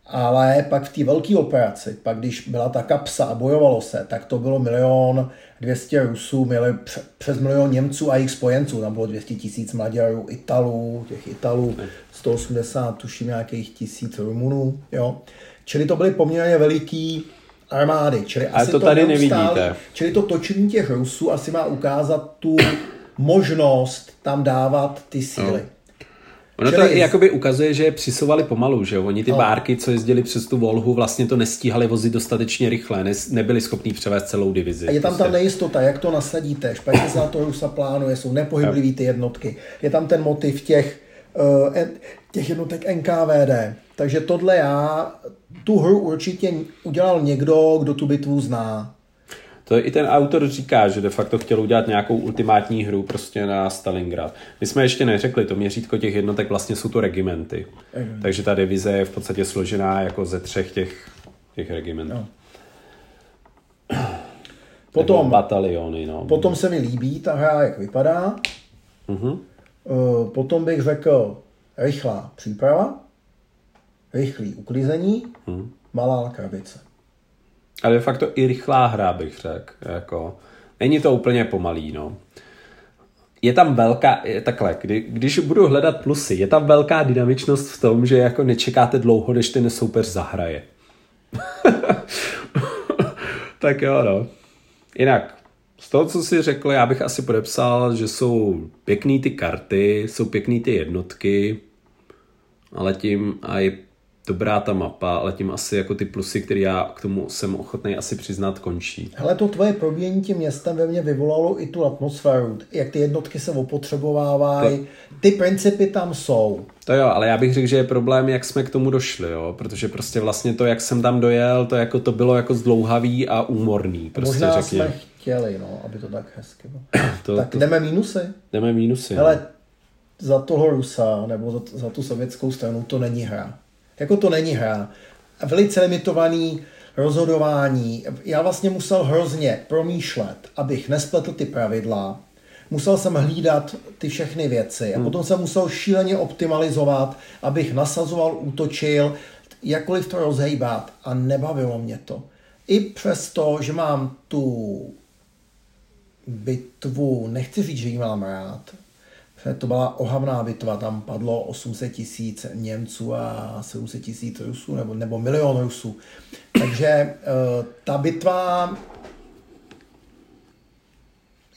Ale 0.06 0.66
pak 0.70 0.84
v 0.84 0.96
té 0.96 1.04
velké 1.04 1.38
operaci, 1.38 1.98
pak 2.04 2.18
když 2.18 2.48
byla 2.50 2.70
ta 2.70 2.84
kapsa 2.84 3.26
a 3.26 3.36
bojovalo 3.36 3.82
se, 3.82 4.06
tak 4.10 4.26
to 4.26 4.40
bylo 4.40 4.60
milion 4.60 5.32
200 5.62 6.04
Rusů, 6.04 6.46
mili, 6.46 6.76
přes 7.18 7.40
milion 7.40 7.72
Němců 7.72 8.12
a 8.12 8.16
jejich 8.16 8.32
spojenců. 8.32 8.82
Tam 8.82 8.94
bylo 8.94 9.06
200 9.06 9.36
tisíc 9.36 9.74
Maďarů, 9.74 10.26
Italů, 10.30 11.06
těch 11.10 11.28
Italů, 11.28 11.76
180 12.12 12.98
tuším 12.98 13.28
nějakých 13.28 13.70
tisíc 13.70 14.20
Rumunů. 14.20 14.80
Jo. 14.92 15.22
Čili 15.66 15.86
to 15.86 15.96
byly 15.96 16.12
poměrně 16.12 16.58
veliký 16.58 17.26
armády. 17.70 18.24
Čili 18.26 18.48
Ale 18.48 18.64
asi 18.64 18.72
to 18.72 18.80
tady 18.80 19.08
nevidíte. 19.08 19.76
Čili 19.94 20.12
to 20.12 20.22
točení 20.22 20.70
těch 20.70 20.90
Rusů 20.90 21.32
asi 21.32 21.52
má 21.52 21.66
ukázat 21.66 22.36
tu 22.40 22.58
možnost 23.18 24.12
tam 24.22 24.44
dávat 24.44 25.06
ty 25.10 25.22
síly. 25.22 25.62
No. 25.64 25.79
Ono 26.60 26.72
to 26.72 26.82
i 26.82 27.00
jakoby 27.00 27.32
ukazuje, 27.32 27.74
že 27.74 27.92
přisovali 27.92 28.44
pomalu, 28.44 28.84
že 28.84 28.96
jo? 28.96 29.06
Oni 29.06 29.24
ty 29.24 29.32
no. 29.32 29.38
bárky, 29.38 29.78
co 29.78 29.92
jezdili 29.92 30.24
přes 30.24 30.46
tu 30.46 30.58
Volhu, 30.58 30.94
vlastně 30.94 31.28
to 31.28 31.38
nestíhali 31.38 31.88
vozit 31.88 32.14
dostatečně 32.14 32.70
rychle, 32.70 33.04
ne, 33.04 33.12
nebyli 33.32 33.62
schopní 33.62 33.94
převést 33.94 34.24
celou 34.24 34.54
divizi. 34.54 34.88
A 34.88 34.92
je 34.92 35.02
tam 35.02 35.12
prostě. 35.12 35.24
ta 35.24 35.32
nejistota, 35.32 35.82
jak 35.82 36.00
to 36.00 36.12
nasadíte, 36.12 36.76
špatně 36.76 37.10
se 37.10 37.18
na 37.18 37.28
to 37.28 37.46
Rusa 37.46 37.68
plánuje, 37.68 38.16
jsou 38.16 38.34
nepohyblivý 38.34 38.94
ty 38.94 39.04
jednotky. 39.04 39.56
Je 39.82 39.90
tam 39.90 40.08
ten 40.08 40.22
motiv 40.22 40.62
těch, 40.62 41.00
uh, 41.68 41.76
těch 42.32 42.50
jednotek 42.50 42.86
NKVD. 42.96 43.76
Takže 43.96 44.20
tohle 44.20 44.56
já, 44.56 45.12
tu 45.64 45.80
hru 45.80 46.00
určitě 46.00 46.54
udělal 46.84 47.22
někdo, 47.22 47.80
kdo 47.82 47.94
tu 47.94 48.08
bitvu 48.08 48.42
zná. 48.42 48.96
To 49.70 49.78
i 49.78 49.92
ten 49.92 50.06
autor 50.06 50.48
říká, 50.48 50.88
že 50.88 51.02
de 51.02 51.10
facto 51.10 51.38
chtěl 51.38 51.62
udělat 51.62 51.88
nějakou 51.88 52.18
ultimátní 52.18 52.84
hru 52.84 53.04
prostě 53.04 53.46
na 53.46 53.70
Stalingrad. 53.70 54.36
My 54.62 54.68
jsme 54.68 54.84
ještě 54.84 55.06
neřekli, 55.06 55.46
to 55.46 55.56
měřítko 55.56 55.98
těch 55.98 56.16
jednotek 56.16 56.50
vlastně 56.50 56.76
jsou 56.76 56.90
to 56.90 57.02
regimenty. 57.02 57.66
Mm. 57.98 58.22
Takže 58.22 58.44
ta 58.44 58.54
divize 58.54 58.92
je 58.92 59.06
v 59.06 59.10
podstatě 59.10 59.46
složená 59.46 60.02
jako 60.02 60.26
ze 60.26 60.40
třech 60.40 60.72
těch, 60.72 61.10
těch 61.56 61.72
regimentů. 61.72 62.14
No. 62.14 62.28
Potom, 64.92 65.30
bataliony, 65.30 66.06
no. 66.06 66.26
potom 66.26 66.56
se 66.56 66.70
mi 66.70 66.78
líbí 66.78 67.20
ta 67.20 67.34
hra, 67.34 67.64
jak 67.64 67.80
vypadá. 67.80 68.36
Uh-huh. 69.10 69.40
Potom 70.34 70.66
bych 70.66 70.82
řekl 70.82 71.38
rychlá 71.78 72.32
příprava, 72.36 73.00
rychlý 74.14 74.56
uklizení, 74.56 75.24
uh-huh. 75.48 75.68
malá 75.94 76.30
krabice. 76.30 76.89
Ale 77.84 77.94
de 77.94 78.00
facto 78.00 78.32
i 78.36 78.48
rychlá 78.48 78.86
hra, 78.86 79.14
bych 79.14 79.40
řekl. 79.40 79.74
Jako, 79.82 80.38
není 80.80 81.00
to 81.00 81.14
úplně 81.14 81.46
pomalý, 81.46 81.92
no. 81.92 82.18
Je 83.42 83.54
tam 83.54 83.76
velká, 83.76 84.22
je 84.24 84.42
takhle, 84.42 84.78
kdy, 84.82 85.06
když 85.08 85.40
budu 85.40 85.68
hledat 85.68 86.02
plusy, 86.04 86.36
je 86.36 86.48
tam 86.48 86.66
velká 86.66 87.04
dynamičnost 87.04 87.72
v 87.72 87.82
tom, 87.82 88.06
že 88.06 88.18
jako 88.18 88.44
nečekáte 88.44 89.00
dlouho, 89.00 89.34
než 89.34 89.50
ten 89.50 89.70
soupeř 89.70 90.08
zahraje. 90.08 90.64
tak 93.60 93.82
jo, 93.82 94.04
no. 94.04 94.28
Jinak, 95.00 95.40
z 95.80 95.90
toho, 95.90 96.06
co 96.06 96.24
jsi 96.24 96.42
řekl, 96.42 96.72
já 96.72 96.86
bych 96.86 97.02
asi 97.02 97.22
podepsal, 97.22 97.96
že 97.96 98.08
jsou 98.08 98.70
pěkný 98.86 99.20
ty 99.20 99.32
karty, 99.32 100.04
jsou 100.08 100.26
pěkný 100.26 100.60
ty 100.60 100.76
jednotky, 100.76 101.60
ale 102.74 102.94
tím 102.94 103.40
i 103.44 103.78
dobrá 104.30 104.60
ta 104.60 104.74
mapa, 104.74 105.16
ale 105.16 105.32
tím 105.32 105.52
asi 105.52 105.78
jako 105.78 105.96
ty 105.96 106.06
plusy, 106.06 106.42
které 106.42 106.60
já 106.60 106.92
k 106.96 107.02
tomu 107.02 107.30
jsem 107.30 107.56
ochotný 107.56 107.98
asi 107.98 108.16
přiznat, 108.16 108.60
končí. 108.60 109.12
Hele, 109.16 109.36
to 109.36 109.48
tvoje 109.48 109.74
probíjení 109.74 110.22
tím 110.22 110.38
městem 110.38 110.76
ve 110.76 110.88
mně 110.88 111.02
vyvolalo 111.02 111.62
i 111.62 111.68
tu 111.68 111.86
atmosféru, 111.86 112.58
jak 112.72 112.90
ty 112.90 113.00
jednotky 113.00 113.40
se 113.40 113.52
opotřebovávají, 113.52 114.78
to... 114.80 114.86
ty 115.20 115.32
principy 115.32 115.88
tam 115.88 116.14
jsou. 116.14 116.66
To 116.86 116.94
jo, 116.94 117.08
ale 117.08 117.28
já 117.28 117.38
bych 117.38 117.54
řekl, 117.54 117.68
že 117.68 117.78
je 117.78 117.84
problém, 117.84 118.30
jak 118.30 118.46
jsme 118.46 118.64
k 118.64 118.70
tomu 118.70 118.90
došli, 118.90 119.32
jo, 119.32 119.56
protože 119.58 119.88
prostě 119.88 120.20
vlastně 120.20 120.54
to, 120.54 120.66
jak 120.66 120.82
jsem 120.82 121.02
tam 121.02 121.20
dojel, 121.20 121.66
to 121.66 121.76
jako 121.76 122.00
to 122.00 122.12
bylo 122.12 122.36
jako 122.36 122.54
zdlouhavý 122.54 123.28
a 123.28 123.42
úmorný. 123.42 124.10
Prostě 124.10 124.34
Možná 124.34 124.62
řekně. 124.62 124.78
jsme 124.78 124.94
chtěli, 125.18 125.58
no, 125.60 125.82
aby 125.86 125.98
to 125.98 126.08
tak 126.08 126.26
hezky 126.36 126.68
bylo. 126.68 126.82
to, 127.26 127.36
tak 127.36 127.50
to... 127.50 127.58
jdeme 127.58 127.80
mínusy? 127.80 128.20
Jdeme 128.54 128.74
mínusy. 128.74 129.16
Hele, 129.16 129.36
no. 129.36 130.28
za 130.28 130.40
toho 130.40 130.70
Rusa 130.70 131.26
nebo 131.28 131.52
za, 131.52 131.60
za 131.74 131.90
tu 131.90 132.04
sovětskou 132.04 132.52
stranu 132.52 132.84
to 132.88 133.00
není 133.00 133.22
hra. 133.22 133.60
Jako 134.00 134.18
to 134.18 134.30
není 134.30 134.52
hra. 134.52 134.90
Velice 135.46 135.82
limitovaný 135.82 136.62
rozhodování. 136.98 138.06
Já 138.26 138.42
vlastně 138.42 138.70
musel 138.70 139.04
hrozně 139.04 139.66
promýšlet, 139.68 140.38
abych 140.56 140.90
nespletl 140.90 141.34
ty 141.34 141.46
pravidla. 141.46 142.20
Musel 142.72 142.98
jsem 142.98 143.14
hlídat 143.14 143.76
ty 143.98 144.10
všechny 144.10 144.48
věci 144.48 144.94
a 144.94 144.98
hmm. 144.98 145.06
potom 145.06 145.24
jsem 145.24 145.40
musel 145.40 145.70
šíleně 145.70 146.18
optimalizovat, 146.18 147.18
abych 147.42 147.74
nasazoval, 147.74 148.38
útočil, 148.40 149.16
jakkoliv 149.64 150.08
to 150.08 150.20
rozhejbat 150.20 150.94
a 151.04 151.14
nebavilo 151.14 151.80
mě 151.80 152.00
to. 152.06 152.24
I 152.68 152.80
přesto, 152.80 153.58
že 153.62 153.74
mám 153.74 154.16
tu 154.28 154.94
bitvu, 156.28 157.28
nechci 157.28 157.64
říct, 157.64 157.78
že 157.78 157.90
ji 157.90 157.98
mám 157.98 158.24
rád, 158.24 158.76
to 159.58 159.68
byla 159.68 160.00
ohavná 160.00 160.44
bitva, 160.44 160.78
tam 160.78 161.02
padlo 161.02 161.42
800 161.42 161.92
tisíc 161.92 162.46
Němců 162.54 163.16
a 163.16 163.58
700 163.62 164.02
tisíc 164.02 164.40
Rusů, 164.40 164.76
nebo, 164.76 164.94
nebo 164.94 165.20
milion 165.20 165.62
Rusů. 165.62 165.98
Takže 166.60 166.88
eh, 166.88 167.16
ta 167.84 167.98
bitva 167.98 168.78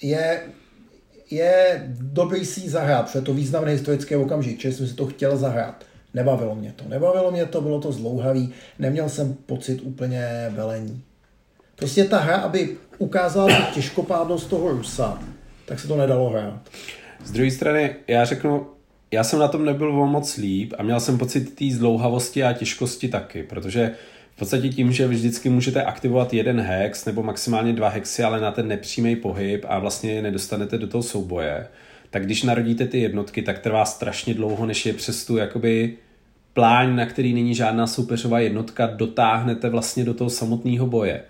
je, 0.02 0.42
je 1.30 1.82
dobrý 2.00 2.44
si 2.44 2.60
ji 2.60 2.70
zahrát, 2.70 3.06
protože 3.06 3.18
je 3.18 3.22
to 3.22 3.34
významný 3.34 3.72
historický 3.72 4.16
okamžik, 4.16 4.58
čili 4.58 4.74
jsem 4.74 4.86
si 4.88 4.94
to 4.94 5.06
chtěl 5.06 5.36
zahrát. 5.36 5.84
Nebavilo 6.14 6.54
mě 6.54 6.72
to. 6.76 6.84
Nebavilo 6.88 7.30
mě 7.30 7.46
to, 7.46 7.60
bylo 7.60 7.80
to 7.80 7.92
zlouhavý. 7.92 8.52
Neměl 8.78 9.08
jsem 9.08 9.34
pocit 9.34 9.80
úplně 9.82 10.52
velení. 10.54 11.02
Prostě 11.76 12.04
ta 12.04 12.18
hra, 12.18 12.36
aby 12.36 12.76
ukázala 12.98 13.56
tu 13.56 13.74
těžkopádnost 13.74 14.50
toho 14.50 14.68
Rusa, 14.68 15.22
tak 15.66 15.80
se 15.80 15.88
to 15.88 15.96
nedalo 15.96 16.30
hrát. 16.30 16.60
Z 17.24 17.32
druhé 17.32 17.50
strany, 17.50 17.94
já 18.08 18.24
řeknu, 18.24 18.66
já 19.10 19.24
jsem 19.24 19.38
na 19.38 19.48
tom 19.48 19.64
nebyl 19.64 20.02
o 20.02 20.06
moc 20.06 20.36
líp 20.36 20.74
a 20.78 20.82
měl 20.82 21.00
jsem 21.00 21.18
pocit 21.18 21.54
té 21.54 21.64
zdlouhavosti 21.70 22.44
a 22.44 22.52
těžkosti 22.52 23.08
taky, 23.08 23.42
protože 23.42 23.92
v 24.34 24.38
podstatě 24.38 24.68
tím, 24.68 24.92
že 24.92 25.08
vždycky 25.08 25.48
můžete 25.48 25.82
aktivovat 25.82 26.34
jeden 26.34 26.60
hex 26.60 27.04
nebo 27.04 27.22
maximálně 27.22 27.72
dva 27.72 27.88
hexy, 27.88 28.22
ale 28.22 28.40
na 28.40 28.52
ten 28.52 28.68
nepřímý 28.68 29.16
pohyb 29.16 29.64
a 29.68 29.78
vlastně 29.78 30.12
je 30.12 30.22
nedostanete 30.22 30.78
do 30.78 30.86
toho 30.86 31.02
souboje, 31.02 31.66
tak 32.10 32.24
když 32.24 32.42
narodíte 32.42 32.86
ty 32.86 33.00
jednotky, 33.00 33.42
tak 33.42 33.58
trvá 33.58 33.84
strašně 33.84 34.34
dlouho, 34.34 34.66
než 34.66 34.86
je 34.86 34.92
přes 34.92 35.26
tu 35.26 35.36
jakoby 35.36 35.94
pláň, 36.52 36.96
na 36.96 37.06
který 37.06 37.32
není 37.32 37.54
žádná 37.54 37.86
soupeřová 37.86 38.38
jednotka, 38.38 38.86
dotáhnete 38.86 39.68
vlastně 39.68 40.04
do 40.04 40.14
toho 40.14 40.30
samotného 40.30 40.86
boje. 40.86 41.22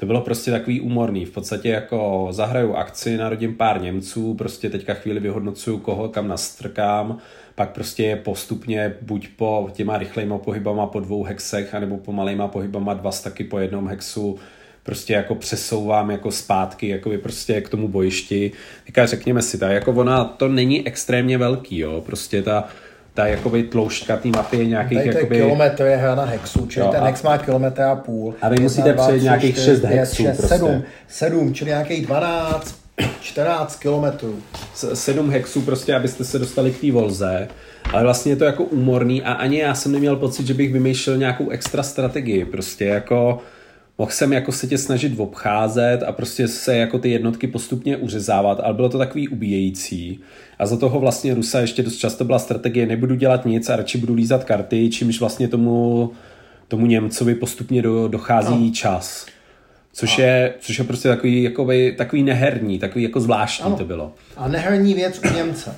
To 0.00 0.06
bylo 0.06 0.20
prostě 0.20 0.50
takový 0.50 0.80
úmorný. 0.80 1.24
V 1.24 1.30
podstatě 1.30 1.68
jako 1.68 2.28
zahraju 2.30 2.74
akci, 2.74 3.16
narodím 3.16 3.56
pár 3.56 3.80
Němců, 3.82 4.34
prostě 4.34 4.70
teďka 4.70 4.94
chvíli 4.94 5.20
vyhodnocuju, 5.20 5.78
koho 5.78 6.08
kam 6.08 6.28
nastrkám, 6.28 7.18
pak 7.54 7.70
prostě 7.70 8.02
je 8.02 8.16
postupně 8.16 8.94
buď 9.02 9.28
po 9.36 9.70
těma 9.72 9.98
rychlejma 9.98 10.38
pohybama 10.38 10.86
po 10.86 11.00
dvou 11.00 11.22
hexech, 11.22 11.74
anebo 11.74 11.96
pomalejma 11.96 12.48
pohybama 12.48 12.94
dva 12.94 13.12
staky 13.12 13.44
po 13.44 13.58
jednom 13.58 13.88
hexu, 13.88 14.38
prostě 14.82 15.12
jako 15.12 15.34
přesouvám 15.34 16.10
jako 16.10 16.30
zpátky 16.30 16.88
jako 16.88 17.10
prostě 17.22 17.60
k 17.60 17.68
tomu 17.68 17.88
bojišti. 17.88 18.52
Teďka 18.86 19.06
řekněme 19.06 19.42
si, 19.42 19.58
ta 19.58 19.68
jako 19.68 19.92
ona 19.92 20.24
to 20.24 20.48
není 20.48 20.86
extrémně 20.86 21.38
velký, 21.38 21.78
jo, 21.78 22.02
prostě 22.06 22.42
ta 22.42 22.68
ta 23.18 23.26
jakoby 23.26 23.62
tloušťka 23.62 24.16
té 24.16 24.28
mapy 24.28 24.56
je 24.56 24.66
nějakých 24.66 24.98
Tady 24.98 25.10
to 25.12 25.18
jakoby... 25.18 25.36
je 25.36 25.42
kilometr 25.42 25.82
je 25.84 25.96
hra 25.96 26.14
na 26.14 26.24
hexu, 26.24 26.66
čili 26.66 26.86
Jo, 26.86 26.92
ten 26.92 27.02
a- 27.02 27.06
hex 27.06 27.22
má 27.22 27.38
kilometr 27.38 27.82
a 27.82 27.96
půl. 27.96 28.34
A 28.42 28.48
vy 28.48 28.56
musíte 28.60 28.94
přejít 28.94 29.22
nějakých 29.22 29.58
šest 29.58 29.82
hexů 29.84 30.24
prostě. 30.24 30.46
7, 30.48 30.82
7, 31.08 31.54
čili 31.54 31.70
nějakých 31.70 32.06
12, 32.06 32.74
14 33.20 33.76
kilometrů. 33.76 34.34
s- 34.74 34.94
sedm 34.94 35.30
hexů 35.30 35.60
prostě, 35.62 35.94
abyste 35.94 36.24
se 36.24 36.38
dostali 36.38 36.70
k 36.70 36.80
té 36.80 36.92
volze. 36.92 37.48
Ale 37.92 38.02
vlastně 38.02 38.32
je 38.32 38.36
to 38.36 38.44
jako 38.44 38.64
úmorný 38.64 39.22
a 39.22 39.32
ani 39.32 39.58
já 39.58 39.74
jsem 39.74 39.92
neměl 39.92 40.16
pocit, 40.16 40.46
že 40.46 40.54
bych 40.54 40.72
vymýšlel 40.72 41.16
nějakou 41.16 41.50
extra 41.50 41.82
strategii. 41.82 42.44
Prostě 42.44 42.84
jako 42.84 43.38
mohl 43.98 44.10
jsem 44.10 44.32
jako 44.32 44.52
se 44.52 44.66
tě 44.66 44.78
snažit 44.78 45.20
obcházet 45.20 46.02
a 46.02 46.12
prostě 46.12 46.48
se 46.48 46.76
jako 46.76 46.98
ty 46.98 47.10
jednotky 47.10 47.46
postupně 47.46 47.96
uřezávat, 47.96 48.60
ale 48.60 48.74
bylo 48.74 48.88
to 48.88 48.98
takový 48.98 49.28
ubíjející. 49.28 50.20
A 50.58 50.66
za 50.66 50.76
toho 50.76 51.00
vlastně 51.00 51.34
Rusa 51.34 51.60
ještě 51.60 51.82
dost 51.82 51.96
často 51.96 52.24
byla 52.24 52.38
strategie, 52.38 52.86
nebudu 52.86 53.14
dělat 53.14 53.46
nic 53.46 53.70
a 53.70 53.76
radši 53.76 53.98
budu 53.98 54.14
lízat 54.14 54.44
karty, 54.44 54.90
čímž 54.90 55.20
vlastně 55.20 55.48
tomu, 55.48 56.10
tomu 56.68 56.86
Němcovi 56.86 57.34
postupně 57.34 57.82
do, 57.82 58.08
dochází 58.08 58.66
no. 58.66 58.74
čas. 58.74 59.26
Což 59.92 60.18
je, 60.18 60.54
což 60.60 60.78
je 60.78 60.84
prostě 60.84 61.08
takový, 61.08 61.42
jakoby, 61.42 61.94
takový 61.98 62.22
neherní, 62.22 62.78
takový 62.78 63.04
jako 63.04 63.20
zvláštní 63.20 63.66
Ano. 63.66 63.76
to 63.76 63.84
bylo. 63.84 64.12
A 64.36 64.48
neherní 64.48 64.94
věc 64.94 65.20
u 65.30 65.36
Němce. 65.36 65.76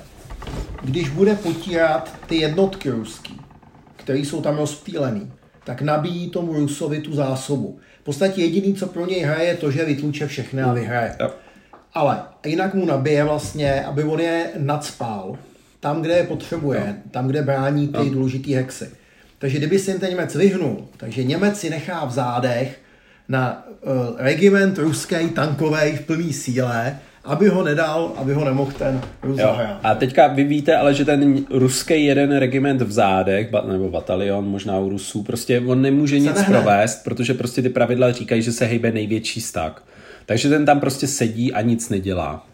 Když 0.83 1.09
bude 1.09 1.35
potírat 1.35 2.15
ty 2.27 2.35
jednotky 2.35 2.89
ruský, 2.89 3.37
které 3.95 4.19
jsou 4.19 4.41
tam 4.41 4.57
rozptýlený, 4.57 5.31
tak 5.63 5.81
nabíjí 5.81 6.29
tomu 6.29 6.53
Rusovi 6.53 7.01
tu 7.01 7.13
zásobu. 7.13 7.79
V 8.01 8.03
podstatě 8.03 8.41
jediný, 8.41 8.73
co 8.75 8.87
pro 8.87 9.05
něj 9.05 9.21
hraje, 9.21 9.47
je 9.47 9.57
to, 9.57 9.71
že 9.71 9.85
vytluče 9.85 10.27
všechny 10.27 10.61
a 10.61 10.73
vyhraje. 10.73 11.15
Jo. 11.19 11.31
Ale 11.93 12.21
jinak 12.45 12.73
mu 12.73 12.85
nabije 12.85 13.23
vlastně, 13.23 13.85
aby 13.85 14.03
on 14.03 14.19
je 14.19 14.49
nadspál. 14.57 15.37
Tam, 15.79 16.01
kde 16.01 16.13
je 16.13 16.23
potřebuje, 16.23 16.95
tam, 17.11 17.27
kde 17.27 17.41
brání 17.41 17.87
ty 17.87 18.09
důležitý 18.09 18.53
hexy. 18.53 18.89
Takže 19.39 19.57
kdyby 19.57 19.79
si 19.79 19.91
jim 19.91 19.99
ten 19.99 20.09
Němec 20.09 20.35
vyhnul, 20.35 20.87
takže 20.97 21.23
Němec 21.23 21.59
si 21.59 21.69
nechá 21.69 22.05
v 22.05 22.11
zádech 22.11 22.79
na 23.29 23.67
uh, 23.67 24.17
regiment 24.17 24.77
ruský 24.77 25.29
tankový 25.29 25.97
v 25.97 26.05
plný 26.05 26.33
síle, 26.33 26.99
aby 27.25 27.47
ho 27.47 27.63
nedal, 27.63 28.11
aby 28.15 28.33
ho 28.33 28.45
nemohl 28.45 28.71
ten 28.71 29.01
Rus 29.23 29.39
Jo. 29.39 29.57
A 29.83 29.95
teďka 29.95 30.27
vy 30.27 30.43
víte, 30.43 30.77
ale 30.77 30.93
že 30.93 31.05
ten 31.05 31.45
ruský 31.49 32.05
jeden 32.05 32.37
regiment 32.37 32.81
v 32.81 32.91
zádech, 32.91 33.49
nebo 33.67 33.89
batalion 33.89 34.45
možná 34.45 34.79
u 34.79 34.89
Rusů, 34.89 35.23
prostě 35.23 35.61
on 35.67 35.81
nemůže 35.81 36.19
nic 36.19 36.35
nehne. 36.35 36.45
provést, 36.45 37.03
protože 37.03 37.33
prostě 37.33 37.61
ty 37.61 37.69
pravidla 37.69 38.11
říkají, 38.11 38.41
že 38.41 38.51
se 38.51 38.65
hejbe 38.65 38.91
největší 38.91 39.41
stak. 39.41 39.83
Takže 40.25 40.49
ten 40.49 40.65
tam 40.65 40.79
prostě 40.79 41.07
sedí 41.07 41.53
a 41.53 41.61
nic 41.61 41.89
nedělá. 41.89 42.45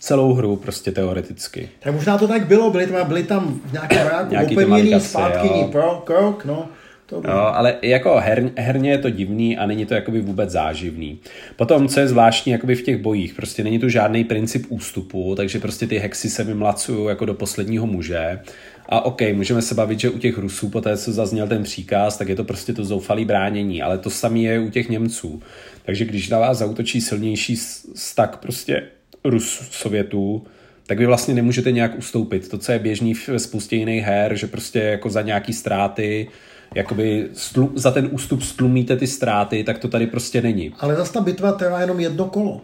Celou 0.00 0.34
hru 0.34 0.56
prostě 0.56 0.92
teoreticky. 0.92 1.68
Tak 1.80 1.94
možná 1.94 2.18
to 2.18 2.28
tak 2.28 2.46
bylo, 2.46 2.70
byli 2.70 2.86
tam, 2.86 3.08
byli 3.08 3.22
tam 3.22 3.60
v 3.64 3.72
nějakém 3.72 4.04
baráku 4.04 4.30
Nějaký 4.30 4.56
opevněný, 4.56 5.00
zpátky 5.00 5.48
pro, 5.72 6.02
krok, 6.04 6.44
no. 6.44 6.68
To. 7.06 7.16
Jo, 7.16 7.32
ale 7.32 7.74
jako 7.82 8.16
her, 8.20 8.50
herně 8.56 8.90
je 8.90 8.98
to 8.98 9.10
divný 9.10 9.58
a 9.58 9.66
není 9.66 9.86
to 9.86 9.94
jakoby 9.94 10.20
vůbec 10.20 10.50
záživný. 10.50 11.18
Potom, 11.56 11.88
co 11.88 12.00
je 12.00 12.08
zvláštní 12.08 12.52
jakoby 12.52 12.74
v 12.74 12.82
těch 12.82 12.96
bojích, 12.96 13.34
prostě 13.34 13.64
není 13.64 13.78
tu 13.78 13.88
žádný 13.88 14.24
princip 14.24 14.66
ústupu, 14.68 15.34
takže 15.34 15.58
prostě 15.58 15.86
ty 15.86 15.98
hexy 15.98 16.30
se 16.30 16.44
vymlacují 16.44 17.08
jako 17.08 17.24
do 17.24 17.34
posledního 17.34 17.86
muže. 17.86 18.40
A 18.88 19.00
OK, 19.00 19.20
můžeme 19.32 19.62
se 19.62 19.74
bavit, 19.74 20.00
že 20.00 20.10
u 20.10 20.18
těch 20.18 20.38
Rusů, 20.38 20.68
po 20.68 20.80
té, 20.80 20.96
co 20.96 21.12
zazněl 21.12 21.48
ten 21.48 21.62
příkaz, 21.62 22.18
tak 22.18 22.28
je 22.28 22.36
to 22.36 22.44
prostě 22.44 22.72
to 22.72 22.84
zoufalý 22.84 23.24
bránění, 23.24 23.82
ale 23.82 23.98
to 23.98 24.10
samé 24.10 24.38
je 24.38 24.60
u 24.60 24.70
těch 24.70 24.88
Němců. 24.88 25.42
Takže 25.84 26.04
když 26.04 26.28
na 26.28 26.38
vás 26.38 26.58
zautočí 26.58 27.00
silnější 27.00 27.56
stak 27.94 28.36
prostě 28.36 28.82
Rus 29.24 29.68
Sovětů, 29.70 30.46
tak 30.86 30.98
vy 30.98 31.06
vlastně 31.06 31.34
nemůžete 31.34 31.72
nějak 31.72 31.98
ustoupit. 31.98 32.48
To, 32.48 32.58
co 32.58 32.72
je 32.72 32.78
běžný 32.78 33.14
v 33.14 33.28
spoustě 33.36 33.76
jiných 33.76 34.04
her, 34.04 34.36
že 34.36 34.46
prostě 34.46 34.78
jako 34.78 35.10
za 35.10 35.22
nějaký 35.22 35.52
ztráty, 35.52 36.28
jakoby 36.76 37.28
stlu, 37.32 37.72
za 37.74 37.90
ten 37.90 38.08
ústup 38.12 38.42
stlumíte 38.42 38.96
ty 38.96 39.06
ztráty, 39.06 39.64
tak 39.64 39.78
to 39.78 39.88
tady 39.88 40.06
prostě 40.06 40.42
není. 40.42 40.72
Ale 40.80 40.96
zase 40.96 41.12
ta 41.12 41.20
bitva 41.20 41.52
trvá 41.52 41.80
jenom 41.80 42.00
jedno 42.00 42.24
kolo. 42.24 42.60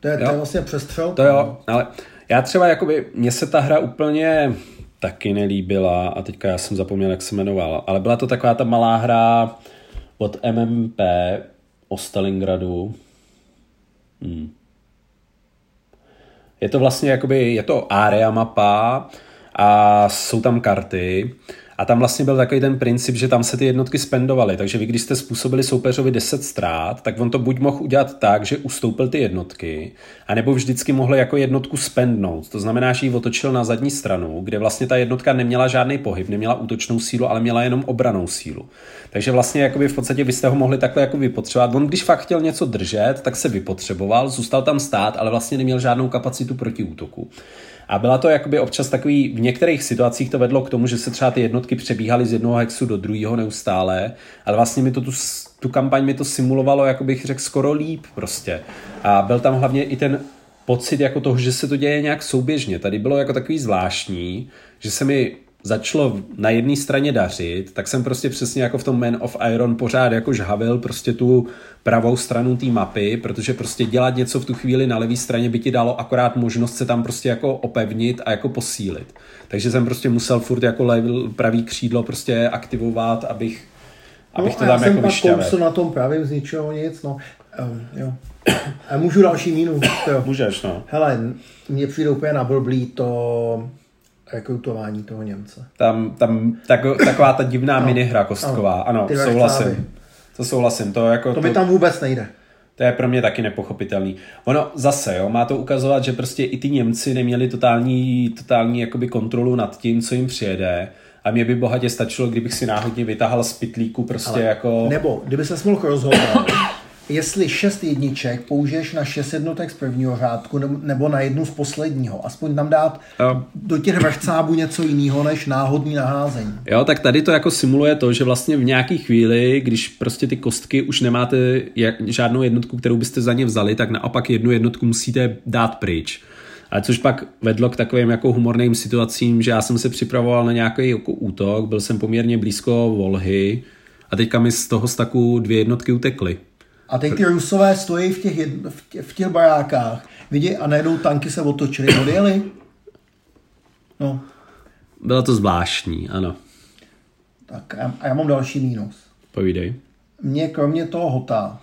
To 0.00 0.08
je, 0.08 0.18
to 0.18 0.24
je 0.24 0.36
vlastně 0.36 0.62
přestřel. 0.62 1.12
To 1.12 1.22
jo, 1.22 1.56
ale 1.66 1.86
já 2.28 2.42
třeba 2.42 2.68
jakoby, 2.68 3.06
mně 3.14 3.32
se 3.32 3.46
ta 3.46 3.60
hra 3.60 3.78
úplně 3.78 4.52
taky 5.00 5.32
nelíbila 5.32 6.08
a 6.08 6.22
teďka 6.22 6.48
já 6.48 6.58
jsem 6.58 6.76
zapomněl, 6.76 7.10
jak 7.10 7.22
se 7.22 7.34
jmenovala, 7.34 7.84
ale 7.86 8.00
byla 8.00 8.16
to 8.16 8.26
taková 8.26 8.54
ta 8.54 8.64
malá 8.64 8.96
hra 8.96 9.54
od 10.18 10.36
MMP 10.52 11.00
o 11.88 11.98
Stalingradu. 11.98 12.94
Hmm. 14.22 14.52
Je 16.60 16.68
to 16.68 16.78
vlastně 16.78 17.10
jakoby, 17.10 17.54
je 17.54 17.62
to 17.62 17.92
area 17.92 18.30
mapa 18.30 19.08
a 19.54 20.08
jsou 20.08 20.40
tam 20.40 20.60
karty 20.60 21.34
a 21.78 21.84
tam 21.84 21.98
vlastně 21.98 22.24
byl 22.24 22.36
takový 22.36 22.60
ten 22.60 22.78
princip, 22.78 23.14
že 23.14 23.28
tam 23.28 23.44
se 23.44 23.56
ty 23.56 23.64
jednotky 23.64 23.98
spendovaly, 23.98 24.56
takže 24.56 24.78
vy 24.78 24.86
když 24.86 25.02
jste 25.02 25.16
způsobili 25.16 25.62
soupeřovi 25.62 26.10
10 26.10 26.44
ztrát, 26.44 27.02
tak 27.02 27.20
on 27.20 27.30
to 27.30 27.38
buď 27.38 27.58
mohl 27.58 27.82
udělat 27.82 28.18
tak, 28.18 28.46
že 28.46 28.56
ustoupil 28.56 29.08
ty 29.08 29.18
jednotky, 29.18 29.92
anebo 30.26 30.54
vždycky 30.54 30.92
mohl 30.92 31.14
jako 31.14 31.36
jednotku 31.36 31.76
spendnout. 31.76 32.48
To 32.48 32.60
znamená, 32.60 32.92
že 32.92 33.06
ji 33.06 33.14
otočil 33.14 33.52
na 33.52 33.64
zadní 33.64 33.90
stranu, 33.90 34.40
kde 34.44 34.58
vlastně 34.58 34.86
ta 34.86 34.96
jednotka 34.96 35.32
neměla 35.32 35.68
žádný 35.68 35.98
pohyb, 35.98 36.28
neměla 36.28 36.54
útočnou 36.54 37.00
sílu, 37.00 37.30
ale 37.30 37.40
měla 37.40 37.62
jenom 37.62 37.84
obranou 37.86 38.26
sílu. 38.26 38.68
Takže 39.10 39.30
vlastně 39.30 39.62
jakoby 39.62 39.88
v 39.88 39.94
podstatě 39.94 40.24
vy 40.24 40.32
jste 40.32 40.48
ho 40.48 40.54
mohli 40.54 40.78
takhle 40.78 41.02
jako 41.02 41.16
vypotřebovat. 41.16 41.74
On 41.74 41.86
když 41.86 42.02
fakt 42.02 42.20
chtěl 42.20 42.40
něco 42.40 42.66
držet, 42.66 43.14
tak 43.22 43.36
se 43.36 43.48
vypotřeboval, 43.48 44.28
zůstal 44.28 44.62
tam 44.62 44.80
stát, 44.80 45.16
ale 45.18 45.30
vlastně 45.30 45.58
neměl 45.58 45.80
žádnou 45.80 46.08
kapacitu 46.08 46.54
proti 46.54 46.84
útoku. 46.84 47.30
A 47.88 47.98
byla 47.98 48.18
to 48.18 48.28
jakoby 48.28 48.60
občas 48.60 48.88
takový, 48.88 49.28
v 49.28 49.40
některých 49.40 49.82
situacích 49.82 50.30
to 50.30 50.38
vedlo 50.38 50.62
k 50.62 50.70
tomu, 50.70 50.86
že 50.86 50.98
se 50.98 51.10
třeba 51.10 51.30
ty 51.30 51.40
jednotky 51.40 51.76
přebíhaly 51.76 52.26
z 52.26 52.32
jednoho 52.32 52.54
hexu 52.54 52.86
do 52.86 52.96
druhého 52.96 53.36
neustále, 53.36 54.12
ale 54.46 54.56
vlastně 54.56 54.82
mi 54.82 54.90
to 54.92 55.00
tu, 55.00 55.10
tu 55.60 55.68
kampaň 55.68 56.04
mi 56.04 56.14
to 56.14 56.24
simulovalo, 56.24 56.84
jako 56.84 57.04
bych 57.04 57.24
řekl, 57.24 57.40
skoro 57.40 57.72
líp 57.72 58.04
prostě. 58.14 58.60
A 59.02 59.22
byl 59.22 59.40
tam 59.40 59.54
hlavně 59.54 59.84
i 59.84 59.96
ten 59.96 60.20
pocit 60.64 61.00
jako 61.00 61.20
toho, 61.20 61.38
že 61.38 61.52
se 61.52 61.68
to 61.68 61.76
děje 61.76 62.02
nějak 62.02 62.22
souběžně. 62.22 62.78
Tady 62.78 62.98
bylo 62.98 63.18
jako 63.18 63.32
takový 63.32 63.58
zvláštní, 63.58 64.50
že 64.78 64.90
se 64.90 65.04
mi 65.04 65.36
začalo 65.62 66.20
na 66.38 66.50
jedné 66.50 66.76
straně 66.76 67.12
dařit, 67.12 67.72
tak 67.72 67.88
jsem 67.88 68.04
prostě 68.04 68.30
přesně 68.30 68.62
jako 68.62 68.78
v 68.78 68.84
tom 68.84 69.00
Man 69.00 69.16
of 69.20 69.36
Iron 69.54 69.76
pořád 69.76 70.12
jako 70.12 70.32
žhavil 70.32 70.78
prostě 70.78 71.12
tu 71.12 71.46
pravou 71.82 72.16
stranu 72.16 72.56
té 72.56 72.66
mapy, 72.66 73.16
protože 73.16 73.54
prostě 73.54 73.84
dělat 73.84 74.16
něco 74.16 74.40
v 74.40 74.44
tu 74.44 74.54
chvíli 74.54 74.86
na 74.86 74.98
levé 74.98 75.16
straně 75.16 75.50
by 75.50 75.58
ti 75.58 75.70
dalo 75.70 76.00
akorát 76.00 76.36
možnost 76.36 76.76
se 76.76 76.86
tam 76.86 77.02
prostě 77.02 77.28
jako 77.28 77.54
opevnit 77.54 78.20
a 78.26 78.30
jako 78.30 78.48
posílit. 78.48 79.14
Takže 79.48 79.70
jsem 79.70 79.84
prostě 79.84 80.08
musel 80.08 80.40
furt 80.40 80.62
jako 80.62 80.84
level, 80.84 81.28
pravý 81.28 81.62
křídlo 81.62 82.02
prostě 82.02 82.48
aktivovat, 82.48 83.24
abych, 83.24 83.64
abych 84.34 84.52
no, 84.52 84.58
to 84.58 84.64
a 84.64 84.66
já 84.66 84.72
tam 84.72 84.80
jsem 84.80 84.88
jako 84.88 85.02
pak 85.02 85.10
vyšťavil. 85.10 85.44
kousl 85.44 85.58
na 85.58 85.70
tom 85.70 85.92
pravým 85.92 86.24
z 86.24 86.30
ničeho 86.30 86.72
nic, 86.72 87.02
no. 87.02 87.16
Um, 87.60 87.86
jo. 87.96 88.12
A 88.90 88.96
můžu 88.96 89.22
další 89.22 89.52
mínu. 89.52 89.80
To. 90.04 90.22
Můžeš, 90.24 90.62
no. 90.62 90.82
Hele, 90.86 91.18
mně 91.68 91.86
přijde 91.86 92.10
úplně 92.10 92.32
na 92.32 92.44
blblý 92.44 92.86
to 92.86 93.70
rekrutování 94.32 95.02
toho 95.02 95.22
Němce. 95.22 95.64
Tam, 95.78 96.10
tam 96.18 96.56
tak, 96.66 96.80
taková 97.04 97.32
ta 97.32 97.42
divná 97.42 97.80
No. 97.80 97.86
minihra 97.86 98.24
kostková, 98.24 98.72
Ano. 98.80 99.06
ano, 99.08 99.24
souhlasím. 99.24 99.86
To 100.36 100.44
souhlasím, 100.44 100.92
to 100.92 101.06
jako... 101.06 101.34
To 101.34 101.40
mi 101.40 101.50
tam 101.50 101.68
vůbec 101.68 102.00
nejde. 102.00 102.26
To 102.74 102.82
je 102.82 102.92
pro 102.92 103.08
mě 103.08 103.22
taky 103.22 103.42
nepochopitelný. 103.42 104.16
Ono 104.44 104.70
zase, 104.74 105.16
jo, 105.16 105.28
má 105.28 105.44
to 105.44 105.56
ukazovat, 105.56 106.04
že 106.04 106.12
prostě 106.12 106.44
i 106.44 106.56
ty 106.58 106.70
Němci 106.70 107.14
neměli 107.14 107.48
totální, 107.48 108.28
totální 108.28 108.80
jakoby 108.80 109.08
kontrolu 109.08 109.54
nad 109.56 109.78
tím, 109.78 110.00
co 110.02 110.14
jim 110.14 110.26
přijede, 110.26 110.88
A 111.24 111.30
mě 111.30 111.44
by 111.44 111.54
bohatě 111.54 111.90
stačilo, 111.90 112.28
kdybych 112.28 112.54
si 112.54 112.66
náhodně 112.66 113.04
vytáhal 113.04 113.44
z 113.44 113.52
pitlíku 113.52 114.02
prostě 114.04 114.30
Ale 114.30 114.42
jako... 114.42 114.86
Nebo 114.88 115.22
kdyby 115.24 115.44
se 115.44 115.68
mohl 115.70 115.88
rozhodnout, 115.88 116.50
jestli 117.08 117.48
šest 117.48 117.84
jedniček 117.84 118.40
použiješ 118.40 118.92
na 118.92 119.04
šest 119.04 119.32
jednotek 119.32 119.70
z 119.70 119.74
prvního 119.74 120.16
řádku 120.16 120.58
nebo 120.82 121.08
na 121.08 121.20
jednu 121.20 121.46
z 121.46 121.50
posledního. 121.50 122.26
Aspoň 122.26 122.54
tam 122.54 122.68
dát 122.68 123.00
jo. 123.20 123.42
do 123.54 123.78
těch 123.78 123.98
vrchcábů 123.98 124.54
něco 124.54 124.82
jiného 124.82 125.22
než 125.22 125.46
náhodný 125.46 125.94
naházení. 125.94 126.54
Jo, 126.66 126.84
tak 126.84 127.00
tady 127.00 127.22
to 127.22 127.30
jako 127.30 127.50
simuluje 127.50 127.94
to, 127.94 128.12
že 128.12 128.24
vlastně 128.24 128.56
v 128.56 128.64
nějaký 128.64 128.98
chvíli, 128.98 129.60
když 129.60 129.88
prostě 129.88 130.26
ty 130.26 130.36
kostky 130.36 130.82
už 130.82 131.00
nemáte 131.00 131.62
žádnou 132.06 132.42
jednotku, 132.42 132.76
kterou 132.76 132.96
byste 132.96 133.20
za 133.20 133.32
ně 133.32 133.44
vzali, 133.44 133.74
tak 133.74 133.90
naopak 133.90 134.30
jednu 134.30 134.50
jednotku 134.50 134.86
musíte 134.86 135.36
dát 135.46 135.78
pryč. 135.78 136.20
Ale 136.70 136.82
což 136.82 136.98
pak 136.98 137.24
vedlo 137.42 137.70
k 137.70 137.76
takovým 137.76 138.10
jako 138.10 138.32
humorným 138.32 138.74
situacím, 138.74 139.42
že 139.42 139.50
já 139.50 139.62
jsem 139.62 139.78
se 139.78 139.88
připravoval 139.88 140.44
na 140.44 140.52
nějaký 140.52 140.90
jako 140.90 141.12
útok, 141.12 141.68
byl 141.68 141.80
jsem 141.80 141.98
poměrně 141.98 142.38
blízko 142.38 142.94
Volhy 142.96 143.62
a 144.10 144.16
teďka 144.16 144.38
mi 144.38 144.52
z 144.52 144.68
toho 144.68 144.88
staku 144.88 145.38
dvě 145.38 145.58
jednotky 145.58 145.92
utekly. 145.92 146.38
A 146.88 146.98
teď 146.98 147.14
ty 147.14 147.24
Rusové 147.24 147.76
stojí 147.76 148.12
v 148.12 148.22
těch, 148.22 148.36
jedno, 148.36 148.70
v 148.70 148.88
těch, 148.88 149.06
v 149.06 149.14
těch 149.14 149.28
barákách, 149.28 150.08
vidí 150.30 150.56
a 150.56 150.66
najednou 150.66 150.98
tanky 150.98 151.30
se 151.30 151.42
otočily, 151.42 151.98
odjeli. 151.98 152.42
No. 154.00 154.20
Bylo 155.00 155.22
to 155.22 155.34
zvláštní, 155.34 156.08
ano. 156.08 156.36
Tak 157.46 157.74
a 157.74 157.94
já 158.08 158.14
mám 158.14 158.26
další 158.26 158.60
mínus. 158.60 158.96
Povídej. 159.32 159.74
Mně 160.22 160.48
kromě 160.48 160.86
toho 160.86 161.10
hota 161.10 161.60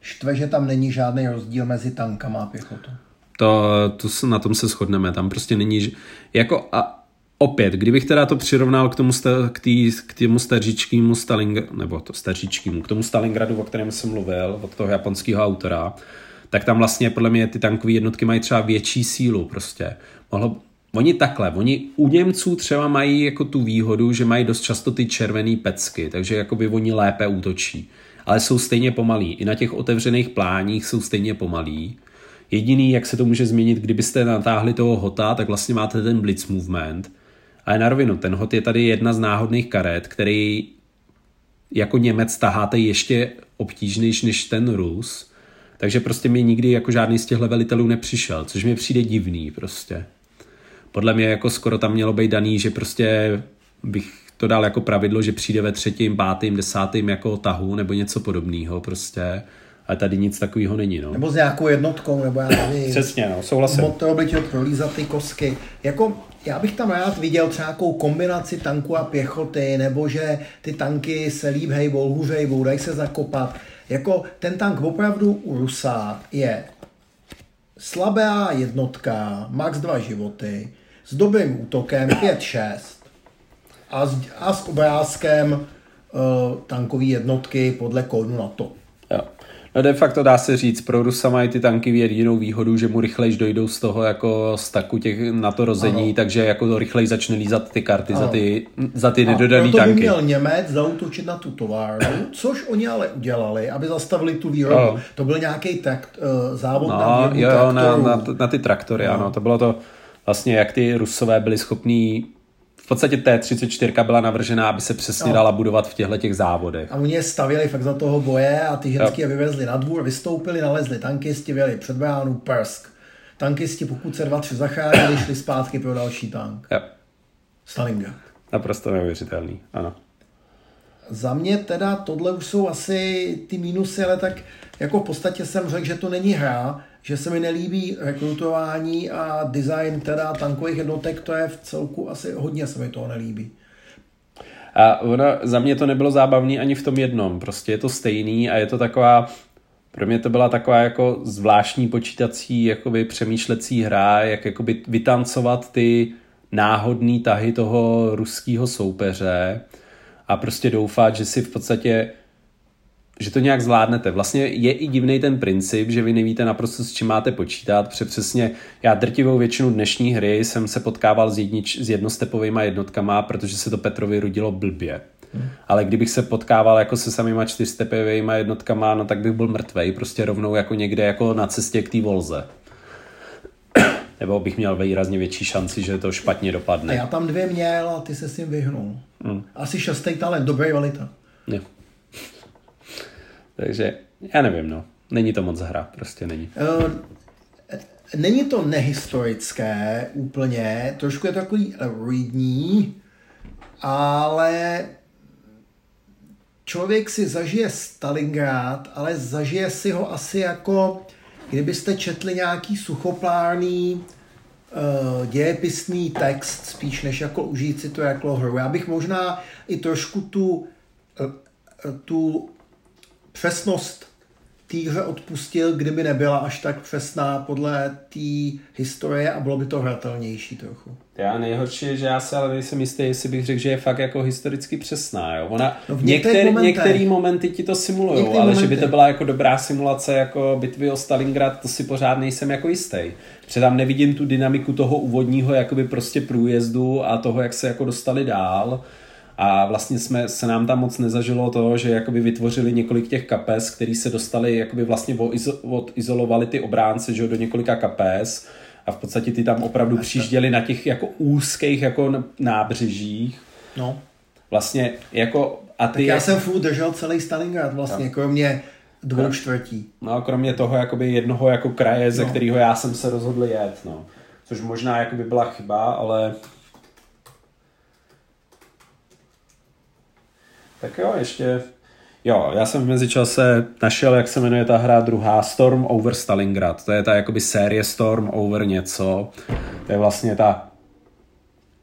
štve, 0.00 0.36
že 0.36 0.46
tam 0.46 0.66
není 0.66 0.92
žádný 0.92 1.28
rozdíl 1.28 1.66
mezi 1.66 1.90
tankama 1.90 2.42
a 2.42 2.46
pěchotou. 2.46 2.90
To, 3.38 3.70
to 3.96 4.08
se, 4.08 4.26
na 4.26 4.38
tom 4.38 4.54
se 4.54 4.68
shodneme, 4.68 5.12
tam 5.12 5.28
prostě 5.28 5.56
není, 5.56 5.92
jako 6.32 6.68
a 6.72 6.95
opět, 7.38 7.72
kdybych 7.72 8.04
teda 8.04 8.26
to 8.26 8.36
přirovnal 8.36 8.88
k 8.88 8.94
tomu, 8.94 9.12
k, 9.52 9.60
tý, 9.60 9.92
k 10.06 10.14
tomu 10.14 10.38
staříčkému 10.38 11.14
Stalingradu, 11.14 11.76
nebo 11.76 12.00
to 12.00 12.12
staříčkému, 12.12 12.82
k 12.82 12.88
tomu 12.88 13.02
Stalingradu, 13.02 13.56
o 13.56 13.64
kterém 13.64 13.90
jsem 13.90 14.10
mluvil, 14.10 14.58
od 14.62 14.74
toho 14.74 14.90
japonského 14.90 15.44
autora, 15.44 15.94
tak 16.50 16.64
tam 16.64 16.78
vlastně 16.78 17.10
podle 17.10 17.30
mě 17.30 17.46
ty 17.46 17.58
tankové 17.58 17.92
jednotky 17.92 18.24
mají 18.24 18.40
třeba 18.40 18.60
větší 18.60 19.04
sílu 19.04 19.44
prostě. 19.44 19.96
Mohlo, 20.32 20.56
oni 20.92 21.14
takhle, 21.14 21.50
oni 21.50 21.84
u 21.96 22.08
Němců 22.08 22.56
třeba 22.56 22.88
mají 22.88 23.24
jako 23.24 23.44
tu 23.44 23.62
výhodu, 23.62 24.12
že 24.12 24.24
mají 24.24 24.44
dost 24.44 24.60
často 24.60 24.90
ty 24.90 25.06
červené 25.06 25.56
pecky, 25.56 26.08
takže 26.08 26.36
jakoby 26.36 26.68
oni 26.68 26.92
lépe 26.92 27.26
útočí. 27.26 27.90
Ale 28.26 28.40
jsou 28.40 28.58
stejně 28.58 28.90
pomalí. 28.90 29.32
I 29.32 29.44
na 29.44 29.54
těch 29.54 29.72
otevřených 29.72 30.28
pláních 30.28 30.86
jsou 30.86 31.00
stejně 31.00 31.34
pomalí. 31.34 31.96
Jediný, 32.50 32.92
jak 32.92 33.06
se 33.06 33.16
to 33.16 33.24
může 33.24 33.46
změnit, 33.46 33.78
kdybyste 33.78 34.24
natáhli 34.24 34.72
toho 34.72 34.96
hota, 34.96 35.34
tak 35.34 35.48
vlastně 35.48 35.74
máte 35.74 36.02
ten 36.02 36.20
blitz 36.20 36.46
movement. 36.46 37.10
Ale 37.66 37.78
na 37.78 37.88
rovinu, 37.88 38.16
ten 38.16 38.34
hot 38.34 38.54
je 38.54 38.60
tady 38.60 38.82
jedna 38.82 39.12
z 39.12 39.18
náhodných 39.18 39.70
karet, 39.70 40.08
který 40.08 40.68
jako 41.70 41.98
Němec 41.98 42.38
taháte 42.38 42.78
ještě 42.78 43.30
obtížnější 43.56 44.26
než 44.26 44.44
ten 44.44 44.74
Rus. 44.74 45.30
Takže 45.78 46.00
prostě 46.00 46.28
mi 46.28 46.42
nikdy 46.42 46.70
jako 46.70 46.90
žádný 46.90 47.18
z 47.18 47.26
těchto 47.26 47.48
velitelů 47.48 47.86
nepřišel, 47.86 48.44
což 48.44 48.64
mi 48.64 48.74
přijde 48.74 49.02
divný 49.02 49.50
prostě. 49.50 50.04
Podle 50.92 51.14
mě 51.14 51.24
jako 51.24 51.50
skoro 51.50 51.78
tam 51.78 51.92
mělo 51.92 52.12
být 52.12 52.30
daný, 52.30 52.58
že 52.58 52.70
prostě 52.70 53.42
bych 53.82 54.12
to 54.36 54.46
dal 54.46 54.64
jako 54.64 54.80
pravidlo, 54.80 55.22
že 55.22 55.32
přijde 55.32 55.62
ve 55.62 55.72
třetím, 55.72 56.16
pátým, 56.16 56.56
desátým 56.56 57.08
jako 57.08 57.36
tahu 57.36 57.74
nebo 57.74 57.92
něco 57.92 58.20
podobného 58.20 58.80
prostě 58.80 59.42
ale 59.88 59.96
tady 59.96 60.18
nic 60.18 60.38
takového 60.38 60.76
není. 60.76 61.00
No. 61.00 61.12
Nebo 61.12 61.30
s 61.30 61.34
nějakou 61.34 61.68
jednotkou, 61.68 62.24
nebo 62.24 62.40
já 62.40 62.48
nevím. 62.48 62.90
Přesně, 62.90 63.32
no, 63.36 63.42
souhlasím. 63.42 63.80
Motor 63.80 64.16
by 64.16 64.26
chtěl 64.26 64.42
prolízat 64.42 64.94
ty 64.94 65.04
kosky. 65.04 65.58
Jako, 65.82 66.12
já 66.46 66.58
bych 66.58 66.72
tam 66.72 66.90
rád 66.90 67.18
viděl 67.18 67.48
třeba 67.48 67.68
nějakou 67.68 67.92
kombinaci 67.92 68.56
tanku 68.56 68.96
a 68.96 69.04
pěchoty, 69.04 69.78
nebo 69.78 70.08
že 70.08 70.38
ty 70.62 70.72
tanky 70.72 71.30
se 71.30 71.48
líp 71.48 71.70
hejbou, 71.70 72.14
hůře 72.14 72.34
hejbou, 72.34 72.64
dají 72.64 72.78
se 72.78 72.92
zakopat. 72.92 73.54
Jako 73.88 74.22
ten 74.38 74.58
tank 74.58 74.80
opravdu 74.80 75.32
u 75.32 75.58
Rusa 75.58 76.22
je 76.32 76.64
slabá 77.78 78.50
jednotka, 78.52 79.46
max 79.50 79.78
dva 79.78 79.98
životy, 79.98 80.68
s 81.04 81.14
dobrým 81.14 81.60
útokem 81.60 82.08
5-6 82.08 82.78
a 83.90 84.06
s, 84.06 84.16
a 84.38 84.52
s 84.52 84.68
obrázkem 84.68 85.52
uh, 85.52 86.60
tankové 86.66 87.04
jednotky 87.04 87.72
podle 87.72 88.02
kódu 88.02 88.36
na 88.36 88.48
to. 88.48 88.72
No 89.76 89.82
de 89.82 89.94
facto 89.94 90.22
dá 90.22 90.38
se 90.38 90.56
říct, 90.56 90.80
pro 90.80 91.02
Rusa 91.02 91.28
mají 91.28 91.48
ty 91.48 91.60
tanky 91.60 91.98
jedinou 91.98 92.36
výhodu, 92.36 92.76
že 92.76 92.88
mu 92.88 93.00
rychleji 93.00 93.36
dojdou 93.36 93.68
z 93.68 93.80
toho 93.80 94.02
jako 94.02 94.52
staku 94.56 94.98
těch 94.98 95.32
na 95.32 95.52
to 95.52 95.64
rození, 95.64 96.04
ano. 96.04 96.12
takže 96.16 96.44
jako 96.44 96.78
rychleji 96.78 97.06
začne 97.06 97.36
lízat 97.36 97.70
ty 97.72 97.82
karty 97.82 98.12
ano. 98.12 98.22
za 98.22 98.28
ty, 98.28 98.66
za 98.94 99.10
ty 99.10 99.24
nedodaný 99.24 99.72
tanky. 99.72 99.94
by 99.94 100.00
měl 100.00 100.22
Němec 100.22 100.68
zautočit 100.68 101.26
na 101.26 101.36
tu 101.36 101.50
továrnu, 101.50 102.26
což 102.32 102.64
oni 102.68 102.86
ale 102.88 103.08
udělali, 103.08 103.70
aby 103.70 103.86
zastavili 103.86 104.34
tu 104.34 104.50
výrobu. 104.50 104.76
Ano. 104.76 105.00
To 105.14 105.24
byl 105.24 105.38
nějaký 105.38 105.78
takt, 105.78 106.18
uh, 106.18 106.56
závod 106.56 106.88
no, 106.88 106.98
na 106.98 107.26
výrobu 107.26 107.56
jo, 107.56 107.72
na, 107.72 107.96
na, 107.96 108.24
na 108.38 108.46
ty 108.46 108.58
traktory, 108.58 109.06
ano. 109.06 109.20
ano. 109.20 109.30
To 109.30 109.40
bylo 109.40 109.58
to 109.58 109.74
vlastně, 110.26 110.56
jak 110.56 110.72
ty 110.72 110.94
Rusové 110.94 111.40
byli 111.40 111.58
schopní 111.58 112.26
v 112.86 112.88
podstatě 112.88 113.16
T-34 113.16 114.04
byla 114.04 114.20
navržená, 114.20 114.68
aby 114.68 114.80
se 114.80 114.94
přesně 114.94 115.28
no. 115.28 115.34
dala 115.34 115.52
budovat 115.52 115.88
v 115.88 115.94
těchto 115.94 116.16
těch 116.16 116.36
závodech. 116.36 116.92
A 116.92 116.96
oni 116.96 117.14
je 117.14 117.22
stavěli 117.22 117.68
fakt 117.68 117.82
za 117.82 117.94
toho 117.94 118.20
boje 118.20 118.60
a 118.60 118.76
ty 118.76 118.92
ženský 118.92 119.20
je 119.20 119.28
vyvezli 119.28 119.66
na 119.66 119.76
dvůr, 119.76 120.02
vystoupili, 120.02 120.60
nalezli 120.60 120.98
tankisti, 120.98 121.52
vyjeli 121.52 121.76
před 121.76 121.96
bránu, 121.96 122.34
prsk. 122.34 122.88
Tankisti, 123.36 123.84
pokud 123.84 124.16
se 124.16 124.24
dva, 124.24 124.40
tři 124.40 124.56
zachránili, 124.56 125.18
šli 125.24 125.34
zpátky 125.34 125.78
pro 125.78 125.94
další 125.94 126.30
tank. 126.30 126.66
Jo. 126.70 126.80
Stalingrad. 127.64 128.14
Naprosto 128.52 128.90
neuvěřitelný, 128.90 129.60
ano. 129.72 129.94
Za 131.10 131.34
mě 131.34 131.58
teda 131.58 131.96
tohle 131.96 132.32
už 132.32 132.46
jsou 132.46 132.68
asi 132.68 133.38
ty 133.48 133.58
mínusy, 133.58 134.04
ale 134.04 134.16
tak 134.16 134.32
jako 134.80 135.00
v 135.00 135.04
podstatě 135.04 135.46
jsem 135.46 135.68
řekl, 135.68 135.86
že 135.86 135.94
to 135.94 136.08
není 136.08 136.32
hra, 136.32 136.84
že 137.06 137.16
se 137.16 137.30
mi 137.30 137.40
nelíbí 137.40 137.96
rekrutování 138.00 139.10
a 139.10 139.44
design 139.44 140.00
teda 140.00 140.32
tankových 140.32 140.76
jednotek, 140.76 141.20
to 141.20 141.32
je 141.32 141.48
v 141.48 141.60
celku 141.62 142.10
asi 142.10 142.32
hodně 142.32 142.66
se 142.66 142.78
mi 142.78 142.88
toho 142.88 143.08
nelíbí. 143.08 143.50
A 144.74 145.00
ono, 145.00 145.24
za 145.42 145.58
mě 145.58 145.76
to 145.76 145.86
nebylo 145.86 146.10
zábavný 146.10 146.58
ani 146.58 146.74
v 146.74 146.82
tom 146.82 146.98
jednom, 146.98 147.40
prostě 147.40 147.72
je 147.72 147.78
to 147.78 147.88
stejný 147.88 148.50
a 148.50 148.56
je 148.56 148.66
to 148.66 148.78
taková, 148.78 149.26
pro 149.90 150.06
mě 150.06 150.18
to 150.18 150.30
byla 150.30 150.48
taková 150.48 150.76
jako 150.76 151.20
zvláštní 151.22 151.88
počítací, 151.88 152.64
jakoby 152.64 153.04
přemýšlecí 153.04 153.82
hra, 153.82 154.22
jak 154.22 154.44
jakoby 154.44 154.82
vytancovat 154.88 155.72
ty 155.72 156.12
náhodné 156.52 157.20
tahy 157.20 157.52
toho 157.52 158.10
ruského 158.16 158.66
soupeře 158.66 159.60
a 160.28 160.36
prostě 160.36 160.70
doufat, 160.70 161.16
že 161.16 161.24
si 161.24 161.42
v 161.42 161.52
podstatě 161.52 162.10
že 163.20 163.30
to 163.30 163.38
nějak 163.38 163.60
zvládnete. 163.60 164.10
Vlastně 164.10 164.46
je 164.46 164.72
i 164.72 164.86
divný 164.86 165.20
ten 165.20 165.38
princip, 165.38 165.90
že 165.90 166.02
vy 166.02 166.12
nevíte 166.12 166.44
naprosto 166.44 166.84
s 166.84 166.92
čím 166.92 167.06
máte 167.06 167.32
počítat, 167.32 167.88
protože 167.88 168.04
přesně 168.04 168.50
já 168.82 168.94
drtivou 168.94 169.38
většinu 169.38 169.70
dnešní 169.70 170.14
hry 170.14 170.44
jsem 170.44 170.68
se 170.68 170.80
potkával 170.80 171.30
s, 171.30 171.38
jednič, 171.38 171.80
s 171.80 171.90
jednostepovými 171.90 172.64
jednotkama, 172.64 173.22
protože 173.22 173.56
se 173.56 173.70
to 173.70 173.78
Petrovi 173.78 174.20
rudilo 174.20 174.52
blbě. 174.52 175.00
Hmm. 175.34 175.48
Ale 175.68 175.84
kdybych 175.84 176.10
se 176.10 176.22
potkával 176.22 176.78
jako 176.78 176.96
se 176.96 177.10
samýma 177.10 177.44
čtyřstepovými 177.44 178.32
jednotkama, 178.36 178.94
no 178.94 179.04
tak 179.04 179.18
bych 179.18 179.32
byl 179.32 179.48
mrtvej, 179.48 179.92
prostě 179.92 180.24
rovnou 180.24 180.54
jako 180.54 180.74
někde 180.74 181.04
jako 181.04 181.34
na 181.34 181.46
cestě 181.46 181.82
k 181.82 181.88
té 181.88 182.00
volze. 182.00 182.44
Nebo 184.20 184.40
bych 184.40 184.56
měl 184.56 184.76
výrazně 184.76 185.18
větší 185.18 185.44
šanci, 185.44 185.82
že 185.82 185.98
to 185.98 186.12
špatně 186.12 186.52
dopadne. 186.52 186.92
A 186.92 186.96
já 186.96 187.06
tam 187.06 187.26
dvě 187.26 187.46
měl 187.46 187.88
a 187.88 188.00
ty 188.00 188.14
se 188.14 188.28
s 188.28 188.36
tím 188.36 188.50
vyhnul. 188.50 188.96
Hmm. 189.24 189.44
Asi 189.54 189.80
šestý 189.80 190.14
talent, 190.14 190.44
dobrý 190.44 190.72
valita. 190.72 191.08
Jo. 191.46 191.60
Takže 193.56 193.98
já 194.34 194.42
nevím, 194.42 194.70
no. 194.70 194.84
Není 195.10 195.32
to 195.32 195.42
moc 195.42 195.60
hra, 195.60 195.90
prostě 195.94 196.26
není. 196.26 196.50
Uh, 196.76 196.90
není 198.16 198.44
to 198.44 198.62
nehistorické 198.62 200.06
úplně, 200.14 200.96
trošku 200.98 201.26
je 201.26 201.32
to 201.32 201.40
takový 201.40 201.74
readní, 201.78 203.02
ale 203.80 204.84
člověk 206.64 207.10
si 207.10 207.28
zažije 207.28 207.70
Stalingrad, 207.70 208.90
ale 208.94 209.16
zažije 209.16 209.70
si 209.70 209.90
ho 209.90 210.12
asi 210.12 210.38
jako, 210.38 211.06
kdybyste 211.50 211.96
četli 211.96 212.34
nějaký 212.34 212.76
suchoplárný 212.76 213.94
uh, 213.94 215.26
dějepisný 215.26 216.10
text, 216.10 216.66
spíš 216.66 217.02
než 217.02 217.20
jako 217.20 217.42
užít 217.42 217.80
si 217.80 217.90
to 217.90 218.00
jako 218.02 218.36
hru. 218.36 218.56
Já 218.58 218.68
bych 218.68 218.88
možná 218.88 219.44
i 219.68 219.76
trošku 219.76 220.20
tu, 220.20 220.48
uh, 220.56 221.32
tu 222.04 222.50
přesnost 223.38 224.06
týře 224.66 225.02
odpustil, 225.02 225.76
kdyby 225.76 226.02
nebyla 226.02 226.36
až 226.36 226.58
tak 226.58 226.80
přesná 226.80 227.38
podle 227.38 227.98
té 228.08 228.58
historie 228.76 229.32
a 229.32 229.40
bylo 229.40 229.58
by 229.58 229.66
to 229.66 229.80
hratelnější 229.80 230.56
trochu. 230.56 230.96
Já 231.16 231.38
nejhorší 231.38 231.86
je, 231.86 231.96
že 231.96 232.06
já 232.06 232.20
se 232.20 232.36
ale 232.36 232.48
nejsem 232.48 232.80
jistý, 232.80 233.02
jestli 233.02 233.28
bych 233.28 233.46
řekl, 233.46 233.60
že 233.60 233.70
je 233.70 233.76
fakt 233.76 233.98
jako 233.98 234.22
historicky 234.22 234.76
přesná. 234.76 235.36
Jo? 235.36 235.46
Ona, 235.48 235.80
no 235.88 235.96
v 235.96 236.04
některý, 236.04 236.54
některý 236.54 237.06
momenty 237.06 237.48
ti 237.48 237.62
to 237.62 237.74
simulují, 237.74 238.26
ale 238.26 238.38
momenty. 238.38 238.60
že 238.60 238.66
by 238.66 238.76
to 238.76 238.88
byla 238.88 239.08
jako 239.08 239.24
dobrá 239.24 239.58
simulace 239.58 240.12
jako 240.12 240.56
bitvy 240.60 240.90
o 240.90 240.96
Stalingrad, 240.96 241.60
to 241.60 241.68
si 241.68 241.84
pořád 241.84 242.18
nejsem 242.18 242.50
jako 242.50 242.68
jistý. 242.68 242.98
Protože 243.44 243.60
tam 243.60 243.76
nevidím 243.76 244.14
tu 244.14 244.26
dynamiku 244.26 244.72
toho 244.72 244.96
úvodního 244.98 245.54
jakoby 245.54 245.84
prostě 245.84 246.20
průjezdu 246.20 247.04
a 247.04 247.18
toho, 247.18 247.42
jak 247.42 247.52
se 247.52 247.68
jako 247.68 247.84
dostali 247.84 248.24
dál 248.24 248.84
A 249.38 249.66
vlastně 249.66 249.98
jsme, 249.98 250.28
se 250.28 250.46
nám 250.46 250.66
tam 250.66 250.78
moc 250.78 250.98
nezažilo 250.98 251.50
to, 251.50 251.76
že 251.76 251.90
jakoby 251.90 252.20
vytvořili 252.20 252.72
několik 252.72 253.08
těch 253.08 253.26
kapes, 253.26 253.70
který 253.70 253.94
se 253.94 254.10
dostali, 254.10 254.56
jakoby 254.56 254.84
vlastně 254.84 255.16
odizolovali 255.62 256.46
ty 256.46 256.60
obránce 256.60 257.14
že, 257.14 257.28
do 257.28 257.36
několika 257.36 257.76
kapes 257.76 258.48
a 258.86 258.92
v 258.92 258.96
podstatě 258.96 259.32
ty 259.32 259.44
tam 259.44 259.62
opravdu 259.62 259.96
přijížděli 259.98 260.50
na 260.50 260.60
těch 260.60 260.86
jako 260.86 261.06
úzkých 261.18 261.82
jako 261.82 262.24
nábřežích. 262.38 263.40
No. 263.76 263.98
Vlastně 264.50 264.92
jako 265.12 265.62
a 265.78 265.86
ty 265.86 265.92
tak 265.92 266.00
já 266.00 266.20
jsem 266.20 266.40
furt 266.40 266.60
držel 266.60 266.92
celý 266.92 267.20
Stalingrad 267.20 267.74
vlastně, 267.74 268.04
no. 268.04 268.10
kromě 268.10 268.62
dvou 269.02 269.32
čtvrtí. 269.32 269.86
No 270.00 270.22
kromě 270.22 270.54
toho 270.54 270.76
jakoby 270.76 271.12
jednoho 271.12 271.48
jako 271.48 271.68
kraje, 271.68 272.12
ze 272.12 272.22
no. 272.22 272.30
kterého 272.30 272.56
já 272.56 272.74
jsem 272.74 272.94
se 272.94 273.10
rozhodl 273.10 273.44
jet, 273.44 273.78
no. 273.84 274.04
Což 274.44 274.60
možná 274.60 274.98
jakoby 274.98 275.24
byla 275.24 275.44
chyba, 275.44 275.84
ale 275.84 276.34
Tak 280.86 280.98
jo, 280.98 281.14
ještě... 281.18 281.62
Jo, 282.24 282.52
já 282.54 282.66
jsem 282.66 282.82
v 282.82 282.88
mezičase 282.88 283.66
našel, 283.82 284.14
jak 284.14 284.28
se 284.28 284.40
jmenuje 284.40 284.64
ta 284.64 284.76
hra 284.76 285.00
druhá, 285.00 285.42
Storm 285.42 285.86
over 285.86 286.14
Stalingrad. 286.14 286.84
To 286.84 286.92
je 286.92 287.02
ta 287.02 287.14
jakoby 287.14 287.40
série 287.40 287.84
Storm 287.84 288.28
over 288.28 288.66
něco. 288.66 289.30
To 289.86 289.92
je 289.92 289.98
vlastně 289.98 290.36
ta 290.36 290.70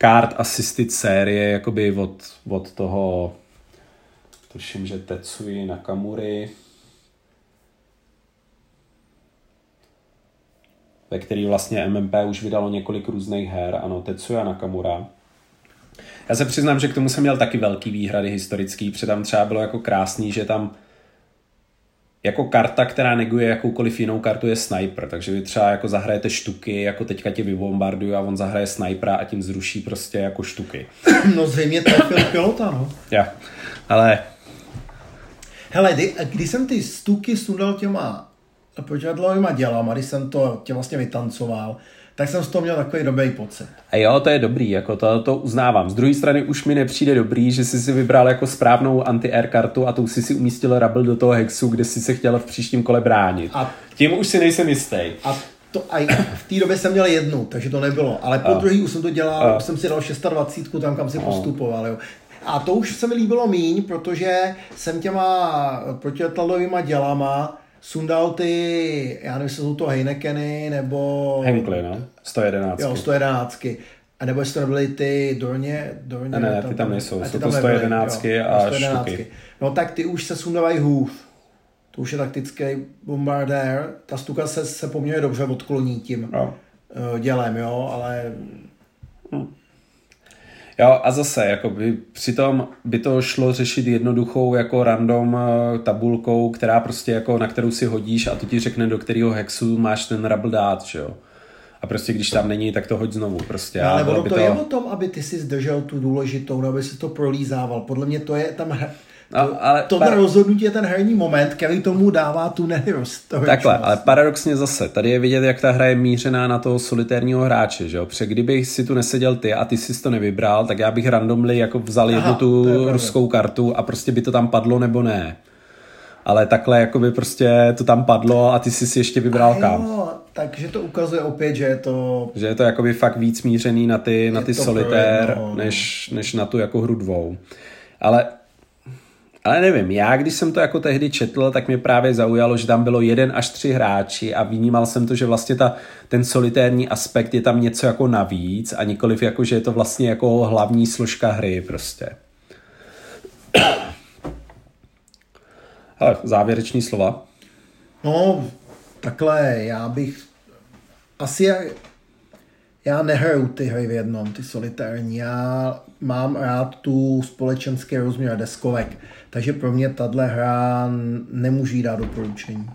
card 0.02 0.34
assisted 0.38 0.92
série, 0.92 1.52
jakoby 1.52 1.92
od, 1.92 2.34
od 2.50 2.72
toho, 2.72 3.34
tuším, 4.54 4.88
že 4.88 5.00
Tetsui 5.00 5.66
Nakamuri, 5.66 6.50
ve 11.12 11.20
který 11.20 11.46
vlastně 11.46 11.88
MMP 11.88 12.14
už 12.30 12.44
vydalo 12.44 12.70
několik 12.70 13.08
různých 13.08 13.50
her, 13.50 13.80
ano, 13.84 14.02
Tetsuya 14.02 14.44
Nakamura. 14.44 15.08
Já 16.30 16.36
se 16.36 16.46
přiznám, 16.46 16.80
že 16.80 16.88
k 16.88 16.94
tomu 16.94 17.10
jsem 17.10 17.24
měl 17.24 17.38
taky 17.38 17.58
velký 17.58 17.92
výhrady 17.92 18.30
historický, 18.30 18.92
protože 18.92 19.06
tam 19.06 19.24
třeba 19.24 19.46
bylo 19.46 19.62
jako 19.62 19.80
krásný, 19.80 20.32
že 20.32 20.46
tam 20.46 20.72
jako 22.24 22.44
karta, 22.44 22.86
která 22.86 23.16
neguje 23.16 23.50
jakoukoliv 23.50 24.00
jinou 24.00 24.20
kartu, 24.20 24.48
je 24.48 24.56
sniper, 24.56 25.10
takže 25.10 25.32
vy 25.32 25.42
třeba 25.42 25.70
jako 25.70 25.88
zahrajete 25.88 26.30
štuky, 26.30 26.82
jako 26.82 27.06
teďka 27.06 27.32
tě 27.32 27.44
vybombardují 27.44 28.14
a 28.14 28.20
on 28.20 28.38
zahraje 28.38 28.68
snipera 28.68 29.16
a 29.16 29.24
tím 29.24 29.44
zruší 29.44 29.82
prostě 29.82 30.18
jako 30.18 30.44
štuky. 30.44 30.86
No 31.36 31.48
zřejmě 31.48 31.82
trefil 31.82 32.24
pilota, 32.32 32.72
no. 32.72 32.92
Já, 33.12 33.34
ale... 33.90 34.20
Hele, 35.70 35.94
kdy, 35.94 36.14
když 36.30 36.50
jsem 36.50 36.68
ty 36.68 36.84
stuky 36.84 37.38
sundal 37.38 37.74
těma 37.74 38.32
pořadlovýma 38.82 39.52
dělama, 39.52 39.94
když 39.94 40.06
jsem 40.06 40.30
to 40.30 40.62
tě 40.64 40.74
vlastně 40.74 40.98
vytancoval, 40.98 41.78
tak 42.16 42.30
jsem 42.30 42.44
z 42.44 42.48
toho 42.48 42.62
měl 42.62 42.76
takový 42.76 43.04
dobrý 43.04 43.30
pocit. 43.30 43.68
A 43.92 43.98
jo, 43.98 44.20
to 44.20 44.30
je 44.30 44.40
dobrý, 44.40 44.70
jako 44.70 44.96
to, 44.96 45.22
to 45.22 45.36
uznávám. 45.36 45.90
Z 45.90 45.94
druhé 45.94 46.14
strany 46.14 46.44
už 46.44 46.66
mi 46.66 46.76
nepřijde 46.76 47.16
dobrý, 47.16 47.52
že 47.52 47.66
jsi 47.66 47.80
si 47.80 47.92
vybral 47.92 48.28
jako 48.28 48.48
správnou 48.48 49.08
anti-air 49.08 49.48
kartu 49.48 49.88
a 49.88 49.92
tou 49.92 50.08
si 50.08 50.22
si 50.22 50.36
umístil 50.36 50.80
Rabel 50.80 51.04
do 51.04 51.16
toho 51.16 51.32
hexu, 51.32 51.68
kde 51.68 51.84
si 51.84 52.02
se 52.02 52.14
chtěl 52.14 52.40
v 52.40 52.46
příštím 52.46 52.84
kole 52.84 53.02
bránit. 53.02 53.52
A 53.54 53.72
tím 53.96 54.20
už 54.20 54.28
si 54.28 54.40
nejsem 54.40 54.70
jistý. 54.70 54.98
A 55.24 55.38
to 55.72 55.84
a 55.90 56.00
v 56.36 56.50
té 56.50 56.56
době 56.60 56.78
jsem 56.78 56.92
měl 56.92 57.06
jednu, 57.06 57.46
takže 57.46 57.70
to 57.70 57.80
nebylo. 57.80 58.20
Ale 58.22 58.40
po 58.40 58.54
druhý 58.54 58.82
už 58.82 58.92
jsem 58.92 59.02
to 59.02 59.10
dělal, 59.10 59.44
a. 59.44 59.58
už 59.58 59.64
jsem 59.64 59.78
si 59.78 59.90
dal 59.90 60.02
26 60.30 60.82
tam, 60.82 60.96
kam 60.96 61.10
si 61.10 61.18
a. 61.18 61.22
postupoval. 61.22 61.88
Jo. 61.88 61.98
A 62.46 62.60
to 62.60 62.74
už 62.74 62.96
se 62.96 63.08
mi 63.08 63.16
líbilo 63.16 63.48
míň, 63.48 63.84
protože 63.84 64.56
jsem 64.76 65.02
těma 65.02 65.84
protiletadlovýma 66.00 66.82
dělama 66.82 67.63
sundal 67.84 68.30
ty, 68.34 69.20
já 69.22 69.34
nevím, 69.34 69.50
jsou 69.50 69.76
to 69.76 69.88
Heinekeny, 69.88 70.70
nebo... 70.70 71.42
Henkly, 71.46 71.84
no, 71.84 71.98
111. 72.24 72.80
Jo, 72.80 72.96
111. 72.96 73.66
A 74.20 74.26
nebo 74.26 74.40
jestli 74.40 74.54
to 74.54 74.60
nebyly 74.60 74.88
ty 74.88 75.38
Dorně, 75.40 75.92
Dorně 76.02 76.30
ne, 76.30 76.40
ne, 76.40 76.64
ty 76.68 76.76
tam 76.76 76.90
nejsou, 76.90 77.24
jsou 77.24 77.40
to 77.40 77.52
111 77.52 78.24
nebyly, 78.24 78.42
a 78.42 78.60
111. 78.60 79.08
štuky. 79.08 79.28
No 79.62 79.72
tak 79.72 79.92
ty 79.92 80.06
už 80.06 80.24
se 80.24 80.36
sundávají 80.36 80.80
hův. 80.80 81.26
To 81.92 82.02
už 82.02 82.12
je 82.12 82.18
taktický 82.18 82.64
bombardér. 83.04 83.94
Ta 84.06 84.18
stuka 84.18 84.48
se, 84.48 84.66
se 84.66 84.88
poměrně 84.88 85.22
dobře 85.22 85.44
odkloní 85.44 86.00
tím 86.00 86.30
no. 86.32 86.54
dělem, 87.20 87.58
jo, 87.58 87.90
ale... 87.94 88.34
Hm. 89.36 89.54
Jo, 90.84 91.00
a 91.04 91.12
zase, 91.12 91.46
jako 91.46 91.70
by, 91.70 91.98
přitom 92.12 92.68
by 92.86 93.00
to 93.00 93.22
šlo 93.22 93.54
řešit 93.54 93.88
jednoduchou 93.88 94.56
jako 94.56 94.84
random 94.84 95.38
eh, 95.38 95.80
tabulkou, 95.80 96.50
která 96.50 96.80
prostě 96.80 97.12
jako, 97.12 97.38
na 97.38 97.48
kterou 97.48 97.72
si 97.72 97.86
hodíš 97.86 98.28
a 98.28 98.36
to 98.36 98.46
ti 98.46 98.60
řekne, 98.60 98.88
do 98.88 98.98
kterého 98.98 99.32
hexu 99.32 99.78
máš 99.78 100.06
ten 100.06 100.26
rubble 100.26 100.52
dát, 100.52 100.82
že 100.82 101.00
jo. 101.00 101.10
A 101.82 101.88
prostě 101.88 102.14
když 102.14 102.30
tam 102.30 102.48
není, 102.48 102.72
tak 102.72 102.88
to 102.88 102.98
hoď 102.98 103.14
znovu 103.14 103.38
prostě. 103.48 103.82
No, 103.82 103.90
ale 103.90 104.04
ono 104.04 104.24
to, 104.24 104.30
to 104.30 104.40
je 104.40 104.50
o 104.50 104.64
tom, 104.64 104.88
aby 104.88 105.08
ty 105.08 105.24
si 105.24 105.40
zdržel 105.40 105.82
tu 105.82 106.00
důležitou, 106.00 106.62
nebo 106.62 106.74
aby 106.74 106.84
si 106.84 106.98
to 106.98 107.10
prolízával. 107.10 107.82
Podle 107.82 108.06
mě 108.06 108.20
to 108.20 108.36
je 108.36 108.44
tam 108.44 108.80
No, 109.32 109.58
ale 109.60 109.84
to 109.88 110.00
par... 110.00 110.14
rozhodnutí 110.14 110.64
je 110.64 110.72
ten 110.72 110.86
herní 110.86 111.14
moment, 111.14 111.54
který 111.54 111.82
tomu 111.82 112.10
dává 112.10 112.50
tu 112.50 112.68
nehyrost. 112.68 113.34
Takhle, 113.46 113.78
ale 113.78 113.98
paradoxně 113.98 114.56
zase, 114.56 114.90
tady 114.90 115.10
je 115.10 115.20
vidět, 115.20 115.44
jak 115.44 115.62
ta 115.62 115.72
hra 115.72 115.86
je 115.86 115.96
mířená 115.96 116.48
na 116.48 116.60
toho 116.60 116.80
solitérního 116.80 117.42
hráče, 117.42 117.90
že 117.90 117.98
jo? 117.98 118.06
Protože 118.06 118.26
kdybych 118.26 118.68
si 118.68 118.84
tu 118.84 118.94
neseděl 118.94 119.36
ty 119.36 119.54
a 119.54 119.66
ty 119.66 119.78
jsi 119.78 120.02
to 120.02 120.10
nevybral, 120.10 120.66
tak 120.66 120.80
já 120.80 120.92
bych 120.92 121.08
randomly 121.08 121.58
jako 121.58 121.80
vzal 121.80 122.08
Aha, 122.08 122.18
jednu 122.18 122.36
tu 122.36 122.66
ruskou 122.92 123.28
kartu 123.28 123.78
a 123.78 123.84
prostě 123.84 124.12
by 124.12 124.22
to 124.22 124.32
tam 124.32 124.48
padlo 124.48 124.80
nebo 124.80 125.02
ne. 125.02 125.38
Ale 126.26 126.46
takhle 126.46 126.80
jako 126.80 127.00
by 127.00 127.12
prostě 127.12 127.74
to 127.78 127.84
tam 127.84 128.04
padlo 128.04 128.54
a 128.54 128.60
ty 128.60 128.72
jsi 128.72 128.88
si 128.88 129.00
ještě 129.00 129.20
vybral 129.20 129.56
kam. 129.56 129.84
Jo, 129.84 130.10
takže 130.34 130.68
to 130.68 130.82
ukazuje 130.82 131.22
opět, 131.22 131.56
že 131.56 131.64
je 131.64 131.76
to... 131.76 132.30
Že 132.36 132.48
je 132.48 132.56
to 132.56 132.64
jakoby 132.64 132.94
fakt 132.94 133.18
víc 133.18 133.44
mířený 133.44 133.88
na 133.88 133.98
ty, 133.98 134.32
na 134.32 134.42
ty 134.42 134.54
solitér, 134.54 135.36
no. 135.38 135.56
než, 135.56 136.10
než 136.10 136.34
na 136.34 136.46
tu 136.46 136.58
jako 136.58 136.82
hru 136.82 136.96
dvou. 136.96 137.38
Ale 138.02 138.26
ale 139.44 139.62
nevím, 139.62 139.92
já 139.92 140.18
když 140.18 140.34
jsem 140.34 140.54
to 140.54 140.60
jako 140.60 140.80
tehdy 140.80 141.10
četl, 141.10 141.52
tak 141.52 141.68
mě 141.68 141.78
právě 141.78 142.14
zaujalo, 142.14 142.58
že 142.58 142.68
tam 142.68 142.84
bylo 142.84 143.02
jeden 143.02 143.32
až 143.36 143.50
tři 143.50 143.72
hráči 143.72 144.36
a 144.36 144.44
vnímal 144.44 144.86
jsem 144.86 145.08
to, 145.08 145.16
že 145.16 145.26
vlastně 145.26 145.56
ta, 145.56 145.76
ten 146.08 146.24
solitérní 146.24 146.90
aspekt 146.90 147.34
je 147.34 147.42
tam 147.42 147.62
něco 147.62 147.86
jako 147.86 148.08
navíc 148.08 148.74
a 148.78 148.84
nikoliv 148.84 149.24
jako, 149.24 149.44
že 149.44 149.56
je 149.56 149.62
to 149.62 149.72
vlastně 149.72 150.10
jako 150.10 150.46
hlavní 150.46 150.88
složka 150.88 151.32
hry 151.32 151.62
prostě. 151.62 152.10
Ale 156.00 156.18
závěreční 156.24 156.82
slova. 156.82 157.26
No, 158.04 158.48
takhle, 159.00 159.56
já 159.58 159.90
bych 159.90 160.24
asi 161.20 161.54
já 162.86 163.04
nehraju 163.04 163.48
ty 163.48 163.66
hry 163.66 163.88
v 163.88 163.92
jednom, 163.92 164.34
ty 164.34 164.44
solitární. 164.44 165.18
Já 165.18 165.80
mám 166.02 166.36
rád 166.36 166.76
tu 166.76 167.22
společenský 167.24 167.98
rozměr 167.98 168.38
deskovek, 168.38 168.98
takže 169.34 169.54
pro 169.54 169.72
mě 169.72 169.90
tato 169.90 170.18
hra 170.18 170.90
nemůže 171.32 171.84
dát 171.84 172.00
doporučení. 172.00 172.70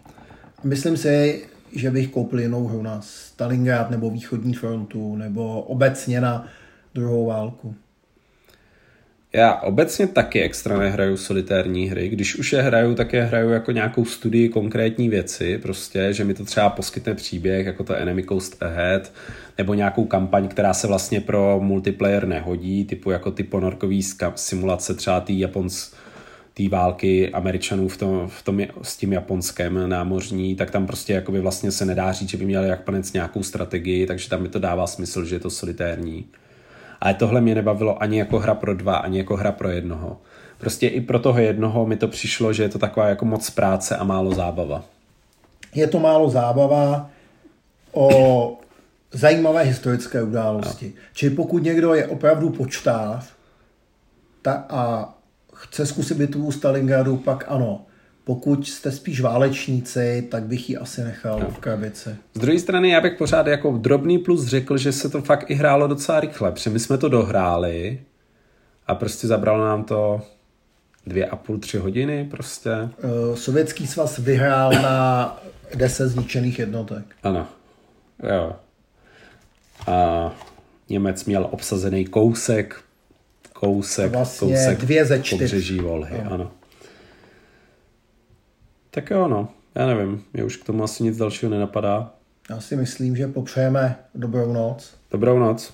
Myslím 0.65 0.97
si, 0.97 1.45
že 1.73 1.91
bych 1.91 2.09
koupil 2.09 2.41
jinou 2.41 2.67
hru 2.67 2.83
na 2.83 3.01
Stalingrad 3.01 3.91
nebo 3.91 4.11
východní 4.11 4.55
frontu 4.55 5.17
nebo 5.17 5.63
obecně 5.63 6.21
na 6.21 6.47
druhou 6.95 7.27
válku. 7.27 7.75
Já 9.33 9.55
obecně 9.55 10.07
taky 10.07 10.43
extra 10.43 10.79
nehraju 10.79 11.17
solitérní 11.17 11.89
hry. 11.89 12.09
Když 12.09 12.37
už 12.37 12.53
je 12.53 12.63
hraju, 12.63 12.95
tak 12.95 13.13
je 13.13 13.23
hraju 13.23 13.51
jako 13.51 13.73
nějakou 13.73 14.05
studii 14.05 14.49
konkrétní 14.49 15.09
věci, 15.09 15.59
prostě, 15.59 16.13
že 16.13 16.25
mi 16.25 16.35
to 16.35 16.45
třeba 16.45 16.71
poskytne 16.71 17.15
příběh, 17.15 17.67
jako 17.67 17.85
to 17.85 17.95
Enemy 17.95 18.25
Coast 18.25 18.63
Ahead, 18.63 19.13
nebo 19.59 19.75
nějakou 19.75 20.05
kampaň, 20.05 20.49
která 20.49 20.75
se 20.75 20.87
vlastně 20.87 21.21
pro 21.21 21.61
multiplayer 21.63 22.27
nehodí, 22.27 22.85
typu 22.85 23.11
jako 23.11 23.31
ty 23.31 23.43
ponorkový 23.43 24.03
simulace 24.35 24.95
třeba 24.95 25.21
tý 25.21 25.39
Japons, 25.39 25.93
té 26.59 26.69
války 26.69 27.33
Američanů 27.33 27.89
v 27.89 27.97
tom, 27.97 28.29
v 28.29 28.43
tom, 28.43 28.61
s 28.83 28.97
tím 28.97 29.13
Japonskem 29.13 29.89
námořní, 29.89 30.57
tak 30.57 30.71
tam 30.71 30.87
prostě 30.87 31.13
jakoby 31.13 31.41
vlastně 31.41 31.73
se 31.73 31.85
nedá 31.85 32.13
říct, 32.13 32.29
že 32.29 32.37
by 32.37 32.45
měli 32.45 32.69
Japonec 32.69 33.13
nějakou 33.13 33.43
strategii, 33.43 34.07
takže 34.07 34.29
tam 34.29 34.43
mi 34.43 34.49
to 34.49 34.59
dává 34.59 34.87
smysl, 34.87 35.25
že 35.25 35.35
je 35.35 35.41
to 35.41 35.51
solitérní. 35.51 36.27
Ale 37.01 37.15
tohle 37.15 37.41
mě 37.41 37.55
nebavilo 37.55 38.03
ani 38.03 38.19
jako 38.19 38.39
hra 38.39 38.55
pro 38.55 38.75
dva, 38.75 38.97
ani 38.97 39.19
jako 39.19 39.37
hra 39.37 39.53
pro 39.53 39.69
jednoho. 39.69 40.21
Prostě 40.59 40.89
i 40.89 41.01
pro 41.01 41.19
toho 41.19 41.39
jednoho 41.39 41.87
mi 41.87 41.97
to 41.97 42.09
přišlo, 42.09 42.53
že 42.53 42.63
je 42.63 42.69
to 42.69 42.79
taková 42.79 43.09
jako 43.09 43.25
moc 43.25 43.51
práce 43.51 43.97
a 43.97 44.05
málo 44.05 44.35
zábava. 44.35 44.85
Je 45.75 45.87
to 45.87 45.99
málo 45.99 46.31
zábava 46.31 47.11
o 47.93 48.59
zajímavé 49.13 49.63
historické 49.63 50.23
události. 50.23 50.93
No. 50.97 51.03
Čili 51.15 51.35
pokud 51.35 51.63
někdo 51.63 51.95
je 51.95 52.07
opravdu 52.07 52.51
počtáv 52.51 53.33
ta, 54.43 54.67
a 54.69 55.15
chce 55.59 55.87
zkusit 55.87 56.17
bitvu 56.17 56.53
Stalingradu, 56.53 57.17
pak 57.17 57.45
ano. 57.49 57.85
Pokud 58.25 58.69
jste 58.69 58.93
spíš 58.93 59.21
válečníci, 59.21 60.29
tak 60.31 60.43
bych 60.43 60.71
ji 60.71 60.77
asi 60.77 61.05
nechal 61.05 61.41
no. 61.41 61.51
v 61.51 61.59
krabici. 61.59 62.17
Z 62.35 62.39
druhé 62.39 62.59
strany 62.59 62.91
já 62.91 63.01
bych 63.01 63.19
pořád 63.19 63.47
jako 63.47 63.77
drobný 63.77 64.19
plus 64.19 64.47
řekl, 64.47 64.77
že 64.77 64.93
se 64.93 65.09
to 65.09 65.23
fakt 65.23 65.51
i 65.51 65.55
hrálo 65.55 65.87
docela 65.87 66.21
rychle, 66.21 66.53
protože 66.53 66.71
my 66.71 66.79
jsme 66.79 66.99
to 66.99 67.09
dohráli 67.09 68.01
a 68.87 68.95
prostě 68.95 69.27
zabralo 69.27 69.65
nám 69.65 69.85
to 69.85 70.23
dvě 71.07 71.27
a 71.27 71.37
půl, 71.37 71.59
tři 71.59 71.79
hodiny 71.79 72.25
prostě. 72.31 72.71
Uh, 72.71 73.37
Sovětský 73.37 73.87
svaz 73.87 74.19
vyhrál 74.19 74.73
na 74.73 75.39
deset 75.75 76.09
zničených 76.09 76.59
jednotek. 76.59 77.05
Ano, 77.23 77.47
jo. 78.23 78.57
A 79.87 80.31
Němec 80.89 81.25
měl 81.25 81.49
obsazený 81.51 82.05
kousek 82.05 82.83
kousek, 83.61 84.13
Vlastně 84.13 84.49
kousek 84.57 84.79
dvě 84.79 85.05
ze 85.05 85.19
čtyř. 85.23 85.39
pobřeží 85.39 85.79
Volhy, 85.79 86.21
No. 86.25 86.33
ano. 86.33 86.51
Tak 88.91 89.11
jo, 89.11 89.29
no, 89.29 89.49
já 89.75 89.87
nevím, 89.87 90.25
mě 90.33 90.45
už 90.45 90.57
k 90.57 90.65
tomu 90.65 90.85
asi 90.85 91.03
nic 91.03 91.17
dalšího 91.17 91.51
nenapadá. 91.51 92.15
Já 92.51 92.61
si 92.61 92.77
myslím, 92.77 93.17
že 93.17 93.27
popřejeme 93.29 93.97
dobrou 94.15 94.53
noc. 94.53 94.95
Dobrou 95.11 95.39
noc. 95.39 95.73